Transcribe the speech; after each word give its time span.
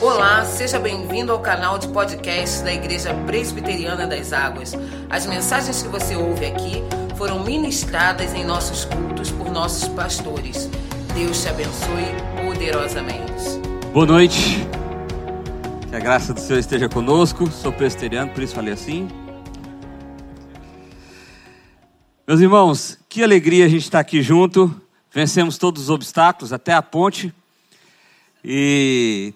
Olá, 0.00 0.44
seja 0.44 0.78
bem-vindo 0.78 1.32
ao 1.32 1.40
canal 1.40 1.76
de 1.76 1.88
podcast 1.88 2.62
da 2.62 2.72
Igreja 2.72 3.12
Presbiteriana 3.26 4.06
das 4.06 4.32
Águas. 4.32 4.72
As 5.10 5.26
mensagens 5.26 5.82
que 5.82 5.88
você 5.88 6.14
ouve 6.14 6.46
aqui 6.46 6.84
foram 7.16 7.42
ministradas 7.42 8.32
em 8.32 8.44
nossos 8.44 8.84
cultos 8.84 9.32
por 9.32 9.50
nossos 9.50 9.88
pastores. 9.88 10.70
Deus 11.16 11.42
te 11.42 11.48
abençoe 11.48 12.04
poderosamente. 12.46 13.58
Boa 13.92 14.06
noite. 14.06 14.64
Que 15.88 15.96
a 15.96 15.98
graça 15.98 16.32
do 16.32 16.38
Senhor 16.38 16.60
esteja 16.60 16.88
conosco. 16.88 17.50
Sou 17.50 17.72
presbiteriano, 17.72 18.30
por 18.30 18.40
isso 18.40 18.54
falei 18.54 18.74
assim. 18.74 19.08
Meus 22.24 22.38
irmãos, 22.40 22.96
que 23.08 23.20
alegria 23.20 23.64
a 23.64 23.68
gente 23.68 23.82
estar 23.82 23.98
aqui 23.98 24.22
junto. 24.22 24.72
Vencemos 25.12 25.58
todos 25.58 25.82
os 25.82 25.90
obstáculos, 25.90 26.52
até 26.52 26.72
a 26.72 26.82
ponte. 26.82 27.34
E 28.44 29.34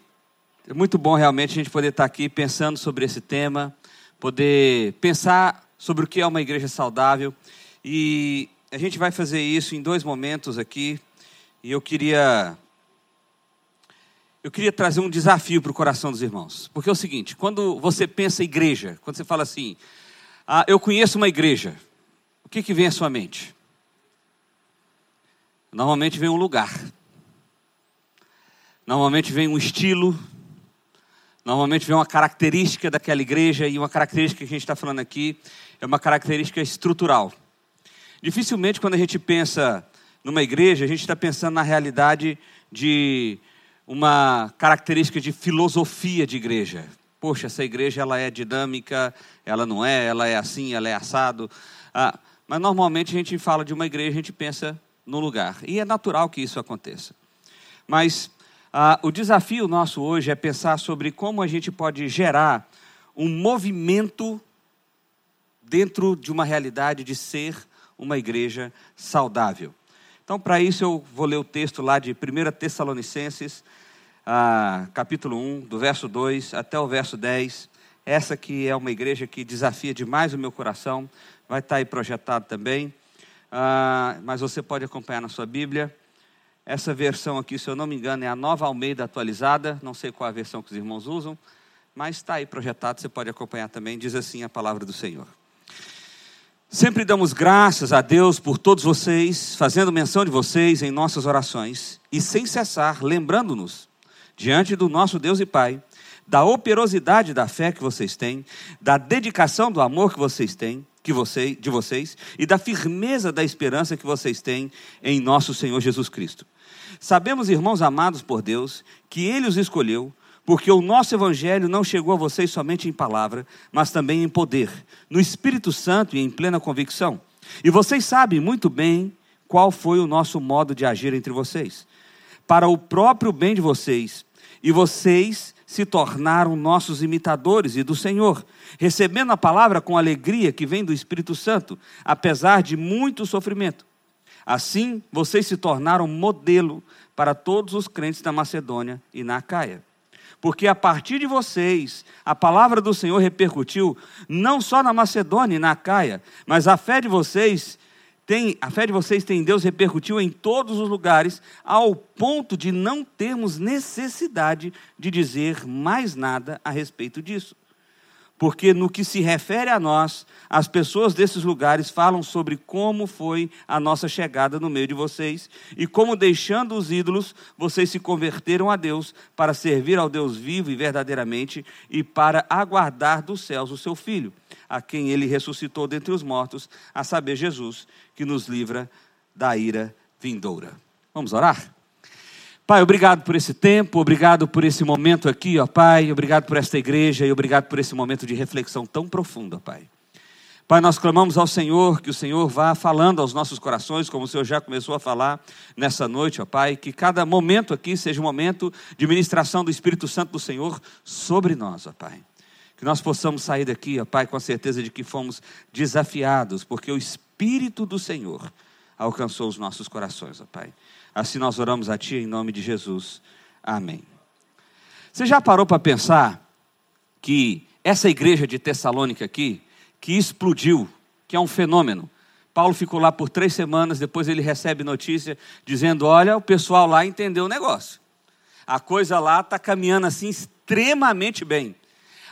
é 0.73 0.75
muito 0.75 0.97
bom 0.97 1.15
realmente 1.17 1.51
a 1.51 1.55
gente 1.57 1.69
poder 1.69 1.89
estar 1.89 2.07
aqui 2.07 2.31
pensando 2.31 2.79
sobre 2.79 3.05
esse 3.05 3.21
tema, 3.21 3.77
poder 4.19 4.95
pensar 5.03 5.69
sobre 5.77 6.07
o 6.07 6.09
que 6.09 6.23
é 6.23 6.27
uma 6.27 6.41
igreja 6.41 6.67
saudável. 6.67 7.35
E 7.85 8.49
a 8.71 8.79
gente 8.79 8.99
vai 8.99 9.11
fazer 9.11 9.43
isso 9.43 9.75
em 9.75 9.83
dois 9.83 10.03
momentos 10.03 10.57
aqui. 10.57 10.99
E 11.63 11.71
eu 11.71 11.79
queria 11.79 12.57
eu 14.43 14.51
queria 14.51 14.73
trazer 14.73 15.01
um 15.01 15.11
desafio 15.11 15.61
para 15.61 15.71
o 15.71 15.75
coração 15.75 16.11
dos 16.11 16.23
irmãos. 16.23 16.71
Porque 16.73 16.89
é 16.89 16.93
o 16.93 16.97
seguinte, 16.97 17.37
quando 17.37 17.79
você 17.79 18.07
pensa 18.07 18.43
em 18.43 18.47
igreja, 18.47 18.99
quando 19.03 19.17
você 19.17 19.25
fala 19.25 19.43
assim, 19.43 19.77
ah, 20.47 20.65
eu 20.67 20.81
conheço 20.81 21.19
uma 21.19 21.29
igreja, 21.29 21.77
o 22.47 22.49
que, 22.49 22.63
que 22.63 22.73
vem 22.73 22.87
à 22.87 22.91
sua 22.91 23.11
mente? 23.11 23.55
Normalmente 25.71 26.19
vem 26.19 26.31
um 26.31 26.37
lugar. 26.37 26.73
Normalmente 28.87 29.31
vem 29.35 29.47
um 29.47 29.59
estilo, 29.59 30.19
Normalmente 31.45 31.87
vem 31.87 31.97
uma 31.97 32.07
característica 32.07 32.91
daquela 32.91 33.21
igreja, 33.21 33.67
e 33.67 33.77
uma 33.79 33.89
característica 33.89 34.39
que 34.39 34.45
a 34.45 34.55
gente 34.55 34.63
está 34.63 34.77
falando 34.77 35.01
aqui 35.01 35.37
é 35.81 35.87
uma 35.87 35.99
característica 35.99 36.61
estrutural. 36.61 37.33
Dificilmente, 38.23 38.81
quando 38.81 38.95
a 38.95 38.99
gente 38.99 39.19
pensa 39.19 39.85
numa 40.23 40.43
igreja, 40.43 40.85
a 40.85 40.89
gente 40.89 41.01
está 41.01 41.17
pensando 41.17 41.55
na 41.55 41.63
realidade 41.63 42.39
de 42.71 43.39
uma 43.87 44.55
característica 44.57 45.21
de 45.21 45.33
filosofia 45.33 46.25
de 46.25 46.37
igreja. 46.37 46.87
Poxa, 47.21 47.49
essa 47.49 47.65
igreja 47.65 48.01
ela 48.03 48.19
é 48.19 48.31
dinâmica, 48.31 49.13
ela 49.45 49.67
não 49.67 49.85
é, 49.85 50.07
ela 50.07 50.29
é 50.29 50.37
assim, 50.37 50.75
ela 50.75 50.89
é 50.89 50.95
assado. 50.95 51.51
Ah, 51.93 52.17
mas 52.47 52.61
normalmente 52.61 53.11
a 53.11 53.19
gente 53.19 53.37
fala 53.39 53.65
de 53.65 53.75
uma 53.75 53.87
igreja, 53.87 54.11
a 54.11 54.15
gente 54.15 54.33
pensa 54.33 54.81
no 55.05 55.19
lugar. 55.19 55.59
E 55.67 55.81
é 55.81 55.85
natural 55.85 56.29
que 56.29 56.41
isso 56.41 56.61
aconteça. 56.61 57.15
Mas 57.87 58.31
ah, 58.73 58.99
o 59.03 59.11
desafio 59.11 59.69
nosso 59.69 60.01
hoje 60.01 60.31
é 60.31 60.35
pensar 60.35 60.79
sobre 60.79 61.13
como 61.13 61.43
a 61.43 61.47
gente 61.47 61.71
pode 61.71 62.09
gerar 62.09 62.67
um 63.15 63.29
movimento 63.29 64.41
dentro 65.63 66.17
de 66.17 66.33
uma 66.33 66.43
realidade 66.43 67.05
de 67.05 67.15
ser 67.15 67.55
uma 67.99 68.17
igreja 68.17 68.73
saudável. 68.97 69.75
Então, 70.25 70.41
para 70.41 70.59
isso, 70.59 70.83
eu 70.83 71.05
vou 71.15 71.27
ler 71.27 71.37
o 71.37 71.45
texto 71.45 71.83
lá 71.83 71.99
de 71.99 72.13
1 72.13 72.51
Tessalonicenses, 72.53 73.63
ah, 74.25 74.87
capítulo 74.95 75.37
1, 75.37 75.61
do 75.61 75.79
verso 75.79 76.09
2 76.09 76.55
até 76.55 76.79
o 76.79 76.89
verso 76.89 77.15
10. 77.15 77.69
Essa 78.07 78.39
que 78.39 78.67
é 78.67 78.75
uma 78.75 78.91
igreja 78.91 79.27
que 79.27 79.45
desafia 79.45 79.93
demais 79.93 80.33
o 80.33 80.39
meu 80.39 80.51
coração, 80.51 81.11
vai 81.47 81.59
estar 81.59 81.77
aí 81.77 81.85
projetado 81.85 82.47
também, 82.47 82.95
ah, 83.51 84.17
mas 84.23 84.41
você 84.41 84.63
pode 84.63 84.83
acompanhar 84.83 85.21
na 85.21 85.29
sua 85.29 85.45
Bíblia. 85.45 85.95
Essa 86.65 86.95
versão 86.95 87.39
aqui, 87.39 87.59
se 87.59 87.69
eu 87.69 87.75
não 87.75 87.87
me 87.87 87.97
engano, 87.97 88.25
é 88.25 88.29
a 88.29 88.37
nova 88.37 88.67
Almeida 88.67 89.05
atualizada. 89.05 89.79
Não 89.83 89.93
sei 89.93 90.13
qual 90.13 90.29
a 90.29 90.33
versão 90.33 90.63
que 90.63 90.71
os 90.71 90.77
irmãos 90.77 91.07
usam, 91.07 91.37
mas 91.95 92.17
está 92.17 92.35
aí 92.35 92.47
projetado, 92.47 93.01
você 93.01 93.09
pode 93.09 93.29
acompanhar 93.29 93.69
também. 93.69 93.99
Diz 93.99 94.15
assim 94.15 94.45
a 94.45 94.49
palavra 94.49 94.87
do 94.87 94.93
Senhor. 94.93 95.27
Sempre 96.69 97.05
damos 97.05 97.33
graças 97.33 97.93
a 97.93 98.01
Deus 98.01 98.41
por 98.41 98.57
todos 98.57 98.83
vocês, 98.83 99.57
fazendo 99.57 99.93
menção 99.93 100.25
de 100.25 100.31
vocês 100.31 100.83
em 100.83 100.91
nossas 100.91 101.27
orações 101.27 102.01
e 102.11 102.19
sem 102.19 102.47
cessar, 102.47 103.05
lembrando-nos, 103.05 103.89
diante 104.37 104.75
do 104.75 104.89
nosso 104.89 105.19
Deus 105.19 105.39
e 105.39 105.45
Pai, 105.45 105.83
da 106.27 106.45
operosidade 106.45 107.35
da 107.35 107.47
fé 107.47 107.73
que 107.73 107.83
vocês 107.83 108.17
têm, 108.17 108.47
da 108.81 108.97
dedicação 108.97 109.71
do 109.71 109.83
amor 109.83 110.15
que 110.15 110.19
vocês 110.19 110.55
têm 110.55 110.87
que 111.03 111.13
você, 111.13 111.55
de 111.55 111.69
vocês 111.69 112.17
e 112.39 112.47
da 112.47 112.59
firmeza 112.59 113.33
da 113.33 113.43
esperança 113.43 113.97
que 113.97 114.07
vocês 114.07 114.41
têm 114.41 114.71
em 115.03 115.21
nosso 115.21 115.53
Senhor 115.53 115.81
Jesus 115.81 116.09
Cristo. 116.09 116.47
Sabemos, 117.03 117.49
irmãos 117.49 117.83
amados 117.83 118.23
por 118.23 118.41
Deus, 118.41 118.85
que 119.11 119.27
Ele 119.27 119.49
os 119.49 119.57
escolheu, 119.57 120.13
porque 120.47 120.71
o 120.71 120.81
nosso 120.81 121.13
Evangelho 121.13 121.69
não 121.69 121.83
chegou 121.83 122.15
a 122.15 122.17
vocês 122.17 122.49
somente 122.49 122.89
em 122.89 122.93
palavra, 122.93 123.45
mas 123.73 123.91
também 123.91 124.23
em 124.23 124.29
poder, 124.29 124.71
no 125.11 125.19
Espírito 125.19 125.73
Santo 125.73 126.15
e 126.15 126.21
em 126.21 126.31
plena 126.31 126.61
convicção. 126.61 127.21
E 127.65 127.71
vocês 127.71 128.05
sabem 128.05 128.39
muito 128.39 128.71
bem 128.71 129.13
qual 129.49 129.73
foi 129.73 129.99
o 129.99 130.07
nosso 130.07 130.41
modo 130.41 130.77
de 130.77 130.87
agir 130.87 131.13
entre 131.13 131.33
vocês, 131.33 131.89
para 132.47 132.69
o 132.69 132.79
próprio 132.79 133.33
bem 133.33 133.53
de 133.53 133.61
vocês. 133.61 134.25
E 134.63 134.71
vocês 134.71 135.57
se 135.67 135.85
tornaram 135.85 136.55
nossos 136.55 137.03
imitadores 137.03 137.75
e 137.75 137.83
do 137.83 137.97
Senhor, 137.97 138.47
recebendo 138.79 139.33
a 139.33 139.37
palavra 139.37 139.81
com 139.81 139.99
alegria 139.99 140.53
que 140.53 140.65
vem 140.65 140.85
do 140.85 140.93
Espírito 140.93 141.35
Santo, 141.35 141.77
apesar 142.05 142.63
de 142.63 142.77
muito 142.77 143.27
sofrimento. 143.27 143.85
Assim, 144.45 145.03
vocês 145.13 145.47
se 145.47 145.57
tornaram 145.57 146.07
modelo 146.07 146.83
para 147.15 147.35
todos 147.35 147.75
os 147.75 147.87
crentes 147.87 148.23
da 148.23 148.33
Macedônia 148.33 149.01
e 149.13 149.23
na 149.23 149.37
Acaia. 149.37 149.83
Porque 150.41 150.67
a 150.67 150.75
partir 150.75 151.21
de 151.21 151.27
vocês, 151.27 152.05
a 152.25 152.35
palavra 152.35 152.81
do 152.81 152.93
Senhor 152.93 153.19
repercutiu 153.19 153.97
não 154.29 154.61
só 154.61 154.83
na 154.83 154.93
Macedônia 154.93 155.57
e 155.57 155.61
na 155.61 155.71
Acaia, 155.71 156.21
mas 156.45 156.67
a 156.67 156.77
fé 156.77 157.01
de 157.01 157.07
vocês 157.07 157.79
tem, 158.27 158.57
a 158.61 158.71
fé 158.71 158.87
de 158.87 158.93
vocês 158.93 159.25
tem 159.25 159.41
em 159.41 159.45
Deus 159.45 159.63
repercutiu 159.63 160.21
em 160.21 160.31
todos 160.31 160.79
os 160.79 160.89
lugares, 160.89 161.43
ao 161.65 161.95
ponto 161.95 162.57
de 162.57 162.73
não 162.73 163.05
termos 163.05 163.59
necessidade 163.59 164.73
de 164.99 165.11
dizer 165.11 165.67
mais 165.67 166.15
nada 166.15 166.61
a 166.65 166.71
respeito 166.71 167.21
disso. 167.21 167.55
Porque 168.43 168.75
no 168.75 168.91
que 168.91 169.05
se 169.05 169.21
refere 169.21 169.71
a 169.71 169.79
nós, 169.79 170.27
as 170.51 170.67
pessoas 170.67 171.15
desses 171.15 171.45
lugares 171.45 171.91
falam 171.91 172.25
sobre 172.25 172.57
como 172.57 173.07
foi 173.07 173.49
a 173.69 173.79
nossa 173.79 174.09
chegada 174.09 174.59
no 174.59 174.69
meio 174.69 174.89
de 174.89 174.95
vocês 174.95 175.49
e 175.77 175.87
como, 175.87 176.17
deixando 176.17 176.75
os 176.75 176.91
ídolos, 176.91 177.37
vocês 177.57 177.89
se 177.89 178.01
converteram 178.01 178.69
a 178.69 178.75
Deus 178.75 179.15
para 179.37 179.55
servir 179.55 179.97
ao 179.97 180.09
Deus 180.09 180.37
vivo 180.37 180.73
e 180.73 180.75
verdadeiramente 180.75 181.65
e 181.89 182.03
para 182.03 182.45
aguardar 182.51 183.23
dos 183.23 183.43
céus 183.43 183.71
o 183.71 183.79
seu 183.79 183.95
Filho, 183.95 184.33
a 184.69 184.83
quem 184.83 185.11
ele 185.11 185.27
ressuscitou 185.27 185.87
dentre 185.87 186.13
os 186.13 186.25
mortos, 186.25 186.69
a 186.93 187.05
saber, 187.05 187.37
Jesus, 187.37 187.87
que 188.13 188.25
nos 188.25 188.49
livra 188.49 188.91
da 189.37 189.57
ira 189.57 189.95
vindoura. 190.21 190.73
Vamos 191.15 191.33
orar? 191.33 191.73
Pai, 192.73 192.81
obrigado 192.81 193.23
por 193.23 193.37
esse 193.37 193.53
tempo, 193.53 194.01
obrigado 194.01 194.49
por 194.49 194.65
esse 194.65 194.83
momento 194.83 195.29
aqui, 195.29 195.59
ó 195.59 195.67
Pai, 195.67 196.11
obrigado 196.11 196.47
por 196.47 196.57
esta 196.57 196.79
igreja 196.79 197.27
e 197.27 197.31
obrigado 197.31 197.65
por 197.65 197.79
esse 197.79 197.95
momento 197.95 198.25
de 198.25 198.33
reflexão 198.33 198.87
tão 198.87 199.07
profunda, 199.07 199.61
Pai. 199.61 199.91
Pai, 200.67 200.81
nós 200.81 200.99
clamamos 200.99 201.37
ao 201.37 201.47
Senhor 201.47 202.01
que 202.01 202.09
o 202.09 202.15
Senhor 202.15 202.49
vá 202.49 202.75
falando 202.75 203.21
aos 203.21 203.35
nossos 203.35 203.59
corações, 203.59 204.09
como 204.09 204.25
o 204.25 204.27
Senhor 204.27 204.45
já 204.45 204.59
começou 204.59 204.95
a 204.95 204.99
falar 204.99 205.39
nessa 205.77 206.09
noite, 206.09 206.41
ó 206.41 206.47
Pai, 206.47 206.75
que 206.75 206.95
cada 206.95 207.27
momento 207.27 207.75
aqui 207.75 207.95
seja 207.95 208.23
um 208.23 208.25
momento 208.25 208.73
de 208.97 209.07
ministração 209.07 209.63
do 209.63 209.71
Espírito 209.71 210.09
Santo 210.09 210.33
do 210.33 210.41
Senhor 210.41 210.81
sobre 211.05 211.55
nós, 211.55 211.87
ó 211.87 211.93
Pai. 211.93 212.25
Que 212.75 212.87
nós 212.87 213.03
possamos 213.03 213.43
sair 213.43 213.67
daqui, 213.67 214.01
ó 214.01 214.07
Pai, 214.07 214.27
com 214.27 214.39
a 214.39 214.41
certeza 214.41 214.83
de 214.83 214.91
que 214.91 215.05
fomos 215.05 215.43
desafiados, 215.71 216.65
porque 216.65 216.91
o 216.91 216.97
Espírito 216.97 217.85
do 217.85 217.99
Senhor 217.99 218.51
alcançou 218.97 219.47
os 219.47 219.59
nossos 219.59 219.89
corações, 219.89 220.41
ó 220.41 220.47
Pai. 220.47 220.73
Assim 221.15 221.39
nós 221.39 221.59
oramos 221.59 221.91
a 221.91 221.99
Ti 221.99 222.17
em 222.17 222.27
nome 222.27 222.53
de 222.53 222.63
Jesus. 222.63 223.21
Amém. 223.63 224.03
Você 225.13 225.27
já 225.27 225.41
parou 225.41 225.67
para 225.67 225.79
pensar 225.79 226.43
que 227.21 227.67
essa 227.85 228.09
igreja 228.09 228.47
de 228.47 228.59
Tessalônica 228.59 229.25
aqui, 229.25 229.61
que 230.01 230.17
explodiu, 230.17 230.89
que 231.29 231.37
é 231.37 231.41
um 231.41 231.47
fenômeno, 231.47 232.09
Paulo 232.55 232.75
ficou 232.75 233.01
lá 233.01 233.11
por 233.11 233.29
três 233.29 233.55
semanas, 233.55 233.99
depois 233.99 234.29
ele 234.29 234.43
recebe 234.43 234.85
notícia 234.85 235.37
dizendo: 235.65 236.07
Olha, 236.07 236.37
o 236.37 236.41
pessoal 236.41 236.87
lá 236.87 237.05
entendeu 237.05 237.45
o 237.45 237.49
negócio. 237.49 238.01
A 238.67 238.79
coisa 238.81 239.19
lá 239.19 239.41
está 239.41 239.59
caminhando 239.59 240.07
assim 240.07 240.29
extremamente 240.29 241.45
bem, 241.45 241.75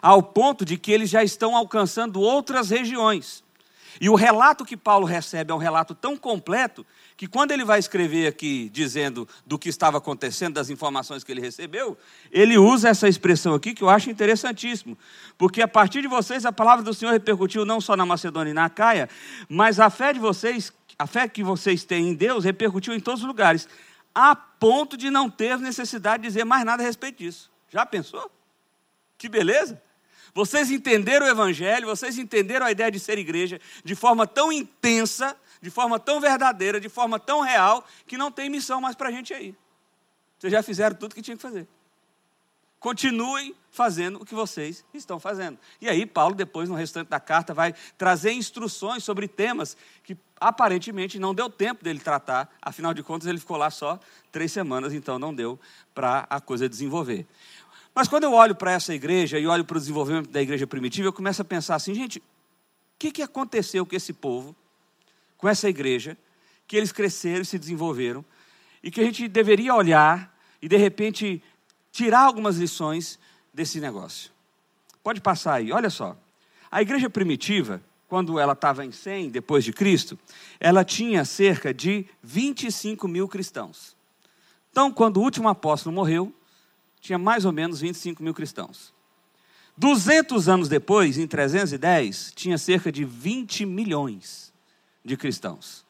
ao 0.01 0.23
ponto 0.23 0.65
de 0.65 0.77
que 0.79 0.93
eles 0.93 1.11
já 1.11 1.23
estão 1.23 1.57
alcançando 1.57 2.21
outras 2.21 2.71
regiões. 2.71 3.43
E 4.01 4.09
o 4.09 4.15
relato 4.15 4.65
que 4.65 4.77
Paulo 4.77 5.07
recebe 5.07 5.53
é 5.53 5.55
um 5.55 5.59
relato 5.59 5.95
tão 5.95 6.17
completo 6.17 6.87
que 7.21 7.27
quando 7.27 7.51
ele 7.51 7.67
vai 7.67 7.79
escrever 7.79 8.27
aqui 8.27 8.71
dizendo 8.73 9.29
do 9.45 9.59
que 9.59 9.69
estava 9.69 9.99
acontecendo, 9.99 10.55
das 10.55 10.71
informações 10.71 11.23
que 11.23 11.31
ele 11.31 11.43
recebeu, 11.43 11.95
ele 12.33 12.57
usa 12.57 12.89
essa 12.89 13.07
expressão 13.07 13.53
aqui 13.53 13.75
que 13.75 13.83
eu 13.83 13.91
acho 13.91 14.09
interessantíssimo, 14.09 14.97
porque 15.37 15.61
a 15.61 15.69
partir 15.69 16.01
de 16.01 16.09
vocês 16.09 16.47
a 16.47 16.51
palavra 16.51 16.83
do 16.83 16.95
Senhor 16.95 17.13
repercutiu 17.13 17.67
não 17.67 17.79
só 17.79 17.95
na 17.95 18.07
Macedônia 18.07 18.53
e 18.53 18.55
na 18.55 18.71
Caia, 18.71 19.07
mas 19.51 19.79
a 19.79 19.91
fé 19.91 20.15
de 20.15 20.19
vocês, 20.19 20.73
a 20.99 21.07
fé 21.07 21.29
que 21.29 21.43
vocês 21.43 21.85
têm 21.85 22.09
em 22.09 22.15
Deus 22.15 22.43
repercutiu 22.43 22.95
em 22.95 23.01
todos 23.01 23.21
os 23.21 23.27
lugares, 23.27 23.69
a 24.15 24.35
ponto 24.35 24.97
de 24.97 25.11
não 25.11 25.29
ter 25.29 25.59
necessidade 25.59 26.23
de 26.23 26.29
dizer 26.31 26.45
mais 26.47 26.65
nada 26.65 26.83
a 26.83 26.87
respeito 26.87 27.19
disso. 27.19 27.51
Já 27.69 27.85
pensou? 27.85 28.31
Que 29.19 29.29
beleza! 29.29 29.79
Vocês 30.33 30.71
entenderam 30.71 31.27
o 31.27 31.29
Evangelho, 31.29 31.87
vocês 31.87 32.17
entenderam 32.17 32.65
a 32.65 32.71
ideia 32.71 32.91
de 32.91 32.99
ser 32.99 33.19
igreja 33.19 33.61
de 33.85 33.95
forma 33.95 34.27
tão 34.27 34.51
intensa, 34.51 35.37
de 35.61 35.71
forma 35.71 35.99
tão 35.99 36.21
verdadeira, 36.21 36.81
de 36.81 36.89
forma 36.89 37.19
tão 37.19 37.41
real, 37.41 37.85
que 38.07 38.17
não 38.17 38.31
tem 38.31 38.49
missão 38.49 38.81
mais 38.81 38.95
para 38.95 39.09
a 39.09 39.13
gente 39.13 39.35
aí. 39.35 39.55
Vocês 40.39 40.53
já 40.53 40.63
fizeram 40.63 40.97
tudo 40.97 41.15
que 41.15 41.23
tinha 41.23 41.37
que 41.37 41.43
fazer. 41.43 41.69
Continuem 42.79 43.55
fazendo 43.71 44.23
o 44.23 44.25
que 44.25 44.35
vocês 44.35 44.83
estão 44.95 45.21
fazendo. 45.21 45.59
E 45.83 45.89
aí, 45.89 46.07
Paulo, 46.07 46.35
depois, 46.35 46.67
no 46.67 46.75
restante 46.75 47.09
da 47.09 47.21
carta, 47.21 47.53
vai 47.53 47.75
trazer 47.99 48.33
instruções 48.33 49.05
sobre 49.05 49.29
temas 49.29 49.77
que 50.03 50.17
aparentemente 50.41 51.19
não 51.19 51.35
deu 51.35 51.51
tempo 51.51 51.85
dele 51.85 52.01
tratar, 52.01 52.51
afinal 52.63 52.95
de 52.95 53.03
contas, 53.03 53.29
ele 53.29 53.39
ficou 53.39 53.59
lá 53.59 53.71
só 53.71 54.01
três 54.33 54.51
semanas, 54.51 54.95
então 54.95 55.19
não 55.19 55.35
deu 55.35 55.61
para 55.95 56.27
a 56.31 56.41
coisa 56.41 56.67
desenvolver. 56.67 57.27
Mas 57.95 58.09
quando 58.09 58.25
eu 58.25 58.33
olho 58.33 58.55
para 58.55 58.73
essa 58.73 58.95
igreja 58.95 59.39
e 59.39 59.47
olho 59.47 59.65
para 59.65 59.77
o 59.77 59.81
desenvolvimento 59.81 60.31
da 60.31 60.41
igreja 60.41 60.67
primitiva, 60.67 61.07
eu 61.09 61.13
começo 61.13 61.43
a 61.43 61.45
pensar 61.45 61.75
assim, 61.75 61.95
gente, 61.95 62.19
o 62.19 62.23
que, 62.99 63.11
que 63.11 63.23
aconteceu 63.23 63.85
com 63.85 63.95
esse 63.95 64.15
povo, 64.15 64.57
com 65.41 65.49
essa 65.49 65.69
igreja, 65.69 66.17
que 66.67 66.77
eles 66.77 66.93
cresceram 66.93 67.41
e 67.41 67.47
se 67.47 67.59
desenvolveram, 67.59 68.25
e 68.83 68.91
que 68.91 69.01
a 69.01 69.05
gente 69.05 69.27
deveria 69.27 69.75
olhar 69.75 70.39
e 70.61 70.69
de 70.69 70.77
repente 70.77 71.43
tirar 71.91 72.21
algumas 72.21 72.59
lições 72.59 73.19
desse 73.53 73.81
negócio. 73.81 74.31
Pode 75.03 75.21
passar 75.21 75.55
aí, 75.55 75.73
olha 75.73 75.89
só. 75.89 76.17
A 76.71 76.83
igreja 76.83 77.09
primitiva, 77.09 77.83
quando 78.07 78.39
ela 78.39 78.53
estava 78.53 78.85
em 78.85 78.93
100 78.93 79.31
depois 79.31 79.65
de 79.65 79.73
Cristo, 79.73 80.19
ela 80.61 80.85
tinha 80.85 81.25
cerca 81.25 81.73
de 81.73 82.07
25 82.23 83.09
mil 83.09 83.27
cristãos. 83.27 83.97
Então, 84.71 84.93
quando 84.93 85.17
o 85.17 85.23
último 85.23 85.49
apóstolo 85.49 85.95
morreu, 85.95 86.33
tinha 87.01 87.19
mais 87.19 87.47
ou 87.47 87.53
menos 87.53 87.81
25 87.81 88.23
mil 88.23 88.35
cristãos. 88.35 88.93
200 89.77 90.49
anos 90.49 90.69
depois, 90.69 91.17
em 91.17 91.27
310, 91.27 92.33
tinha 92.37 92.59
cerca 92.59 92.93
de 92.93 93.05
20 93.05 93.65
milhões 93.65 94.50
de 95.05 95.17
cristãos. 95.17 95.85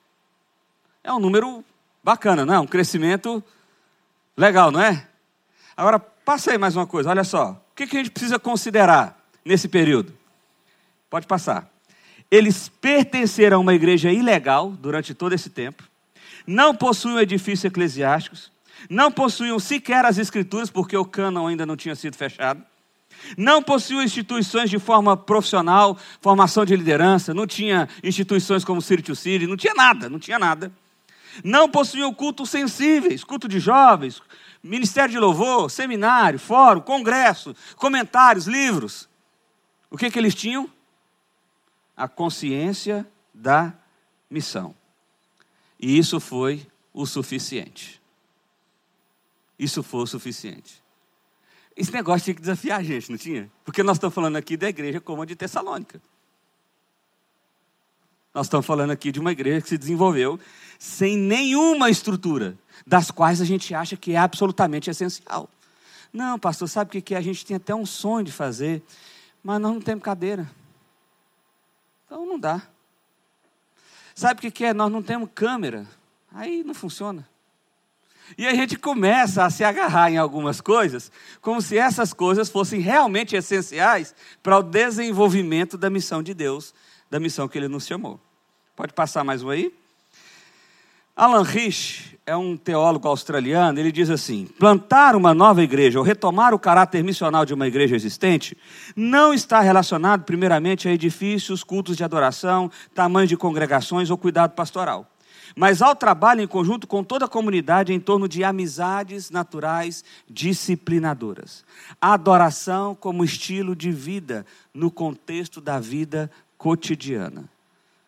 É 1.03 1.13
um 1.13 1.19
número 1.19 1.65
bacana, 2.03 2.45
não 2.45 2.55
é? 2.55 2.61
Um 2.61 2.67
crescimento 2.67 3.43
legal, 4.37 4.71
não 4.71 4.81
é? 4.81 5.07
Agora, 5.77 5.99
passa 5.99 6.53
aí 6.53 6.59
mais 6.59 6.77
uma 6.77 6.87
coisa, 6.87 7.11
olha 7.11 7.25
só. 7.25 7.53
O 7.73 7.75
que, 7.75 7.85
a 7.85 7.87
gente 7.87 8.11
precisa 8.11 8.39
considerar 8.39 9.19
nesse 9.45 9.69
período? 9.69 10.13
Pode 11.09 11.27
passar. 11.27 11.71
Eles 12.31 12.69
pertenceram 12.69 13.57
a 13.57 13.61
uma 13.61 13.75
igreja 13.75 14.13
ilegal 14.13 14.71
durante 14.71 15.15
todo 15.15 15.33
esse 15.33 15.51
tempo, 15.51 15.83
não 16.47 16.75
possuíam 16.75 17.19
edifícios 17.19 17.65
eclesiásticos, 17.65 18.53
não 18.89 19.11
possuíam 19.11 19.59
sequer 19.59 20.05
as 20.05 20.19
escrituras, 20.19 20.71
porque 20.71 20.97
o 20.97 21.05
cânon 21.05 21.47
ainda 21.47 21.67
não 21.67 21.77
tinha 21.77 21.95
sido 21.95 22.17
fechado, 22.17 22.65
não 23.37 23.63
possuíam 23.63 24.03
instituições 24.03 24.71
de 24.71 24.79
forma 24.79 25.17
profissional, 25.17 25.97
formação 26.21 26.65
de 26.65 26.75
liderança, 26.77 27.35
não 27.35 27.47
tinha 27.47 27.89
instituições 28.03 28.65
como 28.65 28.83
City 28.83 29.03
to 29.03 29.17
City, 29.17 29.47
não 29.47 29.57
tinha 29.57 29.75
nada, 29.75 30.09
não 30.09 30.19
tinha 30.19 30.39
nada. 30.39 30.73
Não 31.45 31.71
possuíam 31.71 32.13
cultos 32.13 32.51
sensíveis, 32.51 33.23
culto 33.23 33.49
de 33.49 33.61
jovens, 33.61 34.21
ministério 34.63 35.11
de 35.11 35.19
louvor, 35.19 35.71
seminário, 35.71 36.39
fórum, 36.39 36.81
congresso, 36.81 37.55
comentários, 37.77 38.47
livros. 38.47 39.09
O 39.91 39.97
que, 39.97 40.11
que 40.11 40.19
eles 40.19 40.35
tinham? 40.35 40.69
A 41.97 42.09
consciência 42.09 43.07
da 43.33 43.73
missão. 44.29 44.75
E 45.79 45.99
isso 45.99 46.21
foi 46.21 46.67
o 46.93 47.07
suficiente. 47.07 48.01
Isso 49.59 49.83
foi 49.83 50.03
o 50.03 50.07
suficiente. 50.07 50.80
Esse 51.81 51.95
negócio 51.95 52.25
tinha 52.25 52.35
que 52.35 52.43
desafiar 52.43 52.79
a 52.79 52.83
gente, 52.83 53.11
não 53.11 53.17
tinha? 53.17 53.51
Porque 53.65 53.83
nós 53.83 53.97
estamos 53.97 54.15
falando 54.15 54.37
aqui 54.37 54.55
da 54.55 54.69
igreja 54.69 55.01
como 55.01 55.23
a 55.23 55.25
de 55.25 55.35
Tessalônica. 55.35 55.99
Nós 58.35 58.45
estamos 58.45 58.67
falando 58.67 58.91
aqui 58.91 59.11
de 59.11 59.19
uma 59.19 59.33
igreja 59.33 59.63
que 59.63 59.69
se 59.71 59.79
desenvolveu 59.79 60.39
sem 60.79 61.17
nenhuma 61.17 61.89
estrutura, 61.89 62.55
das 62.87 63.11
quais 63.11 63.41
a 63.41 63.47
gente 63.47 63.75
acha 63.75 63.97
que 63.97 64.13
é 64.13 64.19
absolutamente 64.19 64.91
essencial. 64.91 65.49
Não, 66.13 66.39
pastor, 66.39 66.69
sabe 66.69 66.99
o 66.99 67.03
que 67.03 67.15
é? 67.15 67.17
A 67.17 67.23
gente 67.23 67.47
tem 67.47 67.57
até 67.57 67.75
um 67.75 67.87
sonho 67.87 68.27
de 68.27 68.33
fazer, 68.33 68.83
mas 69.43 69.59
nós 69.59 69.73
não 69.73 69.81
temos 69.81 70.05
cadeira. 70.05 70.51
Então 72.05 72.27
não 72.27 72.39
dá. 72.39 72.61
Sabe 74.15 74.47
o 74.47 74.53
que 74.53 74.67
é? 74.67 74.75
Nós 74.75 74.93
não 74.93 75.03
temos 75.03 75.31
câmera. 75.35 75.89
Aí 76.31 76.63
não 76.63 76.75
funciona. 76.75 77.27
E 78.37 78.47
a 78.47 78.55
gente 78.55 78.77
começa 78.77 79.45
a 79.45 79.51
se 79.51 79.65
agarrar 79.65 80.11
em 80.11 80.17
algumas 80.17 80.61
coisas, 80.61 81.11
como 81.41 81.61
se 81.61 81.77
essas 81.77 82.13
coisas 82.13 82.49
fossem 82.49 82.81
realmente 82.81 83.37
essenciais 83.37 84.15
para 84.43 84.59
o 84.59 84.63
desenvolvimento 84.63 85.77
da 85.77 85.91
missão 85.91 86.23
de 86.23 86.35
Deus, 86.35 86.75
da 87.11 87.19
missão 87.21 87.49
que 87.49 87.59
Ele 87.59 87.69
nos 87.69 87.87
chamou. 87.87 88.21
Pode 88.77 88.93
passar 88.93 89.25
mais 89.25 89.43
um 89.43 89.51
aí? 89.51 89.73
Alan 91.17 91.43
Rich 91.43 92.19
é 92.25 92.35
um 92.37 92.57
teólogo 92.57 93.09
australiano, 93.09 93.79
ele 93.79 93.93
diz 93.93 94.09
assim: 94.09 94.47
plantar 94.59 95.17
uma 95.17 95.35
nova 95.35 95.63
igreja 95.63 95.99
ou 95.99 96.05
retomar 96.05 96.55
o 96.55 96.59
caráter 96.59 97.03
missional 97.03 97.45
de 97.45 97.53
uma 97.53 97.67
igreja 97.67 97.97
existente 97.97 98.57
não 98.95 99.35
está 99.35 99.61
relacionado, 99.61 100.23
primeiramente, 100.23 100.89
a 100.89 100.93
edifícios, 100.93 101.65
cultos 101.65 101.97
de 101.97 102.05
adoração, 102.05 102.71
tamanho 102.95 103.27
de 103.27 103.37
congregações 103.37 104.09
ou 104.09 104.17
cuidado 104.17 104.53
pastoral, 104.53 105.10
mas 105.57 105.83
ao 105.83 105.95
trabalho 105.95 106.41
em 106.41 106.47
conjunto 106.47 106.87
com 106.87 107.03
toda 107.03 107.25
a 107.25 107.29
comunidade 107.29 107.93
em 107.93 108.01
torno 108.01 108.29
de 108.29 108.45
amizades 108.45 109.31
naturais 109.31 110.05
disciplinadoras. 110.29 111.65
A 112.01 112.15
adoração 112.15 112.95
como 112.95 113.25
estilo 113.25 113.75
de 113.75 113.91
vida 113.91 114.47
no 114.73 114.91
contexto 114.91 115.61
da 115.61 115.81
vida 115.81 116.31
cotidiana. 116.57 117.49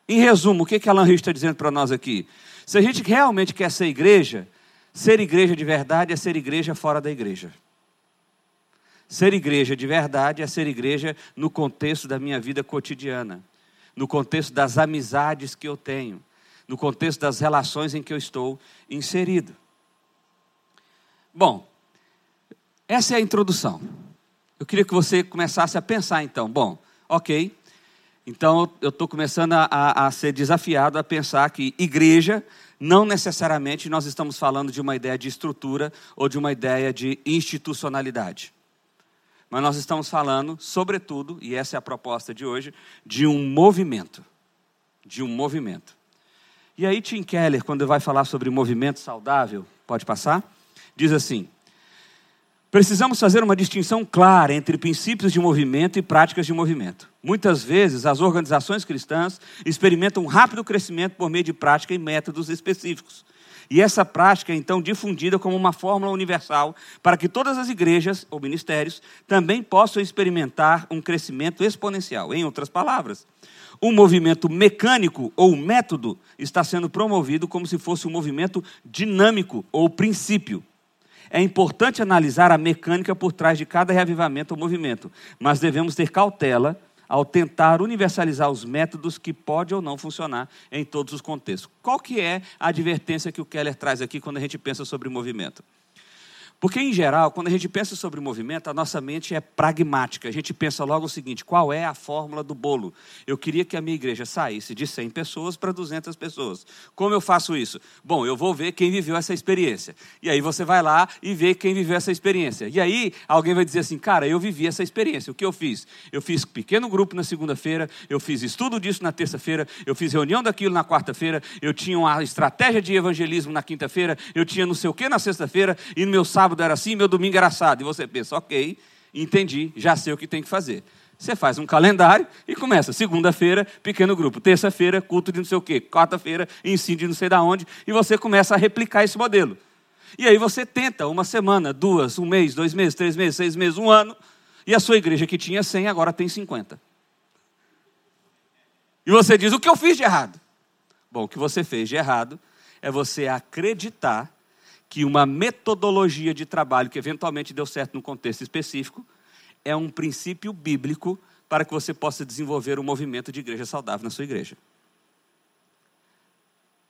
Em 0.09 0.21
resumo, 0.21 0.65
o 0.65 0.67
que, 0.67 0.89
Alan 0.89 1.05
Rich 1.05 1.23
está 1.23 1.33
dizendo 1.33 1.55
para 1.55 1.71
nós 1.71 1.91
aqui? 1.91 2.27
Se 2.67 2.77
a 2.79 2.83
gente 2.83 3.03
realmente 3.03 3.55
quer 3.55 3.71
ser 3.71 3.87
igreja, 3.87 4.47
ser 4.93 5.21
igreja 5.21 5.56
de 5.56 5.65
verdade 5.65 6.12
é 6.12 6.17
ser 6.17 6.37
igreja 6.37 6.75
fora 6.75 7.00
da 7.00 7.11
igreja. 7.11 7.53
Ser 9.09 9.35
igreja 9.35 9.77
de 9.77 9.87
verdade 9.87 10.43
é 10.43 10.47
ser 10.47 10.67
igreja 10.67 11.17
no 11.37 11.50
contexto 11.50 12.09
da 12.09 12.19
minha 12.19 12.41
vida 12.41 12.65
cotidiana, 12.65 13.43
no 13.94 14.09
contexto 14.09 14.53
das 14.53 14.79
amizades 14.79 15.55
que 15.55 15.69
eu 15.69 15.77
tenho, 15.77 16.23
no 16.67 16.76
contexto 16.76 17.20
das 17.20 17.41
relações 17.41 17.94
em 17.94 18.03
que 18.03 18.12
eu 18.12 18.17
estou 18.17 18.59
inserido. 18.88 19.55
Bom, 21.35 21.67
essa 22.87 23.14
é 23.14 23.17
a 23.17 23.20
introdução. 23.20 23.81
Eu 24.59 24.67
queria 24.67 24.84
que 24.84 24.94
você 24.94 25.22
começasse 25.22 25.77
a 25.77 25.82
pensar 25.82 26.22
então. 26.22 26.48
Bom, 26.48 26.79
ok, 27.08 27.56
então 28.27 28.70
eu 28.81 28.91
estou 28.91 29.08
começando 29.08 29.55
a, 29.55 29.65
a, 29.65 30.06
a, 30.06 30.10
ser 30.10 30.32
desafiado 30.32 30.98
a 30.98 31.03
pensar 31.03 31.51
que 31.51 31.75
igreja, 31.77 32.44
não 32.79 33.05
necessariamente 33.05 33.89
nós 33.89 34.06
estamos 34.06 34.39
falando 34.39 34.70
de 34.70 34.81
uma 34.81 34.94
ideia 34.94 35.19
de 35.19 35.27
estrutura 35.29 35.93
ou 36.15 36.29
de 36.29 36.39
uma 36.39 36.53
ideia 36.53 36.93
de 36.93 37.19
institucionalidade. 37.27 38.53
Mas 39.51 39.63
nós 39.63 39.77
estamos 39.77 40.08
falando, 40.08 40.56
sobretudo, 40.60 41.39
e 41.43 41.55
essa 41.55 41.77
é 41.77 41.79
a 41.79 41.82
proposta 41.82 42.32
de 42.32 42.46
hoje, 42.46 42.72
de 43.05 43.27
um 43.27 43.46
movimento. 43.46 44.25
De 45.05 45.22
um 45.22 45.29
movimento. 45.29 45.96
E 46.82 46.86
aí, 46.86 47.01
Tim 47.01 47.22
Keller, 47.22 47.62
quando 47.62 47.86
vai 47.86 48.01
falar 48.01 48.24
sobre 48.24 48.51
movimento 48.51 48.98
saudável, 48.98 49.65
pode 49.86 50.05
passar? 50.05 50.43
Diz 50.96 51.12
assim: 51.12 51.48
Precisamos 52.72 53.20
fazer 53.20 53.41
uma 53.41 53.55
distinção 53.55 54.05
clara 54.05 54.53
entre 54.53 54.77
princípios 54.77 55.32
de 55.32 55.39
movimento 55.39 55.96
e 55.96 56.03
práticas 56.03 56.44
de 56.44 56.53
movimento. 56.53 57.08
Muitas 57.22 57.62
vezes, 57.62 58.05
as 58.05 58.20
organizações 58.20 58.84
cristãs 58.84 59.41
experimentam 59.65 60.24
um 60.24 60.27
rápido 60.27 60.65
crescimento 60.65 61.12
por 61.12 61.31
meio 61.31 61.44
de 61.44 61.53
prática 61.53 61.94
e 61.94 61.98
métodos 61.98 62.48
específicos. 62.48 63.24
E 63.70 63.81
essa 63.81 64.05
prática 64.05 64.53
é 64.53 64.56
então 64.56 64.82
difundida 64.82 65.39
como 65.39 65.55
uma 65.55 65.72
fórmula 65.72 66.10
universal 66.10 66.74
para 67.01 67.17
que 67.17 67.29
todas 67.29 67.58
as 67.58 67.69
igrejas 67.69 68.27
ou 68.29 68.41
ministérios 68.41 69.01
também 69.29 69.62
possam 69.62 70.03
experimentar 70.03 70.84
um 70.91 71.01
crescimento 71.01 71.62
exponencial. 71.62 72.34
Em 72.34 72.44
outras 72.44 72.69
palavras, 72.69 73.24
o 73.82 73.93
movimento 73.93 74.48
mecânico 74.48 75.32
ou 75.36 75.55
método 75.56 76.19
está 76.39 76.65
sendo 76.65 76.89
promovido 76.89 77.46
como 77.46 77.67
se 77.67 77.77
fosse 77.77 78.08
um 78.08 78.10
movimento 78.10 78.65
dinâmico 78.84 79.65
ou 79.70 79.91
princípio 79.91 80.65
é 81.32 81.41
importante 81.41 82.03
analisar 82.03 82.53
a 82.53 82.58
mecânica 82.58 83.17
por 83.17 83.32
trás 83.32 83.56
de 83.56 83.65
cada 83.65 83.91
reavivamento 83.91 84.53
ou 84.53 84.60
movimento, 84.60 85.10
mas 85.41 85.58
devemos 85.58 85.94
ter 85.94 86.10
cautela 86.10 86.79
ao 87.08 87.24
tentar 87.24 87.81
universalizar 87.81 88.51
os 88.51 88.67
métodos 88.67 89.17
que 89.17 89.32
pode 89.32 89.74
ou 89.74 89.81
não 89.81 89.96
funcionar 89.96 90.48
em 90.70 90.84
todos 90.84 91.15
os 91.15 91.22
contextos. 91.22 91.70
Qual 91.81 91.98
que 91.98 92.20
é 92.20 92.43
a 92.60 92.69
advertência 92.69 93.32
que 93.32 93.41
o 93.41 93.46
Keller 93.46 93.74
traz 93.74 94.03
aqui 94.03 94.20
quando 94.20 94.36
a 94.36 94.41
gente 94.41 94.58
pensa 94.58 94.84
sobre 94.84 95.08
movimento? 95.08 95.65
Porque, 96.62 96.78
em 96.78 96.92
geral, 96.92 97.32
quando 97.32 97.48
a 97.48 97.50
gente 97.50 97.69
pensa 97.69 97.96
sobre 97.96 98.20
movimento, 98.20 98.70
a 98.70 98.72
nossa 98.72 99.00
mente 99.00 99.34
é 99.34 99.40
pragmática. 99.40 100.28
A 100.28 100.32
gente 100.32 100.54
pensa 100.54 100.84
logo 100.84 101.06
o 101.06 101.08
seguinte: 101.08 101.44
qual 101.44 101.72
é 101.72 101.84
a 101.84 101.92
fórmula 101.92 102.44
do 102.44 102.54
bolo? 102.54 102.94
Eu 103.26 103.36
queria 103.36 103.64
que 103.64 103.76
a 103.76 103.81
minha 103.81 103.96
igreja 103.96 104.24
saísse 104.24 104.72
de 104.72 104.86
100 104.86 105.10
pessoas 105.10 105.56
para 105.56 105.72
200 105.72 106.14
pessoas. 106.14 106.64
Como 106.94 107.12
eu 107.12 107.20
faço 107.20 107.56
isso? 107.56 107.81
Bom, 108.04 108.24
eu 108.24 108.36
vou 108.36 108.54
ver 108.54 108.70
quem 108.70 108.92
viveu 108.92 109.16
essa 109.16 109.34
experiência. 109.34 109.96
E 110.22 110.31
aí 110.31 110.40
você 110.40 110.64
vai 110.64 110.81
lá 110.81 111.08
e 111.20 111.34
vê 111.34 111.52
quem 111.52 111.74
viveu 111.74 111.96
essa 111.96 112.12
experiência. 112.12 112.69
E 112.69 112.81
aí 112.81 113.12
alguém 113.26 113.54
vai 113.54 113.64
dizer 113.64 113.81
assim: 113.81 113.98
cara, 113.98 114.28
eu 114.28 114.38
vivi 114.38 114.69
essa 114.69 114.84
experiência. 114.84 115.32
O 115.32 115.34
que 115.34 115.44
eu 115.44 115.50
fiz? 115.50 115.84
Eu 116.12 116.22
fiz 116.22 116.44
pequeno 116.44 116.88
grupo 116.88 117.16
na 117.16 117.24
segunda-feira, 117.24 117.90
eu 118.08 118.20
fiz 118.20 118.40
estudo 118.40 118.78
disso 118.78 119.02
na 119.02 119.10
terça-feira, 119.10 119.66
eu 119.84 119.96
fiz 119.96 120.12
reunião 120.12 120.44
daquilo 120.44 120.72
na 120.72 120.84
quarta-feira, 120.84 121.42
eu 121.60 121.74
tinha 121.74 121.98
uma 121.98 122.22
estratégia 122.22 122.81
de 122.81 122.94
evangelismo 122.94 123.52
na 123.52 123.64
quinta-feira, 123.64 124.16
eu 124.32 124.44
tinha 124.44 124.64
não 124.64 124.74
sei 124.74 124.88
o 124.88 124.94
que 124.94 125.08
na 125.08 125.19
sexta-feira, 125.19 125.76
e 125.96 126.04
no 126.04 126.12
meu 126.12 126.24
sábado 126.24 126.52
sábado 126.53 126.63
era 126.63 126.75
assim, 126.75 126.94
meu 126.94 127.09
domingo 127.09 127.37
era 127.37 127.47
assado. 127.47 127.82
E 127.82 127.85
você 127.85 128.06
pensa, 128.06 128.37
ok, 128.37 128.79
entendi, 129.15 129.73
já 129.77 129.97
sei 129.97 130.13
o 130.13 130.17
que 130.17 130.27
tem 130.27 130.43
que 130.43 130.49
fazer. 130.49 130.82
Você 131.19 131.37
faz 131.37 131.59
um 131.59 131.65
calendário 131.65 132.27
e 132.47 132.55
começa. 132.55 132.93
Segunda-feira, 132.93 133.67
pequeno 133.82 134.15
grupo. 134.15 134.41
Terça-feira, 134.41 135.01
culto 135.01 135.32
de 135.32 135.39
não 135.39 135.44
sei 135.44 135.56
o 135.56 135.63
quê. 135.63 135.81
Quarta-feira, 135.81 136.49
ensino 136.65 136.99
de 136.99 137.06
não 137.06 137.15
sei 137.15 137.29
da 137.29 137.43
onde. 137.43 137.67
E 137.87 137.93
você 137.93 138.19
começa 138.19 138.55
a 138.55 138.59
replicar 138.59 139.05
esse 139.05 139.17
modelo. 139.17 139.56
E 140.19 140.27
aí 140.27 140.37
você 140.37 140.67
tenta 140.67 141.06
uma 141.06 141.25
semana, 141.25 141.73
duas, 141.73 142.19
um 142.19 142.27
mês, 142.27 142.55
dois 142.55 142.75
meses, 142.75 142.94
três 142.94 143.17
meses, 143.17 143.37
seis 143.37 143.56
meses, 143.56 143.79
um 143.79 143.89
ano. 143.89 144.17
E 144.67 144.75
a 144.75 144.81
sua 144.81 144.97
igreja 144.97 145.27
que 145.27 145.39
tinha 145.39 145.63
100 145.63 145.89
agora 145.89 146.13
tem 146.13 146.29
50. 146.29 146.79
E 149.06 149.11
você 149.11 149.39
diz: 149.39 149.53
o 149.53 149.61
que 149.61 149.69
eu 149.69 149.77
fiz 149.77 149.97
de 149.97 150.03
errado? 150.03 150.41
Bom, 151.11 151.25
o 151.25 151.29
que 151.29 151.39
você 151.39 151.63
fez 151.63 151.89
de 151.89 151.97
errado 151.97 152.39
é 152.81 152.91
você 152.91 153.29
acreditar 153.29 154.31
que 154.93 155.06
uma 155.06 155.25
metodologia 155.25 156.34
de 156.34 156.44
trabalho 156.44 156.91
que 156.91 156.99
eventualmente 156.99 157.55
deu 157.55 157.65
certo 157.65 157.94
num 157.94 158.03
contexto 158.03 158.43
específico 158.43 159.03
é 159.65 159.75
um 159.75 159.89
princípio 159.89 160.53
bíblico 160.53 161.19
para 161.49 161.65
que 161.65 161.72
você 161.72 161.94
possa 161.94 162.27
desenvolver 162.27 162.79
um 162.79 162.82
movimento 162.82 163.32
de 163.32 163.41
igreja 163.41 163.65
saudável 163.65 164.05
na 164.05 164.11
sua 164.11 164.25
igreja. 164.25 164.55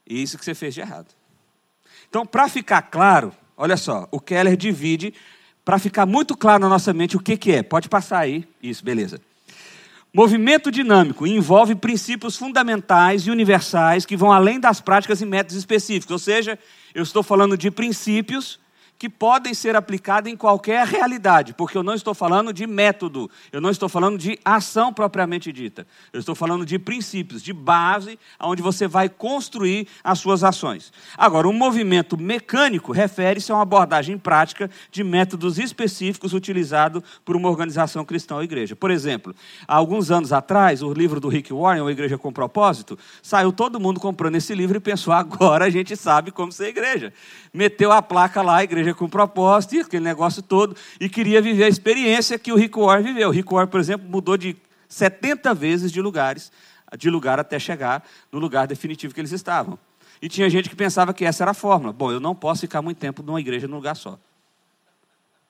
E 0.04 0.21
isso 0.21 0.37
que 0.37 0.44
você 0.44 0.52
fez 0.52 0.75
de 0.75 0.80
errado. 0.80 1.14
Então, 2.09 2.26
para 2.26 2.49
ficar 2.49 2.82
claro, 2.82 3.32
olha 3.56 3.76
só, 3.76 4.09
o 4.11 4.18
Keller 4.18 4.56
divide 4.56 5.14
para 5.64 5.78
ficar 5.78 6.04
muito 6.04 6.37
claro 6.37 6.61
na 6.61 6.68
nossa 6.68 6.92
mente 6.92 7.16
o 7.16 7.21
que, 7.21 7.37
que 7.37 7.52
é. 7.52 7.62
Pode 7.62 7.88
passar 7.88 8.18
aí. 8.18 8.44
Isso, 8.61 8.85
beleza. 8.85 9.21
Movimento 10.12 10.73
dinâmico 10.73 11.25
envolve 11.25 11.76
princípios 11.76 12.37
fundamentais 12.37 13.28
e 13.28 13.30
universais 13.30 14.04
que 14.04 14.16
vão 14.16 14.32
além 14.32 14.59
das 14.59 14.80
práticas 14.80 15.21
e 15.21 15.25
métodos 15.25 15.56
específicos, 15.56 16.11
ou 16.11 16.18
seja, 16.18 16.59
eu 16.94 17.02
estou 17.02 17.22
falando 17.22 17.56
de 17.56 17.70
princípios 17.70 18.61
que 19.02 19.09
podem 19.09 19.52
ser 19.52 19.75
aplicados 19.75 20.30
em 20.30 20.37
qualquer 20.37 20.87
realidade, 20.87 21.52
porque 21.54 21.76
eu 21.76 21.82
não 21.82 21.92
estou 21.92 22.14
falando 22.14 22.52
de 22.52 22.68
método, 22.68 23.28
eu 23.50 23.61
não 23.61 23.68
estou 23.68 23.88
falando 23.88 24.16
de 24.16 24.38
ação 24.44 24.92
propriamente 24.92 25.52
dita, 25.52 25.85
eu 26.12 26.21
estou 26.21 26.37
falando 26.37 26.64
de 26.64 26.78
princípios, 26.78 27.42
de 27.42 27.52
base, 27.52 28.16
onde 28.38 28.62
você 28.62 28.87
vai 28.87 29.09
construir 29.09 29.88
as 30.04 30.21
suas 30.21 30.44
ações. 30.44 30.92
Agora, 31.18 31.49
um 31.49 31.52
movimento 31.52 32.16
mecânico 32.16 32.92
refere-se 32.92 33.50
a 33.50 33.56
uma 33.56 33.62
abordagem 33.62 34.16
prática 34.16 34.71
de 34.92 35.02
métodos 35.02 35.59
específicos 35.59 36.32
utilizados 36.32 37.02
por 37.25 37.35
uma 37.35 37.50
organização 37.50 38.04
cristã 38.04 38.37
ou 38.37 38.44
igreja. 38.44 38.76
Por 38.76 38.92
exemplo, 38.92 39.35
há 39.66 39.75
alguns 39.75 40.12
anos 40.12 40.32
atrás, 40.32 40.80
o 40.80 40.92
livro 40.92 41.18
do 41.18 41.28
Rick 41.28 41.52
Warren, 41.52 41.82
O 41.82 41.90
Igreja 41.90 42.16
com 42.16 42.32
Propósito, 42.32 42.97
saiu 43.21 43.52
todo 43.52 43.80
mundo 43.80 43.99
comprando 43.99 44.37
esse 44.37 44.54
livro 44.54 44.76
e 44.76 44.80
pensou: 44.80 45.12
agora 45.12 45.64
a 45.64 45.71
gente 45.71 45.97
sabe 45.97 46.30
como 46.30 46.52
ser 46.52 46.68
igreja. 46.68 47.12
Meteu 47.52 47.90
a 47.90 48.00
placa 48.00 48.40
lá, 48.42 48.62
Igreja 48.62 48.91
com 48.94 49.08
propósito, 49.08 49.75
e 49.75 49.80
aquele 49.80 50.04
negócio 50.04 50.42
todo, 50.42 50.76
e 51.00 51.08
queria 51.08 51.40
viver 51.40 51.64
a 51.64 51.68
experiência 51.68 52.38
que 52.38 52.52
o 52.52 52.56
Rick 52.56 52.78
Warren 52.78 53.04
viveu. 53.04 53.28
O 53.28 53.32
Rick 53.32 53.52
Warren, 53.52 53.68
por 53.68 53.80
exemplo, 53.80 54.08
mudou 54.08 54.37
de 54.37 54.56
70 54.88 55.54
vezes 55.54 55.90
de 55.90 56.00
lugares, 56.00 56.52
de 56.99 57.08
lugar 57.11 57.40
até 57.40 57.58
chegar 57.58 58.06
no 58.30 58.38
lugar 58.38 58.66
definitivo 58.66 59.14
que 59.14 59.20
eles 59.20 59.32
estavam. 59.32 59.78
E 60.20 60.28
tinha 60.28 60.49
gente 60.49 60.68
que 60.68 60.76
pensava 60.76 61.12
que 61.12 61.25
essa 61.25 61.42
era 61.42 61.50
a 61.50 61.54
fórmula. 61.54 61.92
Bom, 61.92 62.12
eu 62.12 62.20
não 62.20 62.34
posso 62.34 62.61
ficar 62.61 62.80
muito 62.80 62.99
tempo 62.99 63.22
numa 63.22 63.40
igreja 63.40 63.66
num 63.66 63.76
lugar 63.76 63.96
só. 63.96 64.18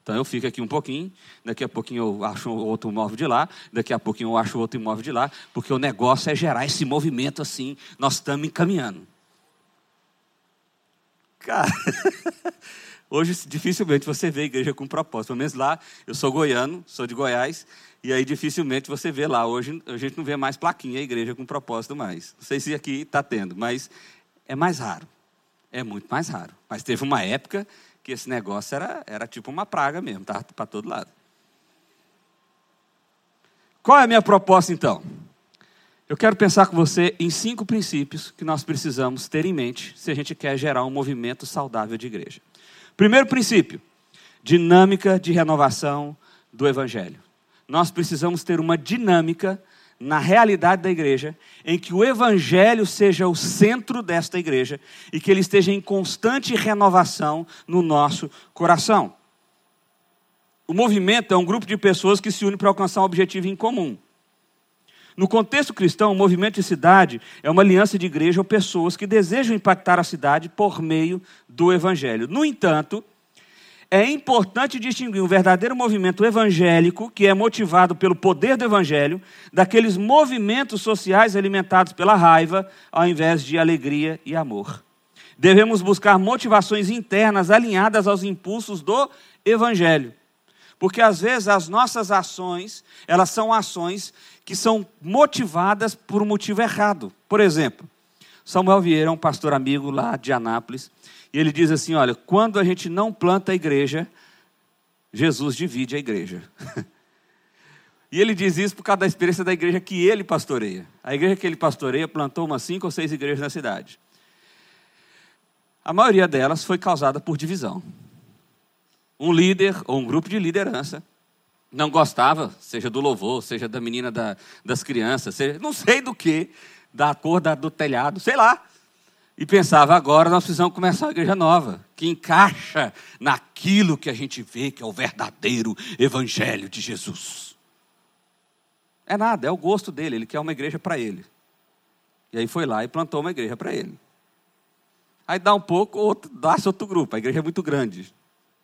Então 0.03 0.17
eu 0.17 0.25
fico 0.25 0.47
aqui 0.47 0.61
um 0.61 0.67
pouquinho, 0.67 1.13
daqui 1.45 1.63
a 1.63 1.69
pouquinho 1.69 2.03
eu 2.03 2.25
acho 2.25 2.51
outro 2.51 2.91
imóvel 2.91 3.17
de 3.17 3.27
lá, 3.27 3.49
daqui 3.73 3.93
a 3.93 3.99
pouquinho 4.01 4.31
eu 4.31 4.37
acho 4.37 4.59
outro 4.59 4.81
imóvel 4.81 5.03
de 5.03 5.13
lá, 5.13 5.31
porque 5.55 5.73
o 5.73 5.79
negócio 5.79 6.31
é 6.31 6.35
gerar 6.35 6.65
esse 6.65 6.85
movimento 6.85 7.41
assim, 7.41 7.77
nós 7.99 8.15
estamos 8.15 8.49
encaminhando. 8.49 9.07
Cara, 11.39 11.71
Hoje, 13.15 13.47
dificilmente 13.47 14.07
você 14.07 14.31
vê 14.31 14.45
igreja 14.45 14.73
com 14.73 14.87
propósito. 14.87 15.29
Pelo 15.29 15.37
menos 15.37 15.53
lá, 15.53 15.79
eu 16.07 16.15
sou 16.15 16.33
goiano, 16.33 16.83
sou 16.87 17.07
de 17.07 17.15
Goiás, 17.15 17.67
e 18.03 18.11
aí 18.11 18.25
dificilmente 18.25 18.89
você 18.89 19.13
vê 19.13 19.27
lá. 19.27 19.47
Hoje 19.47 19.83
a 19.85 19.99
gente 19.99 20.17
não 20.17 20.25
vê 20.25 20.35
mais 20.35 20.57
plaquinha, 20.57 20.99
igreja 20.99 21.35
com 21.35 21.45
propósito 21.45 21.95
mais. 21.95 22.35
Não 22.39 22.47
sei 22.47 22.59
se 22.59 22.73
aqui 22.73 23.03
está 23.03 23.23
tendo, 23.23 23.55
mas 23.55 23.91
é 24.49 24.57
mais 24.57 24.79
raro. 24.79 25.07
É 25.71 25.83
muito 25.83 26.07
mais 26.11 26.31
raro. 26.31 26.55
Mas 26.71 26.83
teve 26.83 27.03
uma 27.03 27.23
época 27.23 27.67
que 28.03 28.13
esse 28.13 28.31
negócio 28.31 28.77
era, 28.77 29.03
era 29.07 29.27
tipo 29.27 29.51
uma 29.51 29.67
praga 29.67 30.01
mesmo, 30.01 30.25
tá 30.25 30.43
para 30.43 30.65
todo 30.65 30.89
lado. 30.89 31.11
Qual 33.83 33.99
é 33.99 34.05
a 34.05 34.07
minha 34.07 34.23
proposta 34.23 34.73
então? 34.73 35.03
Eu 36.09 36.17
quero 36.17 36.35
pensar 36.35 36.65
com 36.65 36.77
você 36.77 37.15
em 37.21 37.29
cinco 37.29 37.67
princípios 37.67 38.31
que 38.31 38.43
nós 38.43 38.65
precisamos 38.65 39.29
ter 39.29 39.45
em 39.45 39.53
mente 39.53 39.93
se 39.99 40.11
a 40.11 40.15
gente 40.15 40.35
quer 40.35 40.57
gerar 40.57 40.83
um 40.87 40.91
movimento 40.91 41.45
saudável 41.45 41.99
de 41.99 42.07
igreja. 42.07 42.41
Primeiro 42.97 43.27
princípio: 43.27 43.81
dinâmica 44.43 45.19
de 45.19 45.33
renovação 45.33 46.17
do 46.53 46.67
Evangelho. 46.67 47.21
Nós 47.67 47.91
precisamos 47.91 48.45
ter 48.45 48.61
uma 48.61 48.77
dinâmica 48.77 49.63
na 49.99 50.19
realidade 50.19 50.83
da 50.83 50.91
igreja, 50.91 51.37
em 51.65 51.79
que 51.79 51.95
o 51.95 52.05
Evangelho 52.05 52.85
seja 52.85 53.29
o 53.29 53.37
centro 53.37 54.03
desta 54.03 54.39
igreja 54.39 54.81
e 55.13 55.21
que 55.21 55.31
ele 55.31 55.41
esteja 55.41 55.71
em 55.71 55.81
constante 55.81 56.57
renovação 56.57 57.47
no 57.69 57.83
nosso 57.83 58.29
coração. 58.53 59.15
O 60.67 60.75
movimento 60.75 61.33
é 61.33 61.37
um 61.37 61.45
grupo 61.45 61.67
de 61.67 61.77
pessoas 61.77 62.21
que 62.21 62.33
se 62.33 62.45
unem 62.45 62.59
para 62.59 62.69
alcançar 62.69 63.01
um 63.01 63.05
objetivo 63.05 63.47
em 63.47 63.55
comum. 63.55 63.97
No 65.17 65.29
contexto 65.29 65.75
cristão, 65.75 66.13
o 66.13 66.15
movimento 66.15 66.55
de 66.55 66.63
cidade 66.63 67.21
é 67.43 67.51
uma 67.51 67.63
aliança 67.63 67.99
de 67.99 68.07
igreja 68.07 68.41
ou 68.41 68.45
pessoas 68.45 68.97
que 68.97 69.07
desejam 69.07 69.55
impactar 69.55 69.99
a 69.99 70.05
cidade 70.05 70.49
por 70.49 70.81
meio 70.81 71.21
do 71.49 71.73
evangelho. 71.73 72.27
No 72.27 72.45
entanto, 72.45 73.05
é 73.91 74.11
importante 74.11 74.81
distinguir 74.81 75.23
um 75.23 75.27
verdadeiro 75.27 75.77
movimento 75.77 76.25
evangélico, 76.25 77.11
que 77.11 77.27
é 77.27 77.35
motivado 77.35 77.95
pelo 77.95 78.17
poder 78.17 78.57
do 78.57 78.65
evangelho, 78.65 79.21
daqueles 79.53 79.99
movimentos 79.99 80.81
sociais 80.81 81.37
alimentados 81.37 81.93
pela 81.93 82.15
raiva, 82.15 82.67
ao 82.91 83.07
invés 83.07 83.45
de 83.45 83.59
alegria 83.59 84.19
e 84.25 84.35
amor. 84.35 84.83
Devemos 85.37 85.83
buscar 85.83 86.19
motivações 86.19 86.89
internas 86.89 87.51
alinhadas 87.51 88.07
aos 88.07 88.23
impulsos 88.23 88.81
do 88.81 89.11
evangelho. 89.45 90.15
Porque 90.79 91.03
às 91.03 91.21
vezes 91.21 91.47
as 91.47 91.69
nossas 91.69 92.11
ações, 92.11 92.83
elas 93.07 93.29
são 93.31 93.53
ações 93.53 94.13
que 94.45 94.57
são 94.57 94.87
motivadas 95.01 95.95
por 95.95 96.23
um 96.23 96.27
motivo 96.27 96.63
errado. 96.63 97.13
Por 97.29 97.41
exemplo, 97.41 97.89
Samuel 98.45 98.81
Vieira 98.81 99.09
é 99.09 99.11
um 99.11 99.17
pastor 99.17 99.55
amigo 99.55 99.91
lá 99.91 100.17
de 100.17 100.33
Anápolis, 100.33 100.91
e 101.33 101.39
ele 101.39 101.53
diz 101.53 101.71
assim: 101.71 101.95
olha, 101.95 102.15
quando 102.15 102.59
a 102.59 102.65
gente 102.65 102.89
não 102.89 103.13
planta 103.13 103.53
a 103.53 103.55
igreja, 103.55 104.07
Jesus 105.13 105.57
divide 105.57 105.97
a 105.97 105.99
igreja. 105.99 106.43
e 108.11 108.21
ele 108.21 108.35
diz 108.35 108.59
isso 108.59 108.75
por 108.75 108.83
causa 108.83 109.01
da 109.01 109.07
experiência 109.07 109.45
da 109.45 109.53
igreja 109.53 109.81
que 109.81 110.07
ele 110.07 110.25
pastoreia. 110.25 110.87
A 111.03 111.15
igreja 111.15 111.37
que 111.37 111.47
ele 111.47 111.57
pastoreia 111.57 112.09
plantou 112.09 112.47
umas 112.47 112.63
cinco 112.63 112.87
ou 112.87 112.91
seis 112.91 113.13
igrejas 113.13 113.41
na 113.41 113.51
cidade. 113.51 113.99
A 115.85 115.93
maioria 115.93 116.29
delas 116.29 116.65
foi 116.65 116.79
causada 116.79 117.21
por 117.21 117.37
divisão. 117.37 117.83
Um 119.19 119.33
líder 119.33 119.77
ou 119.87 120.01
um 120.01 120.05
grupo 120.05 120.29
de 120.29 120.39
liderança 120.39 121.03
não 121.73 121.89
gostava, 121.89 122.55
seja 122.61 122.91
do 122.91 123.01
louvor, 123.01 123.43
seja 123.43 123.67
da 123.67 123.81
menina 123.81 124.11
da, 124.11 124.37
das 124.65 124.83
crianças, 124.83 125.35
seja, 125.35 125.59
não 125.59 125.73
sei 125.73 126.03
do 126.03 126.15
que, 126.15 126.51
da 126.93 127.15
cor 127.15 127.41
da, 127.41 127.55
do 127.55 127.71
telhado, 127.71 128.21
sei 128.21 128.37
lá. 128.37 128.63
E 129.37 129.47
pensava, 129.47 129.97
agora 129.97 130.29
nós 130.29 130.45
precisamos 130.45 130.75
começar 130.75 131.07
uma 131.07 131.13
igreja 131.13 131.35
nova, 131.35 131.85
que 131.97 132.07
encaixa 132.07 132.93
naquilo 133.19 133.97
que 133.97 134.11
a 134.11 134.13
gente 134.13 134.43
vê 134.43 134.71
que 134.71 134.83
é 134.83 134.87
o 134.87 134.93
verdadeiro 134.93 135.75
evangelho 135.99 136.69
de 136.69 136.81
Jesus. 136.81 137.57
É 139.07 139.17
nada, 139.17 139.47
é 139.47 139.51
o 139.51 139.57
gosto 139.57 139.91
dele, 139.91 140.17
ele 140.17 140.27
quer 140.27 140.39
uma 140.39 140.53
igreja 140.53 140.79
para 140.79 140.99
ele. 140.99 141.25
E 142.33 142.39
aí 142.39 142.47
foi 142.47 142.67
lá 142.67 142.85
e 142.85 142.89
plantou 142.89 143.21
uma 143.21 143.31
igreja 143.31 143.57
para 143.57 143.73
ele. 143.73 143.99
Aí 145.27 145.39
dá 145.39 145.55
um 145.55 145.61
pouco, 145.61 145.99
outro, 145.99 146.31
dá-se 146.35 146.69
outro 146.69 146.87
grupo, 146.87 147.17
a 147.17 147.19
igreja 147.19 147.39
é 147.39 147.43
muito 147.43 147.63
grande. 147.63 148.13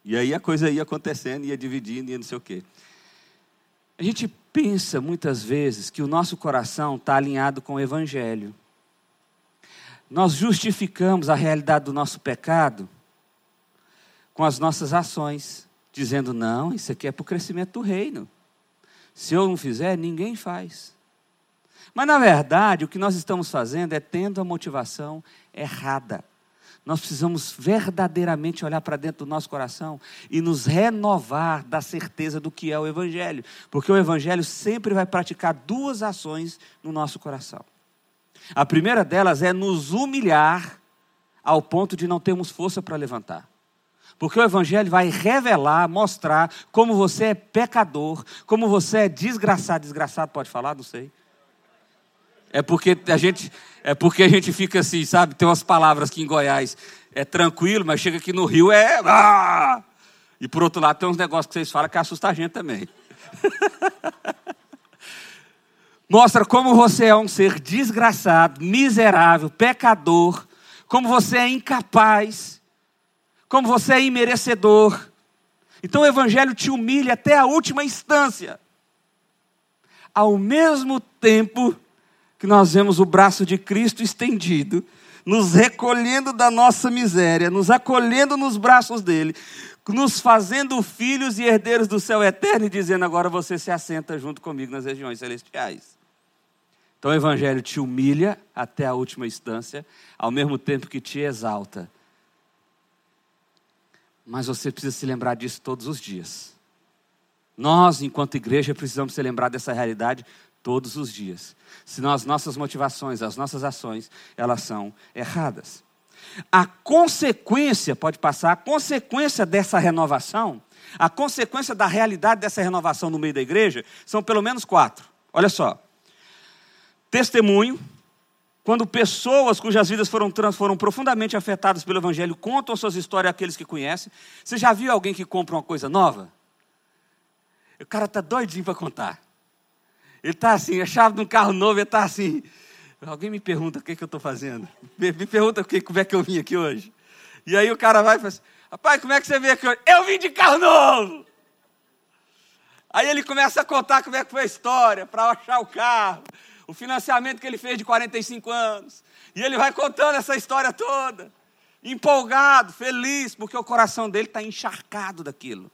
E 0.05 0.17
aí 0.17 0.35
a 0.35 0.41
coisa 0.41 0.71
ia 0.71 0.83
acontecendo, 0.83 1.45
ia 1.45 1.57
dividindo, 1.57 2.11
ia 2.11 2.19
não 2.19 2.25
sei 2.25 2.37
o 2.37 2.41
quê. 2.41 2.63
A 3.99 4.03
gente 4.03 4.29
pensa 4.29 5.01
muitas 5.01 5.43
vezes 5.43 5.91
que 5.91 6.03
o 6.03 6.07
nosso 6.07 6.37
coração 6.37 6.95
está 6.95 7.17
alinhado 7.17 7.61
com 7.61 7.75
o 7.75 7.81
Evangelho. 7.81 8.55
Nós 10.09 10.33
justificamos 10.33 11.29
a 11.29 11.35
realidade 11.35 11.87
do 11.87 11.93
nosso 11.93 12.21
pecado 12.21 12.89
com 14.33 14.45
as 14.45 14.61
nossas 14.61 14.95
ações, 14.95 15.69
dizendo: 15.93 16.33
não, 16.33 16.73
isso 16.73 16.93
aqui 16.93 17.09
é 17.09 17.13
para 17.13 17.23
o 17.23 17.25
crescimento 17.25 17.73
do 17.73 17.81
reino. 17.81 18.29
Se 19.13 19.35
eu 19.35 19.49
não 19.49 19.57
fizer, 19.57 19.99
ninguém 19.99 20.37
faz. 20.37 20.97
Mas, 21.93 22.07
na 22.07 22.21
verdade, 22.21 22.85
o 22.85 22.89
que 22.89 22.99
nós 22.99 23.17
estamos 23.17 23.51
fazendo 23.51 23.93
é 23.93 23.99
tendo 23.99 24.41
a 24.41 24.45
motivação 24.45 25.25
errada. 25.53 26.23
Nós 26.89 27.01
precisamos 27.01 27.53
verdadeiramente 27.53 28.65
olhar 28.65 28.81
para 28.81 28.97
dentro 28.97 29.27
do 29.27 29.29
nosso 29.29 29.47
coração 29.47 30.01
e 30.31 30.41
nos 30.41 30.65
renovar 30.65 31.63
da 31.65 31.83
certeza 31.83 32.41
do 32.41 32.51
que 32.51 32.73
é 32.73 32.79
o 32.79 32.87
Evangelho. 32.87 33.45
Porque 33.71 33.93
o 33.93 33.97
Evangelho 33.99 34.43
sempre 34.43 34.95
vai 34.95 35.05
praticar 35.05 35.53
duas 35.53 36.03
ações 36.03 36.59
no 36.83 36.91
nosso 36.91 37.19
coração. 37.19 37.63
A 38.55 38.65
primeira 38.65 39.05
delas 39.05 39.43
é 39.43 39.53
nos 39.53 39.93
humilhar 39.93 40.81
ao 41.45 41.61
ponto 41.61 41.95
de 41.95 42.09
não 42.09 42.19
termos 42.19 42.51
força 42.51 42.81
para 42.81 42.97
levantar. 42.97 43.47
Porque 44.19 44.41
o 44.41 44.43
Evangelho 44.43 44.91
vai 44.91 45.11
revelar, 45.11 45.87
mostrar 45.91 46.51
como 46.73 46.95
você 46.95 47.25
é 47.25 47.35
pecador, 47.35 48.25
como 48.47 48.67
você 48.67 49.01
é 49.01 49.09
desgraçado. 49.11 49.83
Desgraçado 49.83 50.33
pode 50.33 50.49
falar? 50.49 50.75
Não 50.75 50.83
sei. 50.83 51.13
É 52.53 52.63
porque 52.63 52.97
a 53.07 53.17
gente, 53.17 53.53
é 53.83 53.95
porque 53.95 54.23
a 54.23 54.29
gente 54.29 54.53
fica 54.53 54.81
assim, 54.81 55.05
sabe? 55.05 55.35
Tem 55.35 55.47
umas 55.47 55.63
palavras 55.63 56.11
que 56.11 56.23
em 56.23 56.27
Goiás 56.27 56.77
é 57.15 57.25
tranquilo, 57.25 57.85
mas 57.85 58.01
chega 58.01 58.19
aqui 58.19 58.33
no 58.33 58.45
Rio 58.45 58.73
é. 58.73 59.01
Ah! 59.05 59.83
E 60.41 60.47
por 60.47 60.63
outro 60.63 60.81
lado, 60.81 60.99
tem 60.99 61.09
uns 61.09 61.17
negócios 61.17 61.47
que 61.47 61.55
vocês 61.55 61.71
falam 61.71 61.89
que 61.89 61.99
assusta 61.99 62.29
a 62.29 62.35
gente 62.35 62.53
também. 62.53 62.89
Mostra 66.09 66.45
como 66.45 66.75
você 66.75 67.07
é 67.07 67.17
um 67.17 67.29
ser 67.29 67.61
desgraçado, 67.61 68.65
miserável, 68.65 69.51
pecador, 69.51 70.47
como 70.87 71.07
você 71.07 71.37
é 71.37 71.49
incapaz, 71.49 72.63
como 73.47 73.69
você 73.69 73.95
é 73.95 74.03
imerecedor. 74.03 75.09
Então 75.83 76.03
o 76.03 76.07
Evangelho 76.07 76.55
te 76.55 76.71
humilha 76.71 77.13
até 77.13 77.37
a 77.37 77.45
última 77.45 77.85
instância. 77.85 78.59
Ao 80.15 80.39
mesmo 80.39 80.99
tempo 80.99 81.77
que 82.39 82.47
nós 82.47 82.73
vemos 82.73 83.01
o 83.01 83.05
braço 83.05 83.45
de 83.45 83.59
Cristo 83.59 84.03
estendido, 84.03 84.85
nos 85.27 85.55
recolhendo 85.55 86.33
da 86.33 86.51
nossa 86.51 86.91
miséria, 86.91 87.51
nos 87.51 87.71
acolhendo 87.71 88.37
nos 88.37 88.57
braços 88.57 89.03
dele, 89.03 89.35
nos 89.89 90.21
fazendo 90.21 90.81
filhos 90.83 91.39
e 91.39 91.45
herdeiros 91.45 91.89
do 91.89 91.99
céu 91.99 92.23
eterno 92.23 92.67
e 92.67 92.71
dizendo: 92.71 93.05
agora 93.05 93.29
você 93.29 93.59
se 93.59 93.71
assenta 93.71 94.19
junto 94.19 94.41
comigo 94.41 94.71
nas 94.71 94.85
regiões 94.85 95.19
celestiais. 95.19 95.99
Então 96.99 97.11
o 97.11 97.15
Evangelho 97.15 97.63
te 97.63 97.81
humilha 97.81 98.39
até 98.55 98.87
a 98.87 98.95
última 98.95 99.27
instância, 99.27 99.85
ao 100.19 100.31
mesmo 100.31 100.59
tempo 100.59 100.89
que 100.89 101.01
te 101.01 101.21
exalta. 101.21 101.91
Mas 104.27 104.47
você 104.47 104.71
precisa 104.71 104.97
se 104.97 105.07
lembrar 105.07 105.35
disso 105.35 105.61
todos 105.61 105.87
os 105.87 106.01
dias. 106.01 106.55
Nós, 107.57 108.03
enquanto 108.03 108.37
igreja, 108.37 108.75
precisamos 108.75 109.15
se 109.15 109.23
lembrar 109.23 109.49
dessa 109.49 109.73
realidade 109.73 110.25
todos 110.69 110.99
os 110.99 111.11
dias. 111.11 111.57
Senão 111.83 112.13
as 112.13 112.27
nossas 112.27 112.55
motivações, 112.55 113.23
as 113.23 113.39
nossas 113.39 113.65
ações, 113.65 114.11
elas 114.37 114.61
são 114.61 114.93
erradas. 115.15 115.83
A 116.53 116.67
consequência, 116.67 117.97
pode 117.97 118.19
passar, 118.19 118.53
a 118.53 118.57
consequência 118.57 119.47
dessa 119.47 119.79
renovação, 119.79 120.61
a 120.99 121.09
consequência 121.09 121.75
da 121.75 121.87
realidade 121.87 122.43
dessa 122.43 122.61
renovação 122.61 123.09
no 123.09 123.19
meio 123.19 123.33
da 123.33 123.41
igreja, 123.41 123.83
são 124.05 124.23
pelo 124.23 124.43
menos 124.43 124.63
quatro. 124.63 125.09
Olha 125.33 125.49
só. 125.49 125.83
Testemunho, 127.11 127.81
quando 128.63 128.87
pessoas 128.87 129.59
cujas 129.59 129.89
vidas 129.89 130.07
foram, 130.07 130.31
foram 130.53 130.77
profundamente 130.77 131.35
afetadas 131.35 131.83
pelo 131.83 131.99
Evangelho 131.99 132.37
contam 132.37 132.77
suas 132.77 132.95
histórias 132.95 133.31
àqueles 133.31 133.57
que 133.57 133.65
conhecem. 133.65 134.13
Você 134.45 134.59
já 134.59 134.75
viu 134.75 134.93
alguém 134.93 135.15
que 135.15 135.25
compra 135.25 135.57
uma 135.57 135.63
coisa 135.63 135.89
nova? 135.89 136.31
O 137.81 137.87
cara 137.87 138.05
está 138.05 138.21
doidinho 138.21 138.67
para 138.67 138.75
contar. 138.75 139.28
Ele 140.29 140.35
está 140.35 140.53
assim, 140.53 140.83
a 140.83 140.85
chave 140.85 141.15
de 141.15 141.23
um 141.23 141.25
carro 141.25 141.55
novo, 141.55 141.79
ele 141.79 141.85
está 141.85 142.03
assim. 142.03 142.43
Alguém 143.01 143.31
me 143.31 143.41
pergunta 143.41 143.79
o 143.79 143.83
que, 143.83 143.97
que 143.97 144.05
eu 144.05 144.07
estou 144.07 144.21
fazendo. 144.21 144.69
Me, 144.99 145.11
me 145.11 145.25
pergunta 145.25 145.65
que, 145.65 145.81
como 145.81 145.99
é 145.99 146.05
que 146.05 146.15
eu 146.15 146.23
vim 146.23 146.39
aqui 146.39 146.55
hoje. 146.55 146.93
E 147.47 147.57
aí 147.57 147.73
o 147.73 147.79
cara 147.79 148.03
vai 148.03 148.17
e 148.17 148.19
fala 148.19 148.29
assim, 148.29 148.41
rapaz, 148.71 149.01
como 149.01 149.15
é 149.15 149.23
que 149.23 149.27
você 149.27 149.41
veio 149.41 149.55
aqui 149.55 149.67
hoje? 149.67 149.79
Eu 149.87 150.05
vim 150.05 150.19
de 150.19 150.29
carro 150.29 150.59
novo! 150.59 151.27
Aí 152.91 153.09
ele 153.09 153.23
começa 153.23 153.63
a 153.63 153.65
contar 153.65 154.03
como 154.03 154.17
é 154.17 154.23
que 154.23 154.31
foi 154.31 154.43
a 154.43 154.45
história, 154.45 155.07
para 155.07 155.31
achar 155.31 155.61
o 155.61 155.67
carro, 155.67 156.23
o 156.67 156.75
financiamento 156.75 157.41
que 157.41 157.47
ele 157.47 157.57
fez 157.57 157.79
de 157.79 157.85
45 157.87 158.51
anos. 158.51 159.03
E 159.35 159.43
ele 159.43 159.57
vai 159.57 159.73
contando 159.73 160.17
essa 160.17 160.37
história 160.37 160.75
toda, 160.75 161.33
empolgado, 161.83 162.71
feliz, 162.71 163.35
porque 163.35 163.57
o 163.57 163.65
coração 163.65 164.11
dele 164.11 164.29
está 164.29 164.43
encharcado 164.43 165.25
daquilo. 165.25 165.73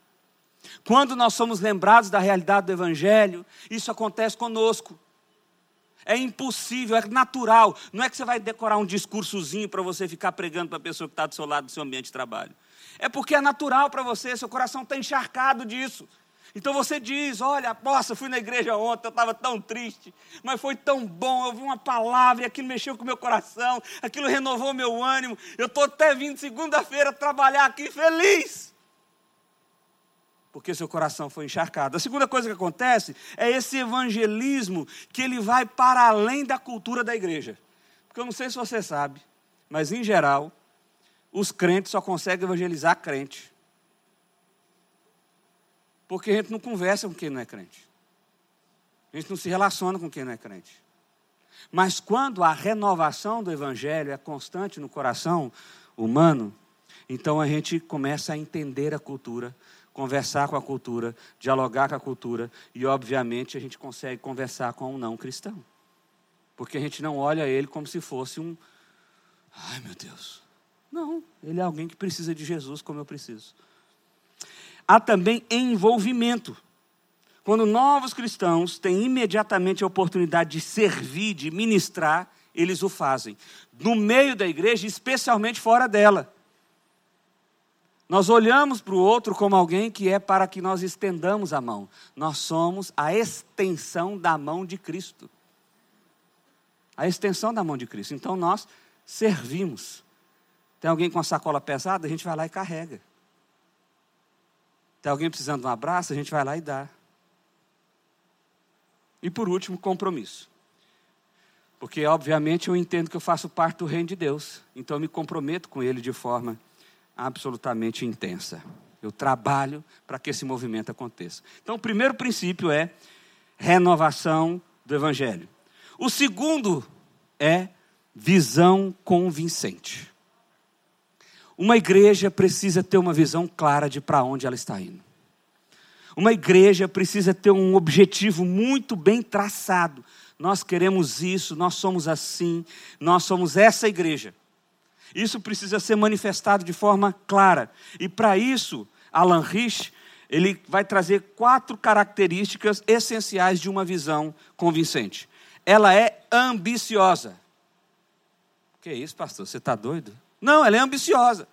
Quando 0.84 1.16
nós 1.16 1.34
somos 1.34 1.60
lembrados 1.60 2.10
da 2.10 2.18
realidade 2.18 2.66
do 2.66 2.72
Evangelho, 2.72 3.44
isso 3.70 3.90
acontece 3.90 4.36
conosco. 4.36 4.98
É 6.04 6.16
impossível, 6.16 6.96
é 6.96 7.06
natural. 7.06 7.76
Não 7.92 8.04
é 8.04 8.10
que 8.10 8.16
você 8.16 8.24
vai 8.24 8.38
decorar 8.38 8.76
um 8.76 8.84
discursozinho 8.84 9.68
para 9.68 9.82
você 9.82 10.06
ficar 10.06 10.32
pregando 10.32 10.68
para 10.68 10.76
a 10.76 10.80
pessoa 10.80 11.08
que 11.08 11.12
está 11.12 11.26
do 11.26 11.34
seu 11.34 11.46
lado 11.46 11.66
do 11.66 11.70
seu 11.70 11.82
ambiente 11.82 12.06
de 12.06 12.12
trabalho. 12.12 12.54
É 12.98 13.08
porque 13.08 13.34
é 13.34 13.40
natural 13.40 13.88
para 13.88 14.02
você, 14.02 14.36
seu 14.36 14.48
coração 14.48 14.82
está 14.82 14.96
encharcado 14.96 15.64
disso. 15.64 16.06
Então 16.54 16.72
você 16.74 17.00
diz: 17.00 17.40
Olha, 17.40 17.76
nossa, 17.82 18.14
fui 18.14 18.28
na 18.28 18.38
igreja 18.38 18.76
ontem, 18.76 19.06
eu 19.06 19.10
estava 19.10 19.32
tão 19.32 19.60
triste, 19.60 20.14
mas 20.42 20.60
foi 20.60 20.76
tão 20.76 21.06
bom. 21.06 21.40
Eu 21.40 21.46
ouvi 21.46 21.62
uma 21.62 21.78
palavra 21.78 22.44
e 22.44 22.46
aquilo 22.46 22.68
mexeu 22.68 22.96
com 22.96 23.02
o 23.02 23.06
meu 23.06 23.16
coração, 23.16 23.82
aquilo 24.02 24.28
renovou 24.28 24.74
meu 24.74 25.02
ânimo. 25.02 25.38
Eu 25.56 25.66
estou 25.66 25.84
até 25.84 26.14
vindo 26.14 26.38
segunda-feira 26.38 27.12
trabalhar 27.12 27.64
aqui 27.64 27.90
feliz 27.90 28.73
porque 30.54 30.72
seu 30.72 30.86
coração 30.86 31.28
foi 31.28 31.46
encharcado. 31.46 31.96
A 31.96 32.00
segunda 32.00 32.28
coisa 32.28 32.46
que 32.46 32.54
acontece 32.54 33.16
é 33.36 33.50
esse 33.50 33.76
evangelismo 33.76 34.86
que 35.12 35.20
ele 35.20 35.40
vai 35.40 35.66
para 35.66 36.06
além 36.06 36.44
da 36.44 36.60
cultura 36.60 37.02
da 37.02 37.12
igreja. 37.12 37.58
Porque 38.06 38.20
eu 38.20 38.24
não 38.24 38.30
sei 38.30 38.48
se 38.48 38.54
você 38.54 38.80
sabe, 38.80 39.20
mas 39.68 39.90
em 39.90 40.04
geral, 40.04 40.52
os 41.32 41.50
crentes 41.50 41.90
só 41.90 42.00
conseguem 42.00 42.44
evangelizar 42.44 42.94
crente. 43.02 43.52
Porque 46.06 46.30
a 46.30 46.34
gente 46.34 46.52
não 46.52 46.60
conversa 46.60 47.08
com 47.08 47.14
quem 47.14 47.30
não 47.30 47.40
é 47.40 47.44
crente. 47.44 47.84
A 49.12 49.16
gente 49.16 49.28
não 49.28 49.36
se 49.36 49.48
relaciona 49.48 49.98
com 49.98 50.08
quem 50.08 50.22
não 50.22 50.30
é 50.30 50.36
crente. 50.36 50.80
Mas 51.72 51.98
quando 51.98 52.44
a 52.44 52.52
renovação 52.52 53.42
do 53.42 53.50
evangelho 53.50 54.12
é 54.12 54.16
constante 54.16 54.78
no 54.78 54.88
coração 54.88 55.50
humano, 55.96 56.54
então 57.08 57.40
a 57.40 57.48
gente 57.48 57.80
começa 57.80 58.34
a 58.34 58.38
entender 58.38 58.94
a 58.94 59.00
cultura 59.00 59.52
conversar 59.94 60.48
com 60.48 60.56
a 60.56 60.60
cultura, 60.60 61.16
dialogar 61.38 61.88
com 61.88 61.94
a 61.94 62.00
cultura 62.00 62.50
e, 62.74 62.84
obviamente, 62.84 63.56
a 63.56 63.60
gente 63.60 63.78
consegue 63.78 64.20
conversar 64.20 64.74
com 64.74 64.92
um 64.92 64.98
não 64.98 65.16
cristão. 65.16 65.64
Porque 66.56 66.76
a 66.76 66.80
gente 66.80 67.00
não 67.00 67.16
olha 67.16 67.46
ele 67.46 67.68
como 67.68 67.86
se 67.86 68.00
fosse 68.00 68.40
um. 68.40 68.56
Ai 69.56 69.80
meu 69.80 69.94
Deus. 69.94 70.42
Não, 70.90 71.22
ele 71.42 71.60
é 71.60 71.62
alguém 71.62 71.88
que 71.88 71.96
precisa 71.96 72.34
de 72.34 72.44
Jesus 72.44 72.82
como 72.82 73.00
eu 73.00 73.04
preciso. 73.04 73.54
Há 74.86 74.98
também 75.00 75.44
envolvimento. 75.48 76.56
Quando 77.44 77.64
novos 77.64 78.12
cristãos 78.12 78.78
têm 78.78 79.04
imediatamente 79.04 79.84
a 79.84 79.86
oportunidade 79.86 80.50
de 80.50 80.60
servir, 80.60 81.34
de 81.34 81.50
ministrar, 81.50 82.30
eles 82.54 82.82
o 82.82 82.88
fazem. 82.88 83.36
No 83.78 83.94
meio 83.94 84.34
da 84.34 84.46
igreja, 84.46 84.86
especialmente 84.86 85.60
fora 85.60 85.86
dela. 85.86 86.33
Nós 88.08 88.28
olhamos 88.28 88.80
para 88.80 88.94
o 88.94 88.98
outro 88.98 89.34
como 89.34 89.56
alguém 89.56 89.90
que 89.90 90.08
é 90.08 90.18
para 90.18 90.46
que 90.46 90.60
nós 90.60 90.82
estendamos 90.82 91.52
a 91.52 91.60
mão. 91.60 91.88
Nós 92.14 92.38
somos 92.38 92.92
a 92.96 93.14
extensão 93.14 94.18
da 94.18 94.36
mão 94.36 94.66
de 94.66 94.76
Cristo. 94.76 95.28
A 96.96 97.08
extensão 97.08 97.52
da 97.52 97.64
mão 97.64 97.76
de 97.76 97.86
Cristo. 97.86 98.14
Então 98.14 98.36
nós 98.36 98.68
servimos. 99.06 100.04
Tem 100.80 100.90
alguém 100.90 101.10
com 101.10 101.16
uma 101.16 101.24
sacola 101.24 101.60
pesada, 101.60 102.06
a 102.06 102.10
gente 102.10 102.24
vai 102.24 102.36
lá 102.36 102.44
e 102.44 102.50
carrega. 102.50 103.00
Tem 105.00 105.10
alguém 105.10 105.30
precisando 105.30 105.62
de 105.62 105.66
um 105.66 105.70
abraço, 105.70 106.12
a 106.12 106.16
gente 106.16 106.30
vai 106.30 106.44
lá 106.44 106.56
e 106.56 106.60
dá. 106.60 106.88
E 109.22 109.30
por 109.30 109.48
último, 109.48 109.78
compromisso. 109.78 110.50
Porque, 111.80 112.04
obviamente, 112.06 112.68
eu 112.68 112.76
entendo 112.76 113.10
que 113.10 113.16
eu 113.16 113.20
faço 113.20 113.48
parte 113.48 113.78
do 113.78 113.86
reino 113.86 114.08
de 114.08 114.16
Deus. 114.16 114.60
Então, 114.76 114.96
eu 114.96 115.00
me 115.00 115.08
comprometo 115.08 115.68
com 115.68 115.82
Ele 115.82 116.00
de 116.00 116.12
forma 116.12 116.58
absolutamente 117.16 118.04
intensa. 118.04 118.62
Eu 119.02 119.12
trabalho 119.12 119.84
para 120.06 120.18
que 120.18 120.30
esse 120.30 120.44
movimento 120.44 120.90
aconteça. 120.90 121.42
Então, 121.62 121.74
o 121.74 121.78
primeiro 121.78 122.14
princípio 122.14 122.70
é 122.70 122.90
renovação 123.56 124.60
do 124.84 124.94
Evangelho. 124.94 125.48
O 125.98 126.08
segundo 126.08 126.84
é 127.38 127.68
visão 128.14 128.94
convincente. 129.04 130.12
Uma 131.56 131.76
igreja 131.76 132.30
precisa 132.30 132.82
ter 132.82 132.98
uma 132.98 133.12
visão 133.12 133.46
clara 133.46 133.88
de 133.88 134.00
para 134.00 134.22
onde 134.24 134.46
ela 134.46 134.54
está 134.54 134.80
indo. 134.80 135.02
Uma 136.16 136.32
igreja 136.32 136.88
precisa 136.88 137.34
ter 137.34 137.50
um 137.50 137.74
objetivo 137.74 138.44
muito 138.44 138.94
bem 138.94 139.20
traçado. 139.20 140.04
Nós 140.38 140.62
queremos 140.62 141.22
isso, 141.22 141.56
nós 141.56 141.74
somos 141.74 142.06
assim, 142.06 142.64
nós 143.00 143.24
somos 143.24 143.56
essa 143.56 143.88
igreja. 143.88 144.34
Isso 145.14 145.40
precisa 145.40 145.80
ser 145.80 145.96
manifestado 145.96 146.64
de 146.64 146.72
forma 146.72 147.14
clara. 147.26 147.70
E 147.98 148.08
para 148.08 148.38
isso, 148.38 148.86
Alan 149.12 149.40
Rich, 149.40 149.92
ele 150.28 150.60
vai 150.68 150.84
trazer 150.84 151.20
quatro 151.36 151.76
características 151.76 152.82
essenciais 152.86 153.60
de 153.60 153.68
uma 153.68 153.84
visão 153.84 154.34
convincente. 154.56 155.28
Ela 155.66 155.94
é 155.94 156.20
ambiciosa. 156.30 157.38
Que 158.80 158.92
isso, 158.92 159.16
pastor? 159.16 159.46
Você 159.46 159.58
está 159.58 159.74
doido? 159.74 160.16
Não, 160.40 160.64
ela 160.64 160.76
é 160.76 160.80
ambiciosa. 160.80 161.48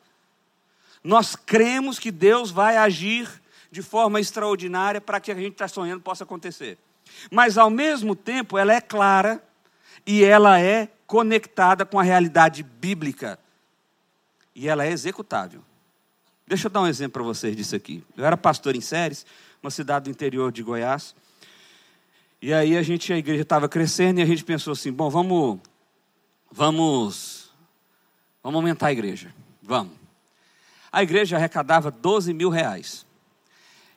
Nós 1.03 1.35
cremos 1.35 1.97
que 1.97 2.11
Deus 2.11 2.51
vai 2.51 2.77
agir 2.77 3.29
de 3.71 3.81
forma 3.81 4.19
extraordinária 4.19 4.99
para 4.99 5.19
que 5.19 5.31
a 5.31 5.35
gente 5.35 5.53
está 5.53 5.67
sonhando 5.67 6.01
possa 6.01 6.23
acontecer. 6.23 6.77
Mas, 7.31 7.57
ao 7.57 7.69
mesmo 7.69 8.15
tempo, 8.15 8.57
ela 8.57 8.73
é 8.73 8.81
clara 8.81 9.41
e 10.05 10.23
ela 10.23 10.59
é 10.59 10.89
conectada 11.05 11.85
com 11.85 11.99
a 11.99 12.03
realidade 12.03 12.63
bíblica. 12.63 13.37
E 14.55 14.67
ela 14.67 14.85
é 14.85 14.91
executável. 14.91 15.61
Deixa 16.47 16.67
eu 16.67 16.71
dar 16.71 16.81
um 16.81 16.87
exemplo 16.87 17.13
para 17.13 17.23
vocês 17.23 17.55
disso 17.55 17.75
aqui. 17.75 18.03
Eu 18.17 18.25
era 18.25 18.35
pastor 18.35 18.75
em 18.75 18.81
Séries, 18.81 19.25
uma 19.61 19.71
cidade 19.71 20.05
do 20.05 20.09
interior 20.11 20.51
de 20.51 20.61
Goiás. 20.61 21.15
E 22.41 22.53
aí 22.53 22.75
a 22.75 22.81
gente, 22.81 23.13
a 23.13 23.17
igreja 23.17 23.43
estava 23.43 23.69
crescendo 23.69 24.19
e 24.19 24.23
a 24.23 24.25
gente 24.25 24.43
pensou 24.43 24.73
assim, 24.73 24.91
bom, 24.91 25.09
vamos, 25.09 25.59
vamos, 26.51 27.51
vamos 28.43 28.57
aumentar 28.57 28.87
a 28.87 28.91
igreja. 28.91 29.33
Vamos. 29.61 29.93
A 30.91 31.03
igreja 31.03 31.37
arrecadava 31.37 31.89
12 31.89 32.33
mil 32.33 32.49
reais. 32.49 33.05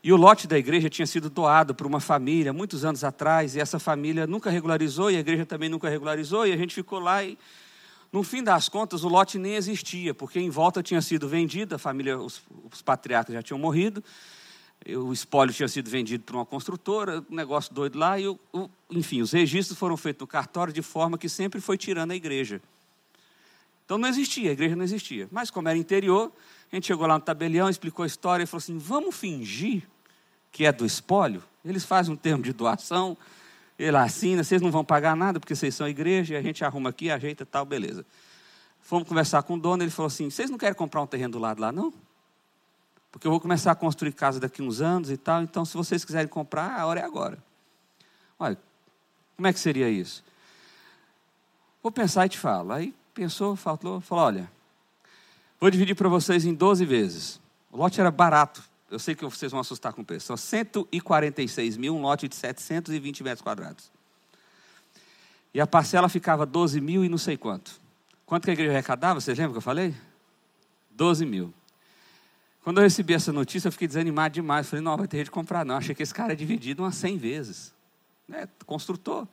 E 0.04 0.12
o 0.12 0.16
lote 0.16 0.46
da 0.46 0.58
igreja 0.58 0.90
tinha 0.90 1.06
sido 1.06 1.30
doado 1.30 1.74
para 1.74 1.86
uma 1.86 1.98
família 1.98 2.52
muitos 2.52 2.84
anos 2.84 3.02
atrás, 3.02 3.56
e 3.56 3.60
essa 3.60 3.78
família 3.78 4.26
nunca 4.26 4.50
regularizou, 4.50 5.10
e 5.10 5.16
a 5.16 5.20
igreja 5.20 5.46
também 5.46 5.70
nunca 5.70 5.88
regularizou, 5.88 6.46
e 6.46 6.52
a 6.52 6.56
gente 6.58 6.74
ficou 6.74 6.98
lá 6.98 7.24
e, 7.24 7.38
no 8.12 8.22
fim 8.22 8.44
das 8.44 8.68
contas, 8.68 9.02
o 9.02 9.08
lote 9.08 9.38
nem 9.38 9.54
existia, 9.54 10.12
porque 10.12 10.38
em 10.38 10.50
volta 10.50 10.82
tinha 10.82 11.00
sido 11.00 11.26
vendido, 11.26 11.74
a 11.74 11.78
família, 11.78 12.18
os, 12.18 12.42
os 12.70 12.82
patriarcas 12.82 13.34
já 13.34 13.42
tinham 13.42 13.58
morrido, 13.58 14.04
o 14.86 15.10
espólio 15.10 15.54
tinha 15.54 15.68
sido 15.68 15.88
vendido 15.88 16.22
para 16.22 16.36
uma 16.36 16.44
construtora, 16.44 17.24
um 17.30 17.34
negócio 17.34 17.72
doido 17.72 17.98
lá, 17.98 18.20
e, 18.20 18.28
o, 18.28 18.38
o, 18.52 18.68
enfim, 18.90 19.22
os 19.22 19.32
registros 19.32 19.78
foram 19.78 19.96
feitos 19.96 20.20
no 20.20 20.26
cartório 20.26 20.70
de 20.70 20.82
forma 20.82 21.16
que 21.16 21.30
sempre 21.30 21.62
foi 21.62 21.78
tirando 21.78 22.10
a 22.10 22.14
igreja. 22.14 22.60
Então 23.86 23.96
não 23.96 24.06
existia, 24.06 24.50
a 24.50 24.52
igreja 24.52 24.76
não 24.76 24.84
existia. 24.84 25.28
Mas 25.30 25.50
como 25.50 25.66
era 25.66 25.78
interior, 25.78 26.30
a 26.70 26.76
gente 26.76 26.86
chegou 26.86 27.06
lá 27.06 27.14
no 27.14 27.24
tabelião, 27.24 27.70
explicou 27.70 28.02
a 28.02 28.06
história 28.06 28.44
e 28.44 28.46
falou 28.46 28.58
assim: 28.58 28.78
vamos 28.78 29.14
fingir 29.14 29.82
que 30.54 30.64
é 30.64 30.70
do 30.70 30.86
espólio, 30.86 31.42
eles 31.64 31.84
fazem 31.84 32.14
um 32.14 32.16
termo 32.16 32.44
de 32.44 32.52
doação, 32.52 33.18
ele 33.76 33.96
assina, 33.96 34.44
vocês 34.44 34.62
não 34.62 34.70
vão 34.70 34.84
pagar 34.84 35.16
nada 35.16 35.40
porque 35.40 35.52
vocês 35.52 35.74
são 35.74 35.88
igreja, 35.88 36.34
e 36.34 36.36
a 36.36 36.42
gente 36.42 36.64
arruma 36.64 36.90
aqui, 36.90 37.10
ajeita 37.10 37.44
tal, 37.44 37.64
beleza. 37.64 38.06
Fomos 38.80 39.08
conversar 39.08 39.42
com 39.42 39.54
o 39.54 39.58
dono, 39.58 39.82
ele 39.82 39.90
falou 39.90 40.06
assim: 40.06 40.30
vocês 40.30 40.48
não 40.48 40.56
querem 40.56 40.76
comprar 40.76 41.02
um 41.02 41.08
terreno 41.08 41.32
do 41.32 41.38
lado 41.40 41.60
lá, 41.60 41.72
não? 41.72 41.92
Porque 43.10 43.26
eu 43.26 43.32
vou 43.32 43.40
começar 43.40 43.72
a 43.72 43.74
construir 43.74 44.12
casa 44.12 44.38
daqui 44.38 44.62
uns 44.62 44.80
anos 44.80 45.10
e 45.10 45.16
tal, 45.16 45.42
então 45.42 45.64
se 45.64 45.76
vocês 45.76 46.04
quiserem 46.04 46.28
comprar, 46.28 46.78
a 46.78 46.86
hora 46.86 47.00
é 47.00 47.04
agora. 47.04 47.36
Olha, 48.38 48.56
como 49.34 49.48
é 49.48 49.52
que 49.52 49.58
seria 49.58 49.90
isso? 49.90 50.22
Vou 51.82 51.90
pensar 51.90 52.26
e 52.26 52.28
te 52.28 52.38
falo. 52.38 52.72
Aí 52.72 52.94
pensou, 53.12 53.56
falou, 53.56 54.00
falou: 54.00 54.24
olha, 54.24 54.48
vou 55.58 55.68
dividir 55.68 55.96
para 55.96 56.08
vocês 56.08 56.44
em 56.44 56.54
12 56.54 56.84
vezes. 56.84 57.40
O 57.72 57.76
lote 57.76 58.00
era 58.00 58.12
barato, 58.12 58.62
eu 58.94 58.98
sei 58.98 59.14
que 59.14 59.24
vocês 59.24 59.50
vão 59.50 59.60
assustar 59.60 59.92
com 59.92 60.02
o 60.02 60.04
preço. 60.04 60.26
São 60.26 60.36
146 60.36 61.76
mil, 61.76 61.96
um 61.96 62.02
lote 62.02 62.28
de 62.28 62.36
720 62.36 63.24
metros 63.24 63.42
quadrados. 63.42 63.90
E 65.52 65.60
a 65.60 65.66
parcela 65.66 66.08
ficava 66.08 66.46
12 66.46 66.80
mil 66.80 67.04
e 67.04 67.08
não 67.08 67.18
sei 67.18 67.36
quanto. 67.36 67.80
Quanto 68.24 68.44
que 68.44 68.50
a 68.50 68.52
igreja 68.52 68.72
arrecadava? 68.72 69.20
Vocês 69.20 69.36
lembram 69.36 69.52
que 69.52 69.58
eu 69.58 69.62
falei? 69.62 69.94
12 70.90 71.26
mil. 71.26 71.52
Quando 72.62 72.78
eu 72.78 72.84
recebi 72.84 73.14
essa 73.14 73.32
notícia, 73.32 73.68
eu 73.68 73.72
fiquei 73.72 73.86
desanimado 73.86 74.34
demais. 74.34 74.68
Falei, 74.68 74.84
não, 74.84 74.96
vai 74.96 75.06
ter 75.06 75.18
jeito 75.18 75.26
de 75.26 75.30
comprar, 75.32 75.64
não. 75.64 75.76
Achei 75.76 75.94
que 75.94 76.02
esse 76.02 76.14
cara 76.14 76.32
é 76.32 76.36
dividido 76.36 76.82
umas 76.82 76.94
100 76.94 77.18
vezes. 77.18 77.74
É, 78.32 78.48
construtor. 78.64 79.26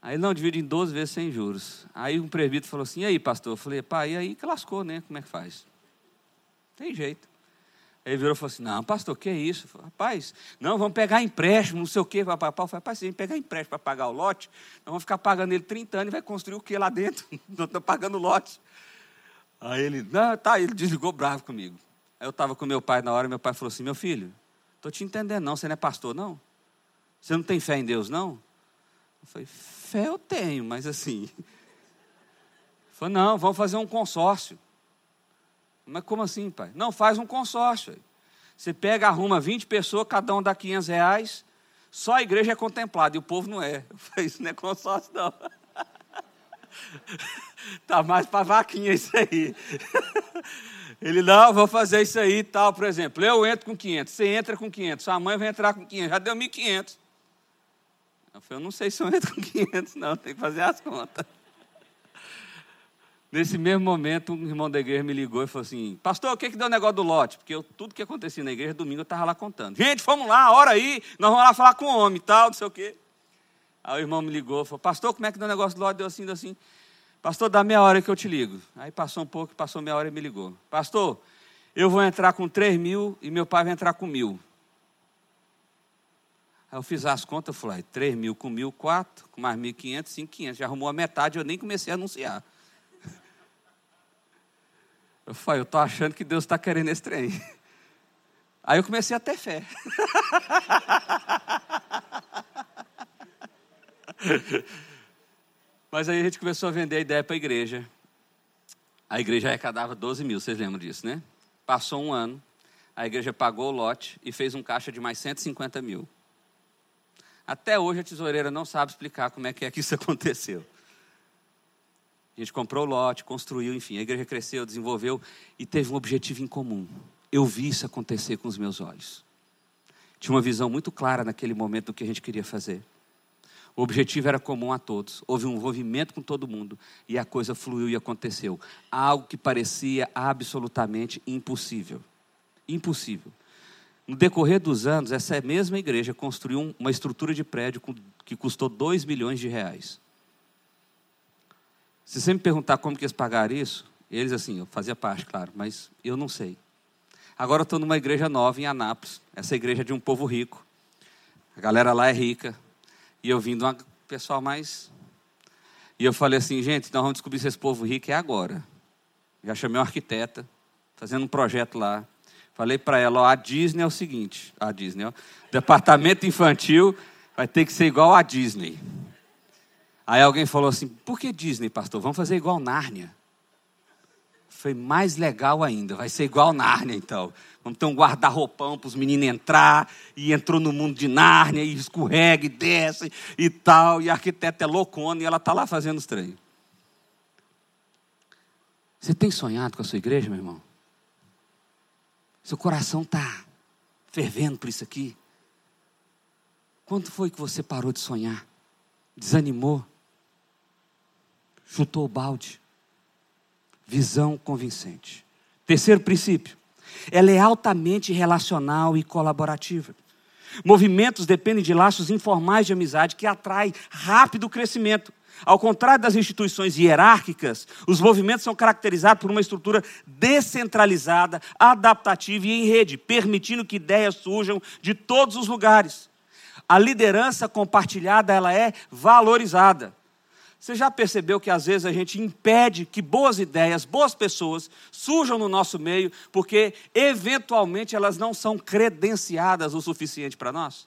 Aí 0.00 0.18
não, 0.18 0.34
divide 0.34 0.58
em 0.58 0.64
12 0.64 0.92
vezes 0.92 1.10
sem 1.10 1.30
juros. 1.30 1.86
Aí 1.94 2.18
um 2.18 2.26
presbítero 2.26 2.70
falou 2.70 2.82
assim: 2.82 3.00
e 3.00 3.04
aí, 3.04 3.18
pastor? 3.18 3.52
Eu 3.52 3.56
falei, 3.56 3.82
pá, 3.82 4.06
e 4.06 4.16
aí 4.16 4.34
que 4.34 4.44
lascou, 4.44 4.82
né? 4.82 5.02
Como 5.06 5.18
é 5.18 5.22
que 5.22 5.28
faz? 5.28 5.64
Tem 6.74 6.94
jeito. 6.94 7.31
Ele 8.04 8.16
virou 8.16 8.32
e 8.32 8.36
falou 8.36 8.48
assim: 8.48 8.62
Não, 8.62 8.82
pastor, 8.82 9.16
que 9.16 9.28
é 9.28 9.36
isso? 9.36 9.68
Falei, 9.68 9.86
rapaz, 9.86 10.34
não, 10.58 10.76
vamos 10.76 10.92
pegar 10.92 11.22
empréstimo, 11.22 11.78
não 11.78 11.86
sei 11.86 12.02
o 12.02 12.04
quê. 12.04 12.24
Papai, 12.24 12.52
falei, 12.52 12.72
rapaz, 12.72 12.98
se 12.98 13.04
a 13.04 13.08
gente 13.08 13.16
pegar 13.16 13.36
empréstimo 13.36 13.70
para 13.70 13.78
pagar 13.78 14.08
o 14.08 14.12
lote, 14.12 14.50
nós 14.78 14.86
vamos 14.86 15.04
ficar 15.04 15.18
pagando 15.18 15.52
ele 15.52 15.62
30 15.62 15.98
anos 15.98 16.08
e 16.08 16.12
vai 16.12 16.22
construir 16.22 16.56
o 16.56 16.60
que 16.60 16.76
lá 16.76 16.88
dentro? 16.88 17.26
Não 17.48 17.64
estou 17.64 17.80
pagando 17.80 18.18
o 18.18 18.20
lote. 18.20 18.60
Aí 19.60 19.82
ele, 19.84 20.02
não, 20.02 20.36
tá, 20.36 20.58
ele 20.58 20.74
desligou 20.74 21.12
bravo 21.12 21.44
comigo. 21.44 21.78
Aí 22.18 22.26
eu 22.26 22.30
estava 22.30 22.52
com 22.56 22.66
meu 22.66 22.82
pai 22.82 23.00
na 23.00 23.12
hora, 23.12 23.26
e 23.26 23.30
meu 23.30 23.38
pai 23.38 23.54
falou 23.54 23.68
assim: 23.68 23.84
Meu 23.84 23.94
filho, 23.94 24.34
estou 24.74 24.90
te 24.90 25.04
entendendo, 25.04 25.44
não, 25.44 25.54
você 25.54 25.68
não 25.68 25.74
é 25.74 25.76
pastor, 25.76 26.12
não? 26.12 26.40
Você 27.20 27.36
não 27.36 27.44
tem 27.44 27.60
fé 27.60 27.78
em 27.78 27.84
Deus, 27.84 28.08
não? 28.08 28.42
Eu 29.22 29.28
falei: 29.28 29.46
Fé 29.46 30.08
eu 30.08 30.18
tenho, 30.18 30.64
mas 30.64 30.84
assim. 30.84 31.30
Ele 31.38 32.90
falou: 32.90 33.14
Não, 33.14 33.38
vamos 33.38 33.56
fazer 33.56 33.76
um 33.76 33.86
consórcio. 33.86 34.58
Mas 35.84 36.04
como 36.04 36.22
assim, 36.22 36.50
pai? 36.50 36.70
Não, 36.74 36.92
faz 36.92 37.18
um 37.18 37.26
consórcio. 37.26 37.96
Você 38.56 38.72
pega, 38.72 39.08
arruma 39.08 39.40
20 39.40 39.66
pessoas, 39.66 40.06
cada 40.08 40.34
um 40.34 40.42
dá 40.42 40.54
500 40.54 40.88
reais, 40.88 41.44
só 41.90 42.14
a 42.14 42.22
igreja 42.22 42.52
é 42.52 42.54
contemplada 42.54 43.16
e 43.16 43.18
o 43.18 43.22
povo 43.22 43.48
não 43.48 43.62
é. 43.62 43.84
Eu 43.90 43.98
falei, 43.98 44.26
isso 44.26 44.42
não 44.42 44.50
é 44.50 44.54
consórcio, 44.54 45.12
não. 45.12 45.32
tá 47.86 48.02
mais 48.02 48.26
para 48.26 48.44
vaquinha 48.44 48.92
isso 48.92 49.10
aí. 49.16 49.54
Ele, 51.02 51.20
não, 51.20 51.52
vou 51.52 51.66
fazer 51.66 52.00
isso 52.00 52.18
aí 52.20 52.38
e 52.38 52.44
tal, 52.44 52.72
por 52.72 52.84
exemplo. 52.84 53.24
Eu 53.24 53.44
entro 53.44 53.66
com 53.66 53.76
500, 53.76 54.12
você 54.12 54.26
entra 54.28 54.56
com 54.56 54.70
500, 54.70 55.04
sua 55.04 55.18
mãe 55.18 55.36
vai 55.36 55.48
entrar 55.48 55.74
com 55.74 55.84
500, 55.84 56.10
já 56.10 56.18
deu 56.18 56.36
1.500. 56.36 56.96
Eu 58.34 58.40
falei, 58.40 58.60
eu 58.60 58.64
não 58.64 58.70
sei 58.70 58.90
se 58.90 59.02
eu 59.02 59.08
entro 59.08 59.34
com 59.34 59.40
500, 59.40 59.94
não, 59.96 60.16
tem 60.16 60.34
que 60.34 60.40
fazer 60.40 60.62
as 60.62 60.80
contas. 60.80 61.26
Nesse 63.32 63.56
mesmo 63.56 63.82
momento, 63.82 64.34
um 64.34 64.46
irmão 64.46 64.70
da 64.70 64.78
igreja 64.78 65.02
me 65.02 65.14
ligou 65.14 65.42
e 65.42 65.46
falou 65.46 65.62
assim: 65.62 65.98
Pastor, 66.02 66.32
o 66.32 66.36
que, 66.36 66.50
que 66.50 66.56
deu 66.56 66.66
o 66.66 66.70
negócio 66.70 66.96
do 66.96 67.02
lote? 67.02 67.38
Porque 67.38 67.54
eu, 67.54 67.62
tudo 67.62 67.94
que 67.94 68.02
acontecia 68.02 68.44
na 68.44 68.52
igreja, 68.52 68.74
domingo 68.74 69.00
eu 69.00 69.04
estava 69.04 69.24
lá 69.24 69.34
contando. 69.34 69.78
Gente, 69.78 70.04
vamos 70.04 70.28
lá, 70.28 70.52
hora 70.52 70.72
aí, 70.72 71.02
nós 71.18 71.30
vamos 71.30 71.42
lá 71.42 71.54
falar 71.54 71.74
com 71.74 71.86
o 71.86 71.98
homem 71.98 72.18
e 72.18 72.20
tal, 72.20 72.48
não 72.48 72.52
sei 72.52 72.66
o 72.66 72.70
quê. 72.70 72.94
Aí 73.82 73.96
o 73.96 74.04
irmão 74.04 74.20
me 74.20 74.30
ligou 74.30 74.66
falou: 74.66 74.78
Pastor, 74.78 75.14
como 75.14 75.24
é 75.24 75.32
que 75.32 75.38
deu 75.38 75.46
o 75.46 75.48
negócio 75.48 75.78
do 75.78 75.80
lote? 75.80 75.96
Deu 75.96 76.06
assim, 76.06 76.26
deu 76.26 76.34
assim. 76.34 76.54
Pastor, 77.22 77.48
dá 77.48 77.64
meia 77.64 77.80
hora 77.80 78.02
que 78.02 78.10
eu 78.10 78.14
te 78.14 78.28
ligo. 78.28 78.60
Aí 78.76 78.90
passou 78.90 79.22
um 79.22 79.26
pouco, 79.26 79.54
passou 79.54 79.80
meia 79.80 79.96
hora 79.96 80.08
e 80.08 80.10
me 80.10 80.20
ligou. 80.20 80.52
Pastor, 80.68 81.18
eu 81.74 81.88
vou 81.88 82.02
entrar 82.02 82.34
com 82.34 82.46
3 82.46 82.78
mil 82.78 83.16
e 83.22 83.30
meu 83.30 83.46
pai 83.46 83.64
vai 83.64 83.72
entrar 83.72 83.94
com 83.94 84.06
mil. 84.06 84.38
Aí 86.70 86.78
eu 86.78 86.82
fiz 86.82 87.06
as 87.06 87.24
contas, 87.24 87.56
falei, 87.56 87.82
3 87.82 88.14
mil 88.14 88.34
com 88.34 88.50
mil, 88.50 88.70
4, 88.70 89.26
com 89.30 89.40
mais 89.40 89.58
1.500, 89.58 90.02
5.500. 90.04 90.54
Já 90.54 90.66
arrumou 90.66 90.86
a 90.86 90.92
metade, 90.92 91.38
eu 91.38 91.44
nem 91.44 91.56
comecei 91.56 91.92
a 91.92 91.94
anunciar. 91.94 92.44
Eu 95.26 95.34
falei, 95.34 95.60
eu 95.60 95.64
estou 95.64 95.80
achando 95.80 96.14
que 96.14 96.24
Deus 96.24 96.44
está 96.44 96.58
querendo 96.58 96.88
esse 96.88 97.02
trem. 97.02 97.30
Aí 98.64 98.78
eu 98.78 98.84
comecei 98.84 99.16
a 99.16 99.20
ter 99.20 99.36
fé. 99.36 99.64
Mas 105.90 106.08
aí 106.08 106.20
a 106.20 106.24
gente 106.24 106.38
começou 106.38 106.68
a 106.68 106.72
vender 106.72 106.96
a 106.96 107.00
ideia 107.00 107.24
para 107.24 107.34
a 107.34 107.36
igreja. 107.36 107.86
A 109.10 109.20
igreja 109.20 109.48
arrecadava 109.48 109.94
12 109.94 110.24
mil, 110.24 110.40
vocês 110.40 110.56
lembram 110.56 110.78
disso, 110.78 111.04
né? 111.04 111.22
Passou 111.66 112.02
um 112.02 112.12
ano, 112.12 112.42
a 112.96 113.06
igreja 113.06 113.30
pagou 113.30 113.68
o 113.68 113.76
lote 113.76 114.18
e 114.24 114.32
fez 114.32 114.54
um 114.54 114.62
caixa 114.62 114.90
de 114.90 115.00
mais 115.00 115.18
150 115.18 115.82
mil. 115.82 116.08
Até 117.46 117.78
hoje 117.78 118.00
a 118.00 118.04
tesoureira 118.04 118.50
não 118.50 118.64
sabe 118.64 118.92
explicar 118.92 119.30
como 119.30 119.46
é 119.46 119.52
que 119.52 119.66
é 119.66 119.70
que 119.70 119.80
isso 119.80 119.94
aconteceu. 119.96 120.64
A 122.36 122.40
gente 122.40 122.52
comprou 122.52 122.86
o 122.86 122.88
lote, 122.88 123.24
construiu, 123.24 123.74
enfim, 123.74 123.98
a 123.98 124.02
igreja 124.02 124.24
cresceu, 124.24 124.64
desenvolveu 124.64 125.20
e 125.58 125.66
teve 125.66 125.92
um 125.92 125.96
objetivo 125.96 126.42
em 126.42 126.46
comum. 126.46 126.86
Eu 127.30 127.44
vi 127.44 127.68
isso 127.68 127.84
acontecer 127.84 128.38
com 128.38 128.48
os 128.48 128.56
meus 128.56 128.80
olhos. 128.80 129.24
Tinha 130.18 130.34
uma 130.34 130.40
visão 130.40 130.70
muito 130.70 130.90
clara 130.90 131.24
naquele 131.24 131.52
momento 131.52 131.86
do 131.86 131.94
que 131.94 132.04
a 132.04 132.06
gente 132.06 132.22
queria 132.22 132.44
fazer. 132.44 132.82
O 133.74 133.82
objetivo 133.82 134.28
era 134.28 134.38
comum 134.38 134.72
a 134.72 134.78
todos. 134.78 135.24
Houve 135.26 135.46
um 135.46 135.56
envolvimento 135.56 136.12
com 136.12 136.22
todo 136.22 136.46
mundo 136.46 136.78
e 137.08 137.18
a 137.18 137.24
coisa 137.24 137.54
fluiu 137.54 137.88
e 137.88 137.96
aconteceu. 137.96 138.60
Algo 138.90 139.26
que 139.26 139.36
parecia 139.36 140.08
absolutamente 140.14 141.22
impossível. 141.26 142.00
Impossível. 142.68 143.32
No 144.06 144.14
decorrer 144.14 144.60
dos 144.60 144.86
anos, 144.86 145.12
essa 145.12 145.40
mesma 145.40 145.78
igreja 145.78 146.12
construiu 146.12 146.74
uma 146.78 146.90
estrutura 146.90 147.32
de 147.32 147.42
prédio 147.42 147.80
que 148.24 148.36
custou 148.36 148.68
2 148.68 149.04
milhões 149.04 149.40
de 149.40 149.48
reais. 149.48 150.01
Se 152.12 152.20
você 152.20 152.34
me 152.34 152.38
perguntar 152.38 152.76
como 152.76 152.94
que 152.94 153.04
eles 153.06 153.12
pagaram 153.12 153.54
isso, 153.54 153.90
eles 154.10 154.32
assim, 154.32 154.58
eu 154.58 154.66
fazia 154.66 154.94
parte, 154.94 155.24
claro, 155.24 155.50
mas 155.54 155.90
eu 156.04 156.14
não 156.14 156.28
sei. 156.28 156.58
Agora 157.38 157.62
eu 157.62 157.64
estou 157.64 157.78
numa 157.78 157.96
igreja 157.96 158.28
nova 158.28 158.60
em 158.60 158.66
Anápolis, 158.66 159.18
essa 159.34 159.56
igreja 159.56 159.80
é 159.80 159.84
de 159.84 159.94
um 159.94 159.98
povo 159.98 160.26
rico. 160.26 160.62
A 161.56 161.60
galera 161.62 161.94
lá 161.94 162.10
é 162.10 162.12
rica. 162.12 162.54
E 163.22 163.30
eu 163.30 163.40
vim 163.40 163.56
de 163.56 163.64
um 163.64 163.74
pessoal 164.06 164.42
mais. 164.42 164.90
E 165.98 166.04
eu 166.04 166.12
falei 166.12 166.38
assim, 166.38 166.62
gente, 166.62 166.92
nós 166.92 167.00
vamos 167.00 167.14
descobrir 167.14 167.38
se 167.38 167.48
esse 167.48 167.58
povo 167.58 167.82
rico 167.82 168.10
é 168.10 168.14
agora. 168.14 168.62
Já 169.42 169.54
chamei 169.54 169.78
uma 169.78 169.86
arquiteta, 169.86 170.46
fazendo 170.96 171.24
um 171.24 171.28
projeto 171.28 171.78
lá. 171.78 172.06
Falei 172.52 172.76
para 172.76 172.98
ela, 172.98 173.22
ó, 173.22 173.24
a 173.24 173.34
Disney 173.34 173.82
é 173.82 173.86
o 173.86 173.90
seguinte, 173.90 174.52
a 174.60 174.70
Disney, 174.70 175.06
ó, 175.06 175.12
departamento 175.50 176.26
infantil 176.26 176.94
vai 177.34 177.48
ter 177.48 177.64
que 177.64 177.72
ser 177.72 177.86
igual 177.86 178.14
a 178.14 178.20
Disney. 178.20 178.78
Aí 180.06 180.20
alguém 180.22 180.46
falou 180.46 180.68
assim, 180.68 180.88
por 180.88 181.18
que 181.18 181.32
Disney, 181.32 181.70
pastor? 181.70 182.00
Vamos 182.00 182.16
fazer 182.16 182.36
igual 182.36 182.58
Nárnia. 182.58 183.14
Foi 184.48 184.74
mais 184.74 185.16
legal 185.16 185.64
ainda, 185.64 185.96
vai 185.96 186.08
ser 186.08 186.24
igual 186.24 186.52
Nárnia 186.52 186.94
então. 186.94 187.32
Vamos 187.64 187.78
ter 187.78 187.86
um 187.86 187.94
guarda-roupão 187.94 188.78
para 188.78 188.88
os 188.88 188.94
meninos 188.94 189.26
entrar, 189.26 189.90
e 190.16 190.32
entrou 190.32 190.60
no 190.60 190.72
mundo 190.72 190.96
de 190.96 191.08
Nárnia, 191.08 191.64
e 191.64 191.72
escorrega 191.72 192.46
e 192.46 192.48
desce 192.48 193.10
e 193.38 193.48
tal, 193.48 194.02
e 194.02 194.10
a 194.10 194.12
arquiteta 194.12 194.64
é 194.64 194.66
loucona, 194.66 195.22
e 195.22 195.24
ela 195.24 195.36
está 195.36 195.52
lá 195.52 195.66
fazendo 195.66 195.98
os 195.98 196.06
treinos. 196.06 196.36
Você 199.00 199.14
tem 199.14 199.30
sonhado 199.30 199.76
com 199.76 199.82
a 199.82 199.84
sua 199.84 199.98
igreja, 199.98 200.28
meu 200.28 200.38
irmão? 200.38 200.62
Seu 202.44 202.56
coração 202.56 203.02
está 203.02 203.44
fervendo 204.12 204.58
por 204.58 204.68
isso 204.68 204.84
aqui? 204.84 205.16
Quando 206.84 207.10
foi 207.10 207.30
que 207.30 207.40
você 207.40 207.62
parou 207.62 207.92
de 207.92 207.98
sonhar? 207.98 208.46
Desanimou? 209.16 209.84
Chutou 211.74 212.04
o 212.04 212.08
balde? 212.08 212.60
Visão 213.86 214.36
convincente. 214.36 215.24
Terceiro 215.66 216.02
princípio. 216.02 216.54
Ela 217.10 217.30
é 217.30 217.38
altamente 217.38 218.12
relacional 218.12 218.94
e 218.94 219.02
colaborativa. 219.02 219.94
Movimentos 220.66 221.24
dependem 221.24 221.64
de 221.64 221.72
laços 221.72 222.10
informais 222.10 222.66
de 222.66 222.74
amizade 222.74 223.16
que 223.16 223.26
atraem 223.26 223.72
rápido 223.88 224.50
crescimento. 224.50 225.10
Ao 225.46 225.58
contrário 225.58 226.02
das 226.02 226.14
instituições 226.14 226.76
hierárquicas, 226.76 227.66
os 227.88 228.02
movimentos 228.02 228.44
são 228.44 228.54
caracterizados 228.54 229.22
por 229.22 229.30
uma 229.30 229.40
estrutura 229.40 229.82
descentralizada, 230.06 231.40
adaptativa 231.58 232.48
e 232.48 232.50
em 232.50 232.66
rede, 232.66 232.98
permitindo 232.98 233.64
que 233.64 233.76
ideias 233.76 234.16
surjam 234.16 234.60
de 234.82 234.92
todos 234.92 235.36
os 235.36 235.48
lugares. 235.48 236.10
A 236.68 236.78
liderança 236.78 237.48
compartilhada, 237.48 238.30
ela 238.30 238.52
é 238.52 238.74
valorizada. 238.90 240.01
Você 240.62 240.76
já 240.76 240.92
percebeu 240.92 241.40
que 241.40 241.50
às 241.50 241.66
vezes 241.66 241.84
a 241.84 241.92
gente 241.92 242.20
impede 242.20 242.86
que 242.86 243.02
boas 243.02 243.40
ideias, 243.40 243.84
boas 243.84 244.14
pessoas 244.14 244.70
surjam 244.92 245.36
no 245.36 245.48
nosso 245.48 245.76
meio, 245.76 246.12
porque 246.30 246.72
eventualmente 246.94 247.96
elas 247.96 248.16
não 248.16 248.32
são 248.32 248.56
credenciadas 248.56 249.74
o 249.74 249.82
suficiente 249.82 250.36
para 250.36 250.52
nós? 250.52 250.86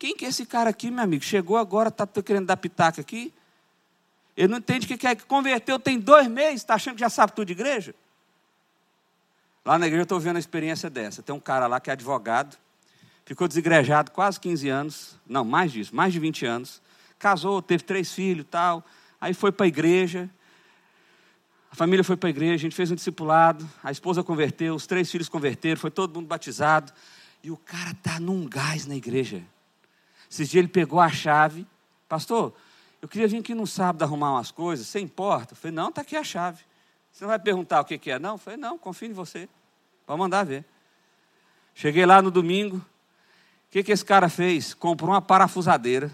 Quem 0.00 0.16
que 0.16 0.24
é 0.24 0.28
esse 0.30 0.44
cara 0.44 0.68
aqui, 0.68 0.90
meu 0.90 1.04
amigo? 1.04 1.22
Chegou 1.22 1.56
agora, 1.56 1.90
está 1.90 2.08
querendo 2.08 2.46
dar 2.46 2.56
pitaca 2.56 3.00
aqui? 3.00 3.32
Ele 4.36 4.48
não 4.48 4.58
entende 4.58 4.84
que 4.88 4.98
quer 4.98 5.14
que 5.14 5.24
converteu, 5.26 5.78
tem 5.78 5.96
dois 5.96 6.26
meses, 6.26 6.62
está 6.62 6.74
achando 6.74 6.94
que 6.94 7.00
já 7.00 7.08
sabe 7.08 7.34
tudo 7.34 7.46
de 7.46 7.52
igreja? 7.52 7.94
Lá 9.64 9.78
na 9.78 9.86
igreja 9.86 10.00
eu 10.00 10.06
estou 10.06 10.18
vendo 10.18 10.38
a 10.38 10.40
experiência 10.40 10.90
dessa. 10.90 11.22
Tem 11.22 11.32
um 11.32 11.38
cara 11.38 11.68
lá 11.68 11.78
que 11.78 11.88
é 11.88 11.92
advogado, 11.92 12.56
ficou 13.24 13.46
desigrejado 13.46 14.10
quase 14.10 14.40
15 14.40 14.68
anos, 14.68 15.16
não, 15.24 15.44
mais 15.44 15.70
disso, 15.70 15.94
mais 15.94 16.12
de 16.12 16.18
20 16.18 16.44
anos 16.44 16.84
casou, 17.18 17.62
teve 17.62 17.84
três 17.84 18.12
filhos 18.12 18.46
tal. 18.50 18.84
Aí 19.20 19.34
foi 19.34 19.50
para 19.50 19.66
a 19.66 19.68
igreja. 19.68 20.30
A 21.70 21.74
família 21.74 22.04
foi 22.04 22.16
para 22.16 22.28
a 22.28 22.30
igreja, 22.30 22.54
a 22.54 22.58
gente 22.58 22.74
fez 22.74 22.90
um 22.90 22.94
discipulado, 22.94 23.68
a 23.82 23.90
esposa 23.90 24.22
converteu, 24.22 24.74
os 24.74 24.86
três 24.86 25.10
filhos 25.10 25.28
converteram, 25.28 25.78
foi 25.78 25.90
todo 25.90 26.14
mundo 26.14 26.26
batizado. 26.26 26.92
E 27.42 27.50
o 27.50 27.56
cara 27.56 27.90
está 27.90 28.18
num 28.18 28.46
gás 28.46 28.86
na 28.86 28.96
igreja. 28.96 29.42
Esses 30.30 30.48
dias 30.48 30.62
ele 30.62 30.72
pegou 30.72 31.00
a 31.00 31.08
chave, 31.08 31.66
pastor, 32.08 32.54
eu 33.00 33.08
queria 33.08 33.28
vir 33.28 33.38
aqui 33.38 33.54
no 33.54 33.66
sábado 33.66 34.02
arrumar 34.02 34.32
umas 34.32 34.50
coisas, 34.50 34.86
você 34.86 35.00
importa? 35.00 35.52
Eu 35.52 35.56
falei, 35.56 35.74
não, 35.74 35.90
está 35.90 36.00
aqui 36.00 36.16
a 36.16 36.24
chave. 36.24 36.64
Você 37.12 37.24
não 37.24 37.28
vai 37.28 37.38
perguntar 37.38 37.80
o 37.80 37.84
que, 37.84 37.98
que 37.98 38.10
é, 38.10 38.18
não? 38.18 38.32
Eu 38.32 38.38
falei, 38.38 38.58
não, 38.58 38.78
confio 38.78 39.08
em 39.08 39.12
você. 39.12 39.48
Pode 40.06 40.18
mandar 40.18 40.44
ver. 40.44 40.64
Cheguei 41.74 42.06
lá 42.06 42.22
no 42.22 42.30
domingo, 42.30 42.78
o 42.78 42.82
que, 43.70 43.82
que 43.82 43.92
esse 43.92 44.04
cara 44.04 44.28
fez? 44.28 44.72
Comprou 44.72 45.10
uma 45.10 45.20
parafusadeira 45.20 46.10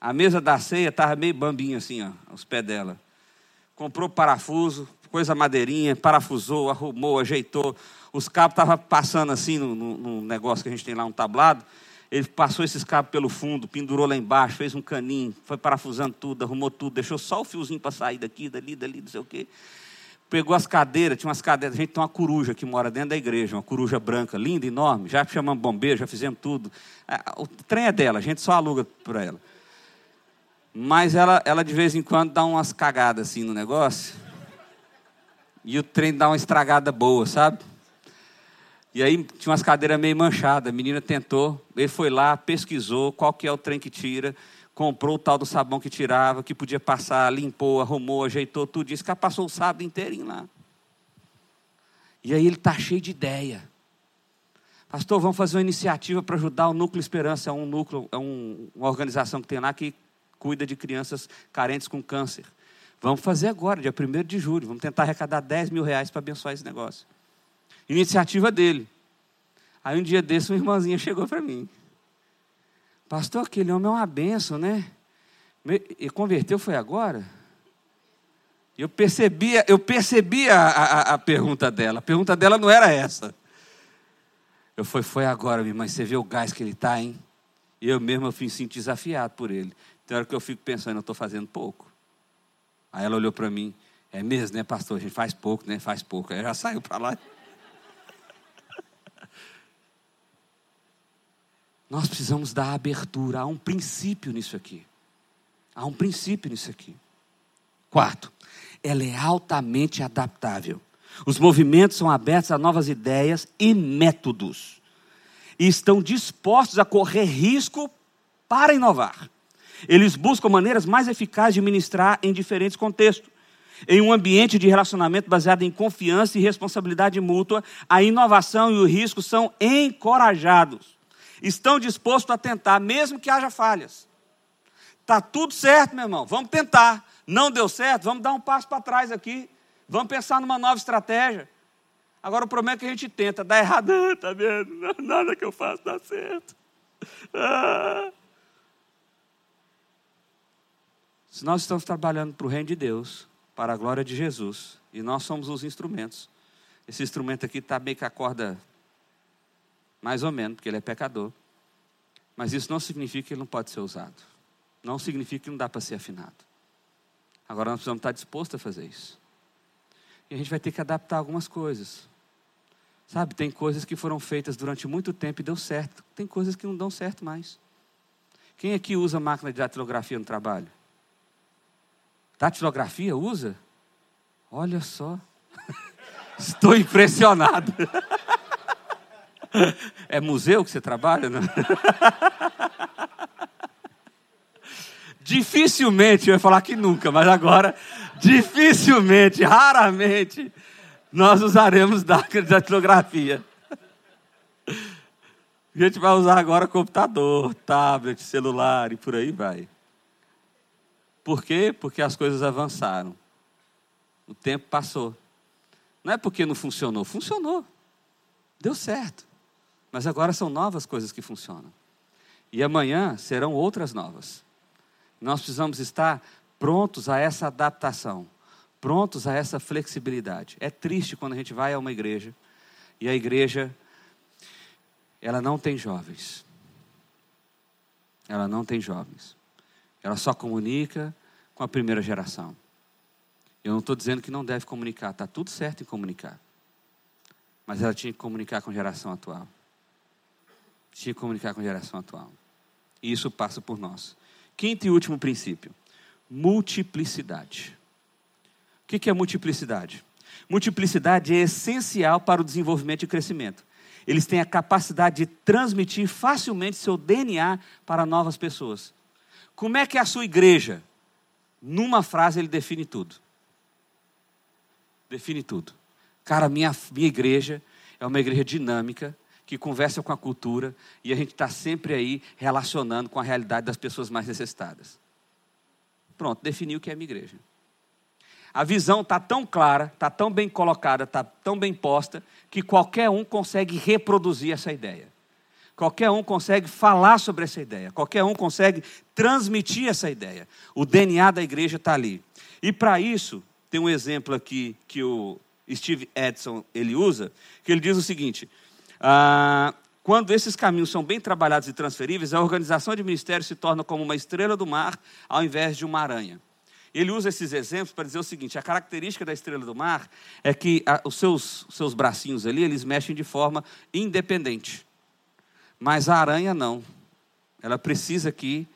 a 0.00 0.12
mesa 0.12 0.40
da 0.40 0.58
ceia 0.58 0.88
estava 0.88 1.16
meio 1.16 1.34
bambinha 1.34 1.78
assim, 1.78 2.02
ó, 2.02 2.10
aos 2.30 2.44
pés 2.44 2.64
dela. 2.64 2.98
Comprou 3.74 4.08
parafuso, 4.08 4.88
coisa 5.10 5.34
madeirinha, 5.34 5.96
parafusou, 5.96 6.70
arrumou, 6.70 7.18
ajeitou. 7.18 7.76
Os 8.12 8.28
cabos 8.28 8.52
estavam 8.52 8.78
passando 8.78 9.32
assim 9.32 9.58
no, 9.58 9.74
no, 9.74 9.98
no, 9.98 10.20
negócio 10.22 10.62
que 10.62 10.68
a 10.68 10.72
gente 10.72 10.84
tem 10.84 10.94
lá, 10.94 11.04
um 11.04 11.12
tablado. 11.12 11.64
Ele 12.10 12.26
passou 12.26 12.64
esses 12.64 12.84
cabos 12.84 13.10
pelo 13.10 13.28
fundo, 13.28 13.68
pendurou 13.68 14.06
lá 14.06 14.16
embaixo, 14.16 14.56
fez 14.56 14.74
um 14.74 14.80
caninho, 14.80 15.34
foi 15.44 15.58
parafusando 15.58 16.14
tudo, 16.18 16.42
arrumou 16.44 16.70
tudo, 16.70 16.94
deixou 16.94 17.18
só 17.18 17.42
o 17.42 17.44
fiozinho 17.44 17.78
para 17.78 17.90
sair 17.90 18.18
daqui, 18.18 18.48
dali, 18.48 18.74
dali, 18.74 19.02
não 19.02 19.08
sei 19.08 19.20
o 19.20 19.24
quê. 19.24 19.46
Pegou 20.30 20.54
as 20.54 20.66
cadeiras, 20.66 21.18
tinha 21.18 21.28
umas 21.28 21.42
cadeiras, 21.42 21.76
a 21.76 21.80
gente 21.80 21.90
tem 21.90 22.02
uma 22.02 22.08
coruja 22.08 22.54
que 22.54 22.64
mora 22.64 22.90
dentro 22.90 23.10
da 23.10 23.16
igreja, 23.16 23.56
uma 23.56 23.62
coruja 23.62 23.98
branca, 23.98 24.36
linda, 24.36 24.66
enorme. 24.66 25.08
Já 25.08 25.24
chamamos 25.24 25.60
bombeiro, 25.60 25.98
já 25.98 26.06
fizemos 26.06 26.38
tudo. 26.40 26.70
O 27.36 27.46
trem 27.46 27.86
é 27.86 27.92
dela, 27.92 28.18
a 28.18 28.22
gente 28.22 28.40
só 28.40 28.52
aluga 28.52 28.84
para 28.84 29.24
ela. 29.24 29.40
Mas 30.80 31.16
ela, 31.16 31.42
ela 31.44 31.64
de 31.64 31.74
vez 31.74 31.96
em 31.96 32.02
quando 32.04 32.32
dá 32.32 32.44
umas 32.44 32.72
cagadas 32.72 33.30
assim 33.30 33.42
no 33.42 33.52
negócio. 33.52 34.14
E 35.64 35.76
o 35.76 35.82
trem 35.82 36.14
dá 36.14 36.28
uma 36.28 36.36
estragada 36.36 36.92
boa, 36.92 37.26
sabe? 37.26 37.64
E 38.94 39.02
aí 39.02 39.24
tinha 39.24 39.50
umas 39.50 39.60
cadeiras 39.60 39.98
meio 39.98 40.16
manchadas. 40.16 40.72
A 40.72 40.72
menina 40.72 41.00
tentou, 41.00 41.60
ele 41.76 41.88
foi 41.88 42.08
lá, 42.08 42.36
pesquisou 42.36 43.10
qual 43.10 43.32
que 43.32 43.48
é 43.48 43.50
o 43.50 43.58
trem 43.58 43.80
que 43.80 43.90
tira, 43.90 44.36
comprou 44.72 45.16
o 45.16 45.18
tal 45.18 45.36
do 45.36 45.44
sabão 45.44 45.80
que 45.80 45.90
tirava, 45.90 46.44
que 46.44 46.54
podia 46.54 46.78
passar, 46.78 47.28
limpou, 47.32 47.80
arrumou, 47.80 48.22
ajeitou 48.22 48.64
tudo 48.64 48.92
isso. 48.92 49.04
que 49.04 49.12
passou 49.16 49.46
o 49.46 49.48
sábado 49.48 49.82
inteirinho 49.82 50.26
lá. 50.28 50.48
E 52.22 52.32
aí 52.32 52.46
ele 52.46 52.54
está 52.54 52.74
cheio 52.74 53.00
de 53.00 53.10
ideia. 53.10 53.68
Pastor, 54.88 55.18
vamos 55.18 55.36
fazer 55.36 55.56
uma 55.56 55.62
iniciativa 55.62 56.22
para 56.22 56.36
ajudar 56.36 56.68
o 56.68 56.72
Núcleo 56.72 57.00
Esperança. 57.00 57.50
É 57.50 57.52
um 57.52 57.66
núcleo, 57.66 58.08
é 58.12 58.16
um, 58.16 58.68
uma 58.76 58.86
organização 58.86 59.42
que 59.42 59.48
tem 59.48 59.58
lá 59.58 59.72
que 59.74 59.92
cuida 60.38 60.66
de 60.66 60.76
crianças 60.76 61.28
carentes 61.52 61.88
com 61.88 62.02
câncer. 62.02 62.44
Vamos 63.00 63.20
fazer 63.20 63.48
agora, 63.48 63.80
dia 63.80 63.94
1 63.96 64.24
de 64.24 64.38
julho. 64.38 64.66
Vamos 64.66 64.82
tentar 64.82 65.04
arrecadar 65.04 65.40
10 65.40 65.70
mil 65.70 65.82
reais 65.82 66.10
para 66.10 66.18
abençoar 66.18 66.54
esse 66.54 66.64
negócio. 66.64 67.06
Iniciativa 67.88 68.50
dele. 68.50 68.88
Aí 69.82 69.98
um 69.98 70.02
dia 70.02 70.20
desse, 70.20 70.50
uma 70.50 70.58
irmãzinha 70.58 70.98
chegou 70.98 71.26
para 71.26 71.40
mim. 71.40 71.68
Pastor, 73.08 73.46
aquele 73.46 73.72
homem 73.72 73.86
é 73.86 73.90
uma 73.90 74.06
benção, 74.06 74.58
né? 74.58 74.84
E 75.98 76.10
converteu 76.10 76.58
foi 76.58 76.74
agora? 76.74 77.24
Eu 78.76 78.88
percebi, 78.88 79.52
eu 79.66 79.78
percebi 79.78 80.48
a, 80.48 80.68
a, 80.68 81.00
a, 81.14 81.18
pergunta 81.18 81.70
dela. 81.70 81.98
A 81.98 82.02
pergunta 82.02 82.36
dela 82.36 82.58
não 82.58 82.70
era 82.70 82.92
essa. 82.92 83.34
Eu 84.76 84.84
fui, 84.84 85.02
foi 85.02 85.26
agora, 85.26 85.62
minha 85.62 85.70
irmã. 85.70 85.88
Você 85.88 86.04
vê 86.04 86.16
o 86.16 86.22
gás 86.22 86.52
que 86.52 86.62
ele 86.62 86.70
está, 86.70 87.00
hein? 87.00 87.18
E 87.80 87.88
eu 87.88 87.98
mesmo 87.98 88.26
eu 88.26 88.32
fui 88.32 88.48
sinto 88.48 88.74
desafiado 88.74 89.34
por 89.34 89.50
ele. 89.50 89.72
Tem 90.08 90.16
hora 90.16 90.24
que 90.24 90.34
eu 90.34 90.40
fico 90.40 90.62
pensando, 90.64 90.96
eu 90.96 91.00
estou 91.00 91.14
fazendo 91.14 91.46
pouco. 91.46 91.86
Aí 92.90 93.04
ela 93.04 93.16
olhou 93.16 93.30
para 93.30 93.50
mim, 93.50 93.74
é 94.10 94.22
mesmo, 94.22 94.56
né, 94.56 94.64
pastor? 94.64 94.96
A 94.96 95.00
gente 95.00 95.12
faz 95.12 95.34
pouco, 95.34 95.68
né? 95.68 95.78
Faz 95.78 96.02
pouco. 96.02 96.32
Aí 96.32 96.40
já 96.42 96.54
saiu 96.54 96.80
para 96.80 96.96
lá. 96.96 97.18
Nós 101.90 102.08
precisamos 102.08 102.54
dar 102.54 102.72
abertura. 102.72 103.40
Há 103.40 103.44
um 103.44 103.58
princípio 103.58 104.32
nisso 104.32 104.56
aqui. 104.56 104.86
Há 105.74 105.84
um 105.84 105.92
princípio 105.92 106.50
nisso 106.50 106.70
aqui. 106.70 106.96
Quarto, 107.90 108.32
ela 108.82 109.04
é 109.04 109.14
altamente 109.14 110.02
adaptável. 110.02 110.80
Os 111.26 111.38
movimentos 111.38 111.98
são 111.98 112.10
abertos 112.10 112.50
a 112.50 112.56
novas 112.56 112.88
ideias 112.88 113.46
e 113.58 113.74
métodos. 113.74 114.80
E 115.58 115.68
estão 115.68 116.02
dispostos 116.02 116.78
a 116.78 116.84
correr 116.86 117.24
risco 117.24 117.90
para 118.48 118.72
inovar. 118.72 119.28
Eles 119.86 120.16
buscam 120.16 120.48
maneiras 120.48 120.86
mais 120.86 121.06
eficazes 121.08 121.54
de 121.54 121.60
ministrar 121.60 122.18
em 122.22 122.32
diferentes 122.32 122.76
contextos. 122.76 123.30
Em 123.86 124.00
um 124.00 124.12
ambiente 124.12 124.58
de 124.58 124.66
relacionamento 124.66 125.30
baseado 125.30 125.62
em 125.62 125.70
confiança 125.70 126.38
e 126.38 126.40
responsabilidade 126.40 127.20
mútua, 127.20 127.62
a 127.88 128.02
inovação 128.02 128.72
e 128.72 128.78
o 128.78 128.84
risco 128.84 129.22
são 129.22 129.52
encorajados. 129.60 130.98
Estão 131.40 131.78
dispostos 131.78 132.34
a 132.34 132.38
tentar, 132.38 132.80
mesmo 132.80 133.20
que 133.20 133.30
haja 133.30 133.50
falhas. 133.50 134.08
Está 135.00 135.20
tudo 135.20 135.54
certo, 135.54 135.94
meu 135.94 136.06
irmão, 136.06 136.26
vamos 136.26 136.50
tentar. 136.50 137.06
Não 137.26 137.50
deu 137.50 137.68
certo, 137.68 138.04
vamos 138.04 138.22
dar 138.22 138.32
um 138.32 138.40
passo 138.40 138.66
para 138.66 138.80
trás 138.80 139.12
aqui. 139.12 139.48
Vamos 139.88 140.08
pensar 140.08 140.40
numa 140.40 140.58
nova 140.58 140.76
estratégia. 140.76 141.48
Agora 142.22 142.44
o 142.44 142.48
problema 142.48 142.74
é 142.74 142.78
que 142.78 142.84
a 142.84 142.90
gente 142.90 143.08
tenta, 143.08 143.44
dá 143.44 143.58
errado, 143.58 143.92
está 144.10 144.32
vendo? 144.34 144.70
Nada 144.98 145.36
que 145.36 145.44
eu 145.44 145.52
faço 145.52 145.84
dá 145.84 145.98
certo. 146.00 146.56
Ah. 147.32 148.10
Se 151.38 151.44
nós 151.44 151.60
estamos 151.60 151.84
trabalhando 151.84 152.34
para 152.34 152.48
o 152.48 152.50
reino 152.50 152.66
de 152.66 152.74
Deus, 152.74 153.28
para 153.54 153.72
a 153.72 153.76
glória 153.76 154.02
de 154.02 154.16
Jesus, 154.16 154.76
e 154.92 155.02
nós 155.02 155.22
somos 155.22 155.48
os 155.48 155.62
instrumentos, 155.62 156.28
esse 156.88 157.00
instrumento 157.00 157.46
aqui 157.46 157.58
está 157.58 157.78
meio 157.78 157.96
que 157.96 158.04
a 158.04 158.10
corda, 158.10 158.58
mais 160.02 160.24
ou 160.24 160.32
menos, 160.32 160.56
porque 160.56 160.68
ele 160.68 160.78
é 160.78 160.80
pecador. 160.80 161.30
Mas 162.34 162.52
isso 162.52 162.68
não 162.72 162.80
significa 162.80 163.28
que 163.28 163.34
ele 163.34 163.38
não 163.38 163.46
pode 163.46 163.70
ser 163.70 163.78
usado. 163.78 164.16
Não 164.82 164.98
significa 164.98 165.44
que 165.44 165.50
não 165.50 165.56
dá 165.56 165.68
para 165.68 165.80
ser 165.80 165.94
afinado. 165.94 166.34
Agora 167.48 167.70
nós 167.70 167.78
precisamos 167.78 168.00
estar 168.00 168.10
dispostos 168.10 168.56
a 168.56 168.58
fazer 168.58 168.86
isso. 168.86 169.16
E 170.28 170.34
a 170.34 170.38
gente 170.38 170.50
vai 170.50 170.58
ter 170.58 170.72
que 170.72 170.80
adaptar 170.80 171.18
algumas 171.18 171.46
coisas. 171.46 172.08
Sabe, 173.06 173.36
tem 173.36 173.48
coisas 173.48 173.84
que 173.84 173.94
foram 173.94 174.18
feitas 174.18 174.56
durante 174.56 174.88
muito 174.88 175.12
tempo 175.12 175.40
e 175.40 175.44
deu 175.44 175.54
certo. 175.54 176.02
Tem 176.16 176.26
coisas 176.26 176.56
que 176.56 176.66
não 176.66 176.76
dão 176.76 176.90
certo 176.90 177.24
mais. 177.24 177.60
Quem 178.56 178.74
aqui 178.74 178.96
usa 178.96 179.20
máquina 179.20 179.52
de 179.52 179.58
datilografia 179.58 180.18
no 180.18 180.24
trabalho? 180.24 180.77
Datilografia 182.38 183.16
usa? 183.16 183.56
Olha 184.50 184.80
só. 184.80 185.18
Estou 186.38 186.76
impressionado. 186.76 187.72
É 190.10 190.20
museu 190.20 190.62
que 190.62 190.70
você 190.70 190.78
trabalha? 190.78 191.30
Não? 191.30 191.40
Dificilmente, 195.22 196.28
eu 196.28 196.34
ia 196.34 196.38
falar 196.38 196.60
que 196.60 196.76
nunca, 196.76 197.10
mas 197.10 197.26
agora, 197.26 197.74
dificilmente, 198.16 199.42
raramente, 199.42 200.52
nós 201.10 201.40
usaremos 201.42 202.02
datilografia. 202.04 203.42
A 204.66 204.72
gente 205.74 205.98
vai 205.98 206.12
usar 206.12 206.38
agora 206.38 206.66
computador, 206.66 207.54
tablet, 207.54 208.22
celular 208.22 208.92
e 208.92 208.96
por 208.96 209.14
aí 209.14 209.32
vai. 209.32 209.68
Por 211.28 211.44
quê? 211.44 211.74
Porque 211.78 212.00
as 212.00 212.16
coisas 212.16 212.42
avançaram. 212.42 213.14
O 214.26 214.32
tempo 214.32 214.64
passou. 214.70 215.14
Não 216.02 216.14
é 216.14 216.16
porque 216.16 216.46
não 216.46 216.54
funcionou, 216.54 217.04
funcionou. 217.04 217.66
Deu 218.58 218.74
certo. 218.74 219.26
Mas 219.92 220.06
agora 220.06 220.32
são 220.32 220.48
novas 220.48 220.86
coisas 220.86 221.12
que 221.12 221.20
funcionam. 221.20 221.70
E 222.50 222.62
amanhã 222.62 223.18
serão 223.18 223.52
outras 223.52 223.92
novas. 223.92 224.42
Nós 225.20 225.40
precisamos 225.40 225.78
estar 225.80 226.26
prontos 226.58 227.10
a 227.10 227.18
essa 227.18 227.48
adaptação, 227.48 228.26
prontos 228.80 229.26
a 229.26 229.34
essa 229.34 229.60
flexibilidade. 229.60 230.56
É 230.58 230.70
triste 230.70 231.14
quando 231.14 231.34
a 231.34 231.36
gente 231.36 231.52
vai 231.52 231.74
a 231.74 231.78
uma 231.78 231.92
igreja 231.92 232.34
e 232.98 233.06
a 233.06 233.14
igreja 233.14 233.70
ela 235.20 235.42
não 235.42 235.58
tem 235.58 235.76
jovens. 235.76 236.42
Ela 238.26 238.48
não 238.48 238.64
tem 238.64 238.80
jovens. 238.80 239.36
Ela 240.02 240.16
só 240.16 240.32
comunica 240.32 241.14
com 241.58 241.64
a 241.64 241.68
primeira 241.68 242.00
geração. 242.00 242.56
Eu 243.64 243.72
não 243.72 243.80
estou 243.80 243.96
dizendo 243.96 244.22
que 244.22 244.30
não 244.30 244.44
deve 244.44 244.64
comunicar, 244.64 245.10
está 245.10 245.26
tudo 245.26 245.50
certo 245.50 245.80
em 245.80 245.84
comunicar. 245.84 246.38
Mas 247.66 247.82
ela 247.82 247.92
tinha 247.92 248.12
que 248.12 248.18
comunicar 248.18 248.62
com 248.62 248.70
a 248.70 248.72
geração 248.72 249.10
atual. 249.10 249.46
Tinha 250.92 251.12
que 251.12 251.20
comunicar 251.20 251.52
com 251.54 251.60
a 251.60 251.64
geração 251.64 251.98
atual. 251.98 252.30
E 253.02 253.10
isso 253.10 253.28
passa 253.28 253.60
por 253.60 253.76
nós. 253.76 254.16
Quinto 254.56 254.86
e 254.86 254.90
último 254.90 255.18
princípio: 255.18 255.74
multiplicidade. 256.30 257.76
O 258.84 258.86
que 258.86 259.10
é 259.10 259.12
multiplicidade? 259.12 260.04
Multiplicidade 260.48 261.34
é 261.34 261.38
essencial 261.38 262.20
para 262.20 262.40
o 262.40 262.44
desenvolvimento 262.44 263.02
e 263.02 263.08
crescimento. 263.08 263.64
Eles 264.06 264.26
têm 264.26 264.40
a 264.40 264.46
capacidade 264.46 265.16
de 265.16 265.26
transmitir 265.26 266.06
facilmente 266.06 266.76
seu 266.76 266.96
DNA 266.96 267.58
para 267.84 268.06
novas 268.06 268.36
pessoas. 268.36 268.94
Como 269.56 269.76
é 269.76 269.84
que 269.84 269.98
é 269.98 270.00
a 270.00 270.06
sua 270.06 270.24
igreja? 270.24 270.84
Numa 271.60 272.02
frase 272.02 272.38
ele 272.38 272.48
define 272.48 272.84
tudo. 272.84 273.16
Define 275.08 275.42
tudo. 275.42 275.72
Cara, 276.24 276.48
minha, 276.48 276.74
minha 276.92 277.08
igreja 277.08 277.62
é 277.98 278.06
uma 278.06 278.20
igreja 278.20 278.44
dinâmica, 278.44 279.16
que 279.46 279.56
conversa 279.56 280.02
com 280.02 280.12
a 280.12 280.16
cultura 280.16 280.76
e 281.02 281.10
a 281.10 281.16
gente 281.16 281.32
está 281.32 281.48
sempre 281.48 281.94
aí 281.94 282.22
relacionando 282.36 283.08
com 283.08 283.18
a 283.18 283.22
realidade 283.22 283.64
das 283.64 283.78
pessoas 283.78 284.10
mais 284.10 284.26
necessitadas. 284.26 285.00
Pronto, 286.18 286.42
definiu 286.42 286.76
o 286.76 286.80
que 286.80 286.90
é 286.90 286.94
minha 286.94 287.06
igreja. 287.06 287.38
A 288.52 288.62
visão 288.62 289.00
está 289.00 289.18
tão 289.18 289.46
clara, 289.46 289.90
está 289.94 290.10
tão 290.10 290.30
bem 290.30 290.50
colocada, 290.50 291.04
está 291.04 291.24
tão 291.24 291.58
bem 291.58 291.72
posta, 291.72 292.22
que 292.50 292.60
qualquer 292.60 293.08
um 293.08 293.24
consegue 293.24 293.78
reproduzir 293.78 294.52
essa 294.52 294.70
ideia. 294.70 295.08
Qualquer 295.78 296.10
um 296.10 296.24
consegue 296.24 296.66
falar 296.66 297.18
sobre 297.18 297.44
essa 297.44 297.60
ideia. 297.62 297.92
Qualquer 297.92 298.24
um 298.24 298.34
consegue 298.34 298.82
transmitir 299.14 299.86
essa 299.86 300.10
ideia. 300.10 300.48
O 300.74 300.84
DNA 300.84 301.30
da 301.30 301.40
igreja 301.40 301.76
está 301.76 301.94
ali. 301.94 302.20
E 302.60 302.72
para 302.72 303.00
isso, 303.00 303.44
tem 303.70 303.80
um 303.80 303.88
exemplo 303.88 304.34
aqui 304.34 304.74
que 304.88 305.04
o 305.04 305.38
Steve 305.72 306.10
Edson 306.16 306.64
ele 306.74 306.96
usa, 306.96 307.30
que 307.62 307.70
ele 307.70 307.80
diz 307.80 307.96
o 307.96 308.02
seguinte: 308.02 308.50
ah, 308.98 309.72
quando 310.02 310.32
esses 310.32 310.56
caminhos 310.56 310.90
são 310.90 311.04
bem 311.04 311.20
trabalhados 311.20 311.68
e 311.68 311.72
transferíveis, 311.72 312.34
a 312.34 312.40
organização 312.40 312.96
de 312.96 313.04
ministério 313.04 313.44
se 313.44 313.54
torna 313.54 313.84
como 313.84 314.02
uma 314.02 314.16
estrela 314.16 314.56
do 314.56 314.66
mar 314.66 314.98
ao 315.28 315.44
invés 315.44 315.76
de 315.76 315.84
uma 315.84 316.00
aranha. 316.00 316.40
Ele 316.92 317.12
usa 317.12 317.28
esses 317.28 317.52
exemplos 317.52 317.92
para 317.92 318.02
dizer 318.02 318.18
o 318.18 318.24
seguinte: 318.24 318.58
a 318.58 318.62
característica 318.62 319.24
da 319.24 319.32
estrela 319.32 319.64
do 319.64 319.76
mar 319.76 320.10
é 320.42 320.52
que 320.52 320.82
a, 320.84 321.00
os 321.04 321.14
seus, 321.14 321.68
seus 321.70 321.94
bracinhos 321.94 322.48
ali, 322.48 322.64
eles 322.64 322.82
mexem 322.82 323.14
de 323.14 323.22
forma 323.22 323.62
independente. 323.94 324.87
Mas 325.78 326.08
a 326.08 326.16
aranha 326.16 326.52
não. 326.52 326.82
Ela 327.62 327.78
precisa 327.78 328.32
que. 328.32 328.66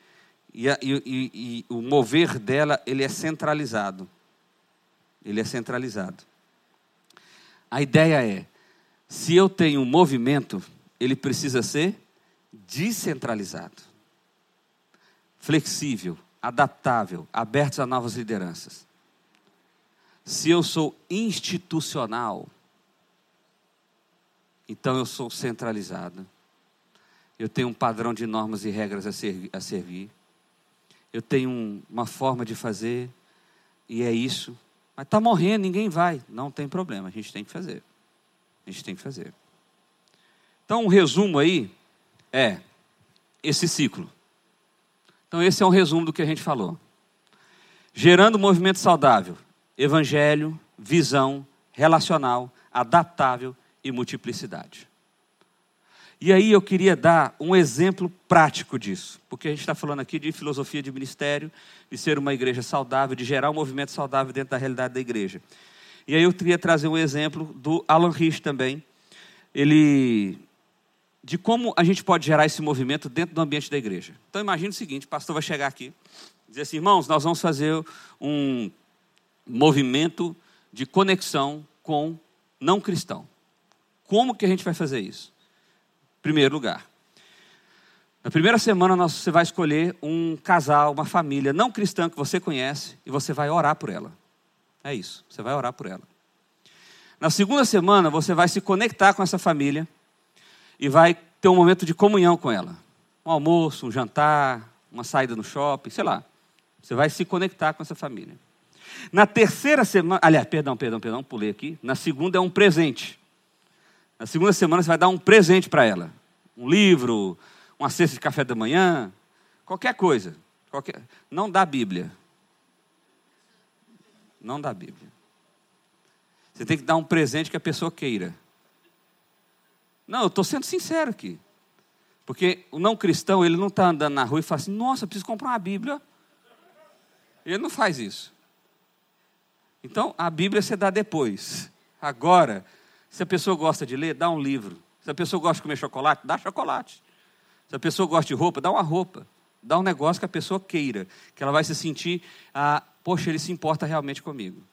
E, 0.53 0.67
e, 0.67 0.75
e, 0.81 1.31
e 1.33 1.65
o 1.67 1.81
mover 1.81 2.37
dela, 2.37 2.81
ele 2.85 3.03
é 3.03 3.09
centralizado. 3.09 4.07
Ele 5.23 5.41
é 5.41 5.43
centralizado. 5.43 6.23
A 7.69 7.81
ideia 7.81 8.25
é: 8.25 8.45
se 9.07 9.35
eu 9.35 9.49
tenho 9.49 9.81
um 9.81 9.85
movimento, 9.85 10.61
ele 10.99 11.15
precisa 11.15 11.61
ser 11.61 11.99
descentralizado, 12.51 13.81
flexível, 15.39 16.17
adaptável, 16.41 17.27
aberto 17.33 17.79
a 17.81 17.85
novas 17.85 18.13
lideranças. 18.13 18.85
Se 20.23 20.49
eu 20.49 20.63
sou 20.63 20.95
institucional, 21.09 22.47
então 24.67 24.97
eu 24.97 25.05
sou 25.05 25.29
centralizado. 25.29 26.25
Eu 27.43 27.49
tenho 27.49 27.67
um 27.67 27.73
padrão 27.73 28.13
de 28.13 28.25
normas 28.25 28.63
e 28.63 28.69
regras 28.69 29.05
a, 29.05 29.11
ser, 29.11 29.49
a 29.51 29.59
servir. 29.59 30.09
Eu 31.11 31.21
tenho 31.21 31.49
um, 31.49 31.81
uma 31.89 32.05
forma 32.05 32.45
de 32.45 32.55
fazer, 32.55 33.09
e 33.89 34.01
é 34.01 34.13
isso. 34.13 34.57
Mas 34.95 35.05
está 35.05 35.19
morrendo, 35.19 35.63
ninguém 35.63 35.89
vai. 35.89 36.21
Não 36.29 36.49
tem 36.49 36.69
problema, 36.69 37.09
a 37.09 37.11
gente 37.11 37.33
tem 37.33 37.43
que 37.43 37.51
fazer. 37.51 37.83
A 38.65 38.71
gente 38.71 38.81
tem 38.81 38.95
que 38.95 39.01
fazer. 39.01 39.33
Então, 40.63 40.85
um 40.85 40.87
resumo 40.87 41.37
aí 41.37 41.69
é 42.31 42.61
esse 43.43 43.67
ciclo. 43.67 44.09
Então, 45.27 45.43
esse 45.43 45.61
é 45.61 45.65
um 45.65 45.69
resumo 45.69 46.05
do 46.05 46.13
que 46.13 46.21
a 46.21 46.25
gente 46.25 46.41
falou. 46.41 46.79
Gerando 47.93 48.37
um 48.37 48.39
movimento 48.39 48.79
saudável, 48.79 49.37
evangelho, 49.77 50.57
visão, 50.79 51.45
relacional, 51.73 52.49
adaptável 52.71 53.53
e 53.83 53.91
multiplicidade. 53.91 54.87
E 56.25 56.31
aí 56.31 56.53
eu 56.53 56.61
queria 56.61 56.95
dar 56.95 57.35
um 57.37 57.53
exemplo 57.53 58.09
prático 58.29 58.79
disso, 58.79 59.19
porque 59.29 59.49
a 59.49 59.51
gente 59.51 59.59
está 59.59 59.75
falando 59.75 59.99
aqui 59.99 60.17
de 60.17 60.31
filosofia 60.31 60.81
de 60.81 60.89
ministério, 60.89 61.51
de 61.91 61.97
ser 61.97 62.17
uma 62.17 62.33
igreja 62.33 62.61
saudável, 62.61 63.13
de 63.13 63.25
gerar 63.25 63.49
um 63.49 63.53
movimento 63.53 63.91
saudável 63.91 64.31
dentro 64.31 64.51
da 64.51 64.57
realidade 64.57 64.93
da 64.93 65.01
igreja. 65.01 65.41
E 66.07 66.15
aí 66.15 66.23
eu 66.23 66.31
queria 66.31 66.57
trazer 66.57 66.87
um 66.87 66.97
exemplo 66.97 67.53
do 67.55 67.83
Alan 67.89 68.09
Rich 68.09 68.41
também. 68.41 68.81
Ele 69.53 70.39
de 71.21 71.37
como 71.37 71.73
a 71.75 71.83
gente 71.83 72.01
pode 72.01 72.25
gerar 72.25 72.45
esse 72.45 72.61
movimento 72.61 73.09
dentro 73.09 73.35
do 73.35 73.41
ambiente 73.41 73.69
da 73.69 73.77
igreja. 73.77 74.13
Então 74.29 74.41
imagine 74.41 74.69
o 74.69 74.73
seguinte, 74.73 75.05
o 75.05 75.09
pastor 75.09 75.33
vai 75.33 75.43
chegar 75.43 75.67
aqui, 75.67 75.91
dizer 76.47 76.61
assim, 76.61 76.77
irmãos, 76.77 77.05
nós 77.05 77.25
vamos 77.25 77.41
fazer 77.41 77.85
um 78.21 78.71
movimento 79.45 80.33
de 80.71 80.85
conexão 80.85 81.67
com 81.81 82.17
não 82.61 82.79
cristão. 82.79 83.27
Como 84.05 84.33
que 84.33 84.45
a 84.45 84.47
gente 84.47 84.63
vai 84.63 84.73
fazer 84.73 85.01
isso? 85.01 85.32
Primeiro 86.23 86.55
lugar, 86.55 86.83
na 88.23 88.31
primeira 88.31 88.57
semana 88.57 88.95
você 88.95 89.29
vai 89.29 89.43
escolher 89.43 89.93
um 90.01 90.37
casal, 90.37 90.93
uma 90.93 91.03
família 91.03 91.51
não 91.51 91.69
cristã 91.69 92.09
que 92.09 92.15
você 92.15 92.39
conhece 92.39 92.97
e 93.05 93.11
você 93.11 93.33
vai 93.33 93.49
orar 93.49 93.75
por 93.75 93.89
ela. 93.89 94.09
É 94.81 94.95
isso, 94.95 95.25
você 95.29 95.41
vai 95.41 95.53
orar 95.53 95.73
por 95.73 95.85
ela. 95.85 96.01
Na 97.19 97.29
segunda 97.29 97.65
semana, 97.65 98.09
você 98.09 98.33
vai 98.33 98.47
se 98.47 98.61
conectar 98.61 99.13
com 99.13 99.21
essa 99.21 99.37
família 99.37 99.85
e 100.79 100.87
vai 100.87 101.13
ter 101.41 101.49
um 101.49 101.55
momento 101.55 101.85
de 101.85 101.93
comunhão 101.93 102.37
com 102.37 102.49
ela. 102.49 102.75
Um 103.25 103.31
almoço, 103.31 103.87
um 103.87 103.91
jantar, 103.91 104.69
uma 104.89 105.03
saída 105.03 105.35
no 105.35 105.43
shopping, 105.43 105.89
sei 105.89 106.05
lá. 106.05 106.23
Você 106.81 106.95
vai 106.95 107.09
se 107.09 107.25
conectar 107.25 107.73
com 107.73 107.83
essa 107.83 107.95
família. 107.95 108.35
Na 109.11 109.25
terceira 109.25 109.83
semana, 109.83 110.21
aliás, 110.23 110.47
perdão, 110.47 110.77
perdão, 110.77 111.01
perdão, 111.01 111.23
pulei 111.23 111.49
aqui. 111.49 111.77
Na 111.83 111.95
segunda 111.95 112.37
é 112.37 112.41
um 112.41 112.49
presente. 112.49 113.19
Na 114.19 114.25
segunda 114.25 114.53
semana 114.53 114.81
você 114.81 114.87
vai 114.87 114.97
dar 114.97 115.09
um 115.09 115.17
presente 115.17 115.69
para 115.69 115.85
ela. 115.85 116.13
Um 116.55 116.69
livro, 116.69 117.37
uma 117.77 117.89
cesta 117.89 118.15
de 118.15 118.19
café 118.19 118.43
da 118.43 118.55
manhã, 118.55 119.11
qualquer 119.65 119.93
coisa. 119.95 120.35
Qualquer... 120.69 121.01
Não 121.29 121.49
dá 121.49 121.65
Bíblia. 121.65 122.11
Não 124.39 124.59
dá 124.59 124.73
Bíblia. 124.73 125.11
Você 126.53 126.65
tem 126.65 126.77
que 126.77 126.83
dar 126.83 126.95
um 126.95 127.03
presente 127.03 127.49
que 127.49 127.57
a 127.57 127.59
pessoa 127.59 127.91
queira. 127.91 128.35
Não, 130.07 130.21
eu 130.21 130.27
estou 130.27 130.43
sendo 130.43 130.65
sincero 130.65 131.09
aqui. 131.09 131.39
Porque 132.25 132.65
o 132.71 132.79
não 132.79 132.95
cristão, 132.95 133.43
ele 133.43 133.57
não 133.57 133.67
está 133.67 133.87
andando 133.87 134.13
na 134.13 134.23
rua 134.23 134.39
e 134.39 134.43
fala 134.43 134.61
assim, 134.61 134.71
nossa, 134.71 135.07
preciso 135.07 135.25
comprar 135.25 135.49
uma 135.49 135.59
Bíblia. 135.59 136.01
Ele 137.45 137.57
não 137.57 137.69
faz 137.69 137.99
isso. 137.99 138.33
Então, 139.83 140.15
a 140.17 140.29
Bíblia 140.29 140.61
você 140.61 140.75
dá 140.75 140.89
depois. 140.89 141.71
Agora, 142.01 142.65
se 143.13 143.21
a 143.21 143.27
pessoa 143.27 143.55
gosta 143.55 143.85
de 143.85 143.95
ler, 143.95 144.15
dá 144.15 144.27
um 144.27 144.41
livro. 144.41 144.81
Se 144.99 145.11
a 145.11 145.13
pessoa 145.13 145.39
gosta 145.39 145.57
de 145.57 145.61
comer 145.61 145.77
chocolate, 145.77 146.25
dá 146.25 146.35
chocolate. 146.35 147.03
Se 147.67 147.75
a 147.75 147.77
pessoa 147.77 148.07
gosta 148.07 148.27
de 148.27 148.33
roupa, 148.33 148.59
dá 148.59 148.71
uma 148.71 148.81
roupa. 148.81 149.27
Dá 149.61 149.77
um 149.77 149.83
negócio 149.83 150.19
que 150.19 150.25
a 150.25 150.27
pessoa 150.27 150.59
queira, 150.59 151.07
que 151.35 151.43
ela 151.43 151.51
vai 151.51 151.63
se 151.63 151.75
sentir, 151.75 152.23
ah, 152.51 152.81
poxa, 153.03 153.29
ele 153.29 153.37
se 153.37 153.51
importa 153.51 153.85
realmente 153.85 154.23
comigo. 154.23 154.63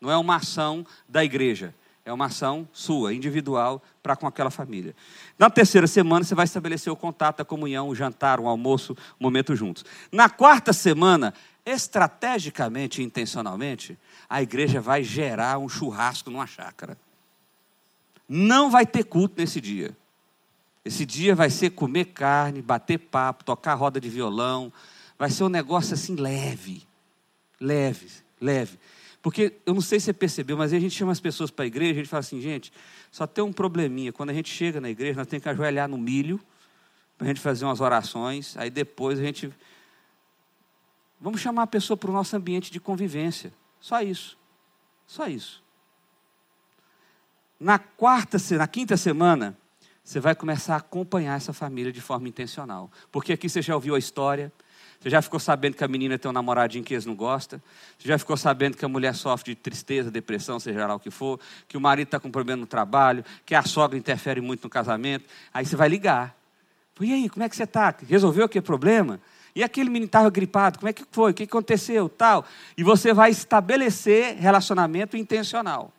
Não 0.00 0.12
é 0.12 0.16
uma 0.16 0.36
ação 0.36 0.86
da 1.08 1.24
igreja, 1.24 1.74
é 2.04 2.12
uma 2.12 2.26
ação 2.26 2.68
sua, 2.72 3.12
individual, 3.12 3.82
para 4.00 4.14
com 4.14 4.28
aquela 4.28 4.48
família. 4.48 4.94
Na 5.36 5.50
terceira 5.50 5.88
semana, 5.88 6.24
você 6.24 6.36
vai 6.36 6.44
estabelecer 6.44 6.92
o 6.92 6.96
contato, 6.96 7.40
a 7.40 7.44
comunhão, 7.44 7.88
o 7.88 7.96
jantar, 7.96 8.38
o 8.38 8.46
almoço, 8.46 8.96
o 9.18 9.24
momento 9.24 9.56
juntos. 9.56 9.84
Na 10.12 10.28
quarta 10.28 10.72
semana, 10.72 11.34
estrategicamente 11.66 13.02
e 13.02 13.04
intencionalmente, 13.04 13.98
a 14.30 14.40
igreja 14.40 14.80
vai 14.80 15.02
gerar 15.02 15.58
um 15.58 15.68
churrasco 15.68 16.30
numa 16.30 16.46
chácara. 16.46 16.96
Não 18.28 18.70
vai 18.70 18.84
ter 18.84 19.04
culto 19.04 19.40
nesse 19.40 19.60
dia. 19.60 19.96
Esse 20.84 21.04
dia 21.06 21.34
vai 21.34 21.50
ser 21.50 21.70
comer 21.70 22.06
carne, 22.06 22.62
bater 22.62 22.98
papo, 22.98 23.44
tocar 23.44 23.74
roda 23.74 24.00
de 24.00 24.08
violão. 24.08 24.72
Vai 25.18 25.30
ser 25.30 25.44
um 25.44 25.48
negócio 25.48 25.94
assim 25.94 26.14
leve. 26.14 26.86
Leve, 27.60 28.08
leve. 28.40 28.78
Porque 29.20 29.54
eu 29.66 29.74
não 29.74 29.80
sei 29.80 29.98
se 29.98 30.06
você 30.06 30.12
percebeu, 30.12 30.56
mas 30.56 30.72
a 30.72 30.78
gente 30.78 30.94
chama 30.94 31.12
as 31.12 31.20
pessoas 31.20 31.50
para 31.50 31.64
a 31.64 31.66
igreja, 31.66 31.92
a 31.92 31.96
gente 31.96 32.08
fala 32.08 32.20
assim, 32.20 32.40
gente, 32.40 32.72
só 33.10 33.26
tem 33.26 33.42
um 33.42 33.52
probleminha. 33.52 34.12
Quando 34.12 34.30
a 34.30 34.34
gente 34.34 34.48
chega 34.48 34.80
na 34.80 34.88
igreja, 34.88 35.18
nós 35.18 35.26
temos 35.26 35.42
que 35.42 35.48
ajoelhar 35.48 35.88
no 35.88 35.98
milho, 35.98 36.40
para 37.16 37.26
a 37.26 37.28
gente 37.28 37.40
fazer 37.40 37.64
umas 37.64 37.80
orações, 37.80 38.56
aí 38.56 38.70
depois 38.70 39.18
a 39.18 39.22
gente. 39.22 39.52
Vamos 41.20 41.40
chamar 41.40 41.64
a 41.64 41.66
pessoa 41.66 41.96
para 41.96 42.10
o 42.10 42.12
nosso 42.12 42.36
ambiente 42.36 42.70
de 42.70 42.78
convivência. 42.78 43.52
Só 43.80 44.00
isso. 44.00 44.38
Só 45.04 45.26
isso. 45.26 45.62
Na 47.60 47.78
quarta, 47.78 48.38
na 48.56 48.68
quinta 48.68 48.96
semana, 48.96 49.56
você 50.04 50.20
vai 50.20 50.34
começar 50.34 50.74
a 50.74 50.78
acompanhar 50.78 51.36
essa 51.36 51.52
família 51.52 51.92
de 51.92 52.00
forma 52.00 52.28
intencional. 52.28 52.90
Porque 53.10 53.32
aqui 53.32 53.48
você 53.48 53.60
já 53.60 53.74
ouviu 53.74 53.94
a 53.94 53.98
história, 53.98 54.52
você 55.00 55.10
já 55.10 55.20
ficou 55.20 55.38
sabendo 55.40 55.76
que 55.76 55.82
a 55.82 55.88
menina 55.88 56.16
tem 56.16 56.28
um 56.28 56.32
namoradinho 56.32 56.84
que 56.84 56.94
eles 56.94 57.04
não 57.04 57.14
gostam, 57.14 57.60
você 57.98 58.08
já 58.08 58.16
ficou 58.16 58.36
sabendo 58.36 58.76
que 58.76 58.84
a 58.84 58.88
mulher 58.88 59.14
sofre 59.14 59.54
de 59.54 59.60
tristeza, 59.60 60.10
depressão, 60.10 60.58
seja 60.58 60.86
lá 60.86 60.94
o 60.94 61.00
que 61.00 61.10
for, 61.10 61.38
que 61.68 61.76
o 61.76 61.80
marido 61.80 62.06
está 62.06 62.20
com 62.20 62.30
problema 62.30 62.60
no 62.60 62.66
trabalho, 62.66 63.24
que 63.44 63.54
a 63.54 63.62
sogra 63.62 63.98
interfere 63.98 64.40
muito 64.40 64.64
no 64.64 64.70
casamento. 64.70 65.24
Aí 65.52 65.66
você 65.66 65.76
vai 65.76 65.88
ligar. 65.88 66.36
E 67.00 67.12
aí, 67.12 67.28
como 67.28 67.44
é 67.44 67.48
que 67.48 67.56
você 67.56 67.64
está? 67.64 67.94
Resolveu 68.08 68.44
aquele 68.44 68.64
problema? 68.64 69.20
E 69.54 69.62
aquele 69.62 69.90
menino 69.90 70.06
estava 70.06 70.30
gripado, 70.30 70.78
como 70.78 70.88
é 70.88 70.92
que 70.92 71.04
foi? 71.10 71.32
O 71.32 71.34
que 71.34 71.42
aconteceu? 71.42 72.08
Tal. 72.08 72.44
E 72.76 72.82
você 72.82 73.12
vai 73.12 73.30
estabelecer 73.30 74.36
relacionamento 74.36 75.16
intencional. 75.16 75.92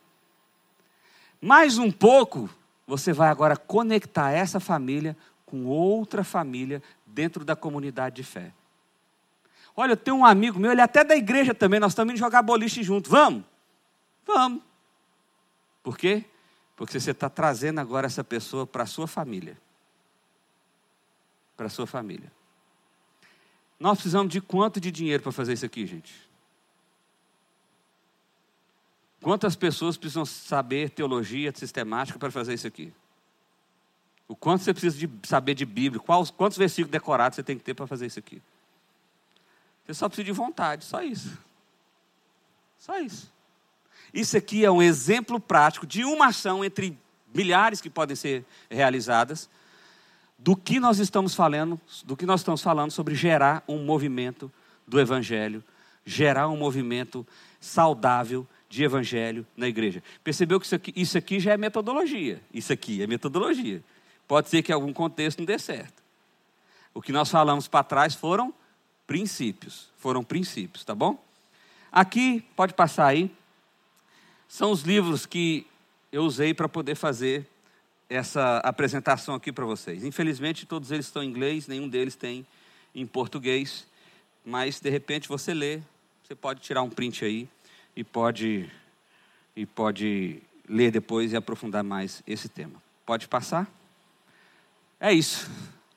Mais 1.40 1.78
um 1.78 1.90
pouco, 1.90 2.50
você 2.86 3.12
vai 3.12 3.28
agora 3.28 3.56
conectar 3.56 4.30
essa 4.30 4.60
família 4.60 5.16
com 5.46 5.64
outra 5.66 6.22
família 6.22 6.82
dentro 7.06 7.44
da 7.44 7.56
comunidade 7.56 8.16
de 8.16 8.24
fé. 8.24 8.52
Olha, 9.74 9.92
eu 9.92 9.96
tenho 9.96 10.18
um 10.18 10.24
amigo 10.24 10.58
meu, 10.58 10.72
ele 10.72 10.80
é 10.80 10.84
até 10.84 11.02
da 11.02 11.16
igreja 11.16 11.54
também, 11.54 11.80
nós 11.80 11.92
estamos 11.92 12.12
indo 12.12 12.18
jogar 12.18 12.42
boliche 12.42 12.82
junto. 12.82 13.08
Vamos? 13.08 13.44
Vamos. 14.26 14.62
Por 15.82 15.96
quê? 15.96 16.24
Porque 16.76 16.98
você 16.98 17.12
está 17.12 17.28
trazendo 17.28 17.80
agora 17.80 18.06
essa 18.06 18.22
pessoa 18.22 18.66
para 18.66 18.82
a 18.82 18.86
sua 18.86 19.06
família. 19.06 19.56
Para 21.56 21.66
a 21.66 21.70
sua 21.70 21.86
família. 21.86 22.30
Nós 23.78 23.98
precisamos 23.98 24.30
de 24.30 24.40
quanto 24.40 24.78
de 24.78 24.90
dinheiro 24.90 25.22
para 25.22 25.32
fazer 25.32 25.54
isso 25.54 25.64
aqui, 25.64 25.86
gente? 25.86 26.29
Quantas 29.22 29.54
pessoas 29.54 29.96
precisam 29.96 30.24
saber 30.24 30.90
teologia 30.90 31.52
sistemática 31.54 32.18
para 32.18 32.30
fazer 32.30 32.54
isso 32.54 32.66
aqui? 32.66 32.92
O 34.26 34.34
quanto 34.34 34.62
você 34.62 34.72
precisa 34.72 34.96
de 34.96 35.10
saber 35.24 35.54
de 35.54 35.66
Bíblia? 35.66 36.00
Quais, 36.00 36.30
quantos 36.30 36.56
versículos 36.56 36.90
decorados 36.90 37.36
você 37.36 37.42
tem 37.42 37.58
que 37.58 37.64
ter 37.64 37.74
para 37.74 37.86
fazer 37.86 38.06
isso 38.06 38.18
aqui? 38.18 38.40
Você 39.84 39.94
só 39.94 40.08
precisa 40.08 40.24
de 40.24 40.32
vontade, 40.32 40.84
só 40.84 41.02
isso. 41.02 41.36
Só 42.78 42.98
isso. 42.98 43.30
Isso 44.14 44.36
aqui 44.36 44.64
é 44.64 44.70
um 44.70 44.80
exemplo 44.80 45.38
prático 45.38 45.86
de 45.86 46.04
uma 46.04 46.28
ação 46.28 46.64
entre 46.64 46.96
milhares 47.34 47.80
que 47.80 47.90
podem 47.90 48.16
ser 48.16 48.44
realizadas 48.70 49.48
do 50.38 50.56
que 50.56 50.80
nós 50.80 50.98
estamos 50.98 51.34
falando, 51.34 51.78
do 52.04 52.16
que 52.16 52.24
nós 52.24 52.40
estamos 52.40 52.62
falando 52.62 52.90
sobre 52.90 53.14
gerar 53.14 53.62
um 53.68 53.84
movimento 53.84 54.50
do 54.86 54.98
evangelho, 54.98 55.62
gerar 56.04 56.48
um 56.48 56.56
movimento 56.56 57.26
saudável 57.60 58.46
de 58.70 58.84
evangelho 58.84 59.44
na 59.56 59.68
igreja. 59.68 60.00
Percebeu 60.22 60.60
que 60.60 60.64
isso 60.64 60.74
aqui, 60.76 60.92
isso 60.94 61.18
aqui 61.18 61.40
já 61.40 61.52
é 61.52 61.56
metodologia. 61.56 62.40
Isso 62.54 62.72
aqui 62.72 63.02
é 63.02 63.06
metodologia. 63.06 63.82
Pode 64.28 64.48
ser 64.48 64.62
que 64.62 64.70
em 64.70 64.74
algum 64.74 64.92
contexto 64.92 65.40
não 65.40 65.44
dê 65.44 65.58
certo. 65.58 66.00
O 66.94 67.02
que 67.02 67.10
nós 67.10 67.28
falamos 67.28 67.66
para 67.66 67.82
trás 67.82 68.14
foram 68.14 68.54
princípios. 69.08 69.90
Foram 69.98 70.22
princípios, 70.22 70.84
tá 70.84 70.94
bom? 70.94 71.20
Aqui, 71.90 72.44
pode 72.54 72.72
passar 72.72 73.08
aí, 73.08 73.28
são 74.48 74.70
os 74.70 74.82
livros 74.82 75.26
que 75.26 75.66
eu 76.12 76.22
usei 76.22 76.54
para 76.54 76.68
poder 76.68 76.94
fazer 76.94 77.44
essa 78.08 78.58
apresentação 78.58 79.34
aqui 79.34 79.50
para 79.50 79.64
vocês. 79.64 80.04
Infelizmente, 80.04 80.64
todos 80.64 80.92
eles 80.92 81.06
estão 81.06 81.24
em 81.24 81.28
inglês, 81.28 81.66
nenhum 81.66 81.88
deles 81.88 82.14
tem 82.14 82.46
em 82.94 83.04
português, 83.04 83.84
mas 84.44 84.78
de 84.78 84.90
repente 84.90 85.28
você 85.28 85.52
lê, 85.52 85.80
você 86.22 86.36
pode 86.36 86.60
tirar 86.60 86.82
um 86.82 86.90
print 86.90 87.24
aí 87.24 87.48
e 87.94 88.04
pode, 88.04 88.70
e 89.54 89.66
pode 89.66 90.42
ler 90.68 90.90
depois 90.90 91.32
e 91.32 91.36
aprofundar 91.36 91.82
mais 91.82 92.22
esse 92.26 92.48
tema. 92.48 92.80
Pode 93.04 93.26
passar? 93.28 93.68
É 94.98 95.12
isso. 95.12 95.50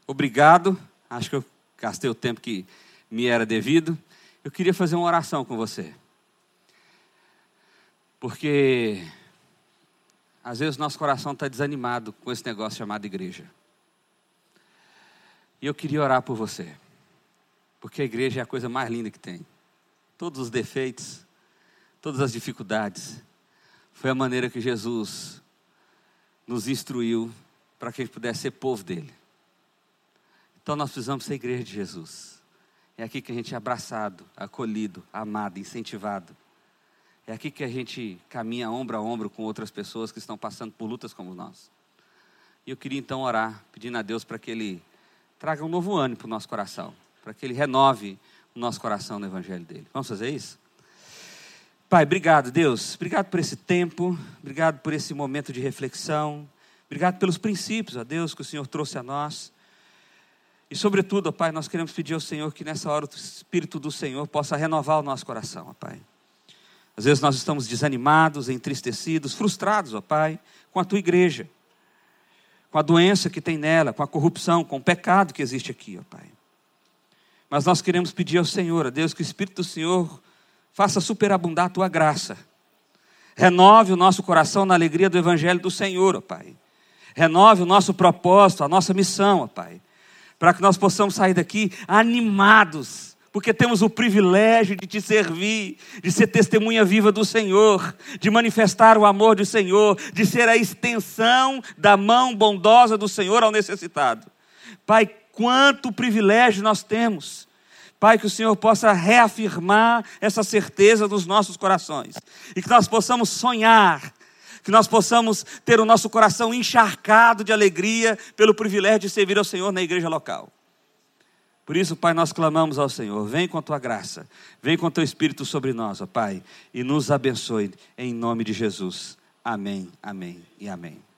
Obrigado. 0.08 0.80
Acho 1.10 1.30
que 1.30 1.36
eu 1.36 1.46
gastei 1.78 2.10
o 2.10 2.16
tempo 2.16 2.42
que 2.42 2.66
me 3.10 3.26
era 3.26 3.46
devido. 3.46 3.98
Eu 4.44 4.52
queria 4.52 4.74
fazer 4.74 4.96
uma 4.96 5.06
oração 5.06 5.46
com 5.46 5.56
você. 5.56 5.94
Porque 8.20 9.06
às 10.44 10.60
vezes 10.60 10.78
nosso 10.78 10.98
coração 11.00 11.32
está 11.32 11.48
desanimado 11.48 12.12
com 12.12 12.32
esse 12.32 12.46
negócio 12.46 12.78
chamado 12.78 13.06
igreja. 13.06 13.50
E 15.62 15.66
eu 15.66 15.74
queria 15.74 16.02
orar 16.02 16.22
por 16.22 16.36
você. 16.36 16.76
Porque 17.80 18.02
a 18.02 18.06
igreja 18.06 18.42
é 18.42 18.44
a 18.44 18.46
coisa 18.46 18.68
mais 18.68 18.90
linda 18.90 19.10
que 19.10 19.20
tem. 19.20 19.46
Todos 20.18 20.40
os 20.42 20.50
defeitos, 20.50 21.26
todas 22.04 22.20
as 22.20 22.34
dificuldades. 22.34 23.24
Foi 23.94 24.10
a 24.10 24.16
maneira 24.16 24.50
que 24.50 24.60
Jesus 24.60 25.42
nos 26.46 26.68
instruiu 26.68 27.32
para 27.80 27.94
que 27.94 28.02
a 28.02 28.06
gente 28.06 28.14
pudesse 28.14 28.42
ser 28.42 28.52
povo 28.52 28.84
dele. 28.84 29.10
Então 30.62 30.76
nós 30.76 30.92
precisamos 30.92 31.24
ser 31.24 31.36
igreja 31.36 31.64
de 31.64 31.72
Jesus. 31.72 32.42
É 32.98 33.04
aqui 33.06 33.22
que 33.22 33.32
a 33.32 33.36
gente 33.36 33.54
é 33.54 33.58
abraçado, 33.58 34.26
acolhido, 34.36 35.02
amado, 35.14 35.60
incentivado. 35.60 36.36
É 37.26 37.32
aqui 37.32 37.50
que 37.50 37.64
a 37.64 37.70
gente 37.70 38.20
caminha 38.28 38.70
ombro 38.70 38.98
a 38.98 39.02
ombro 39.02 39.30
com 39.30 39.44
outras 39.44 39.72
pessoas 39.72 40.12
que 40.12 40.20
estão 40.20 40.38
passando 40.38 40.74
por 40.74 40.88
lutas 40.88 41.14
como 41.14 41.34
nós. 41.34 41.72
E 42.68 42.72
eu 42.72 42.76
queria 42.76 43.00
então 43.00 43.22
orar, 43.22 43.64
pedindo 43.72 43.98
a 43.98 44.02
Deus 44.02 44.26
para 44.26 44.38
que 44.38 44.52
Ele 44.52 44.84
traga 45.40 45.64
um 45.64 45.70
novo 45.70 45.96
ânimo 45.96 46.18
para 46.18 46.26
o 46.26 46.30
nosso 46.30 46.50
coração, 46.50 46.94
para 47.24 47.34
que 47.34 47.46
Ele 47.46 47.54
renove 47.54 48.20
o 48.54 48.60
nosso 48.60 48.82
coração 48.82 49.20
no 49.20 49.26
Evangelho 49.26 49.64
dele. 49.64 49.88
Vamos 49.94 50.10
fazer 50.10 50.30
isso? 50.30 50.62
Pai, 51.94 52.06
obrigado, 52.06 52.50
Deus. 52.50 52.96
Obrigado 52.96 53.28
por 53.28 53.40
esse 53.40 53.56
tempo, 53.56 54.18
obrigado 54.42 54.80
por 54.80 54.94
esse 54.94 55.14
momento 55.14 55.54
de 55.54 55.60
reflexão, 55.60 56.50
obrigado 56.88 57.20
pelos 57.20 57.38
princípios, 57.38 57.96
ó 57.96 58.04
Deus, 58.04 58.34
que 58.34 58.42
o 58.42 58.44
Senhor 58.44 58.66
trouxe 58.66 58.98
a 58.98 59.04
nós. 59.04 59.54
E, 60.72 60.76
sobretudo, 60.76 61.28
ó 61.28 61.32
Pai, 61.32 61.52
nós 61.52 61.68
queremos 61.68 61.92
pedir 61.92 62.16
ao 62.16 62.20
Senhor 62.20 62.52
que 62.52 62.64
nessa 62.64 62.90
hora 62.90 63.06
o 63.06 63.10
Espírito 63.16 63.80
do 63.80 63.92
Senhor 63.92 64.28
possa 64.28 64.58
renovar 64.58 65.02
o 65.02 65.04
nosso 65.04 65.24
coração, 65.24 65.68
ó 65.70 65.74
Pai. 65.76 66.02
Às 66.98 67.06
vezes 67.06 67.22
nós 67.22 67.36
estamos 67.36 67.68
desanimados, 67.68 68.50
entristecidos, 68.50 69.36
frustrados, 69.36 69.94
ó 69.94 70.02
Pai, 70.02 70.40
com 70.72 70.80
a 70.80 70.84
tua 70.84 70.98
igreja, 70.98 71.48
com 72.72 72.80
a 72.80 72.82
doença 72.82 73.30
que 73.30 73.40
tem 73.40 73.56
nela, 73.56 73.94
com 73.94 74.02
a 74.02 74.08
corrupção, 74.08 74.64
com 74.64 74.78
o 74.78 74.84
pecado 74.84 75.32
que 75.32 75.44
existe 75.44 75.70
aqui, 75.70 76.00
ó 76.00 76.04
Pai. 76.10 76.26
Mas 77.52 77.66
nós 77.66 77.84
queremos 77.84 78.12
pedir 78.12 78.40
ao 78.40 78.46
Senhor, 78.46 78.88
a 78.88 78.90
Deus, 78.90 79.14
que 79.14 79.22
o 79.22 79.30
Espírito 79.30 79.58
do 79.58 79.64
Senhor 79.64 80.24
faça 80.74 81.00
superabundar 81.00 81.68
a 81.68 81.70
tua 81.70 81.88
graça. 81.88 82.36
Renove 83.36 83.94
o 83.94 83.96
nosso 83.96 84.22
coração 84.24 84.66
na 84.66 84.74
alegria 84.74 85.10
do 85.10 85.18
Evangelho 85.18 85.60
do 85.60 85.72
Senhor, 85.72 86.16
ó 86.16 86.22
Pai. 86.22 86.56
Renove 87.16 87.62
o 87.62 87.66
nosso 87.66 87.94
propósito, 87.94 88.64
a 88.64 88.68
nossa 88.68 88.94
missão, 88.94 89.42
ó 89.42 89.48
Pai. 89.48 89.80
Para 90.38 90.54
que 90.54 90.62
nós 90.62 90.78
possamos 90.78 91.16
sair 91.16 91.34
daqui 91.34 91.72
animados, 91.88 93.16
porque 93.32 93.54
temos 93.54 93.82
o 93.82 93.90
privilégio 93.90 94.76
de 94.76 94.86
te 94.86 95.00
servir, 95.00 95.78
de 96.02 96.12
ser 96.12 96.28
testemunha 96.28 96.84
viva 96.84 97.12
do 97.12 97.24
Senhor, 97.24 97.96
de 98.20 98.30
manifestar 98.30 98.98
o 98.98 99.06
amor 99.06 99.36
do 99.36 99.46
Senhor, 99.46 99.98
de 100.12 100.26
ser 100.26 100.50
a 100.50 100.58
extensão 100.58 101.62
da 101.78 101.96
mão 101.96 102.36
bondosa 102.36 102.98
do 102.98 103.08
Senhor 103.08 103.44
ao 103.44 103.52
necessitado. 103.52 104.28
Pai, 104.86 105.10
quanto 105.32 105.92
privilégio 105.92 106.64
nós 106.64 106.84
temos 106.84 107.48
Pai, 108.04 108.18
que 108.18 108.26
o 108.26 108.30
Senhor 108.30 108.54
possa 108.58 108.92
reafirmar 108.92 110.04
essa 110.20 110.44
certeza 110.44 111.08
nos 111.08 111.26
nossos 111.26 111.56
corações 111.56 112.18
e 112.54 112.62
que 112.62 112.68
nós 112.68 112.86
possamos 112.86 113.30
sonhar, 113.30 114.14
que 114.62 114.70
nós 114.70 114.90
possamos 114.90 115.46
ter 115.64 115.80
o 115.80 115.86
nosso 115.86 116.10
coração 116.10 116.54
encharcado 116.54 117.46
de 117.46 117.54
alegria 117.54 118.20
pelo 118.36 118.54
privilégio 118.54 119.00
de 119.00 119.10
servir 119.10 119.38
ao 119.38 119.46
Senhor 119.46 119.72
na 119.72 119.82
igreja 119.82 120.10
local. 120.10 120.50
Por 121.66 121.78
isso, 121.78 121.96
Pai, 121.96 122.14
nós 122.14 122.34
clamamos 122.34 122.78
ao 122.78 122.90
Senhor: 122.90 123.26
vem 123.26 123.48
com 123.48 123.58
a 123.58 123.62
tua 123.62 123.80
graça, 123.80 124.28
vem 124.62 124.78
com 124.78 124.88
o 124.88 124.92
teu 124.92 125.02
Espírito 125.02 125.46
sobre 125.46 125.72
nós, 125.72 126.02
ó 126.02 126.06
Pai, 126.06 126.44
e 126.74 126.84
nos 126.84 127.10
abençoe 127.10 127.72
em 127.98 128.14
nome 128.14 128.44
de 128.44 128.52
Jesus. 128.52 129.18
Amém, 129.46 129.90
amém 130.02 130.44
e 130.60 130.68
amém. 130.68 131.13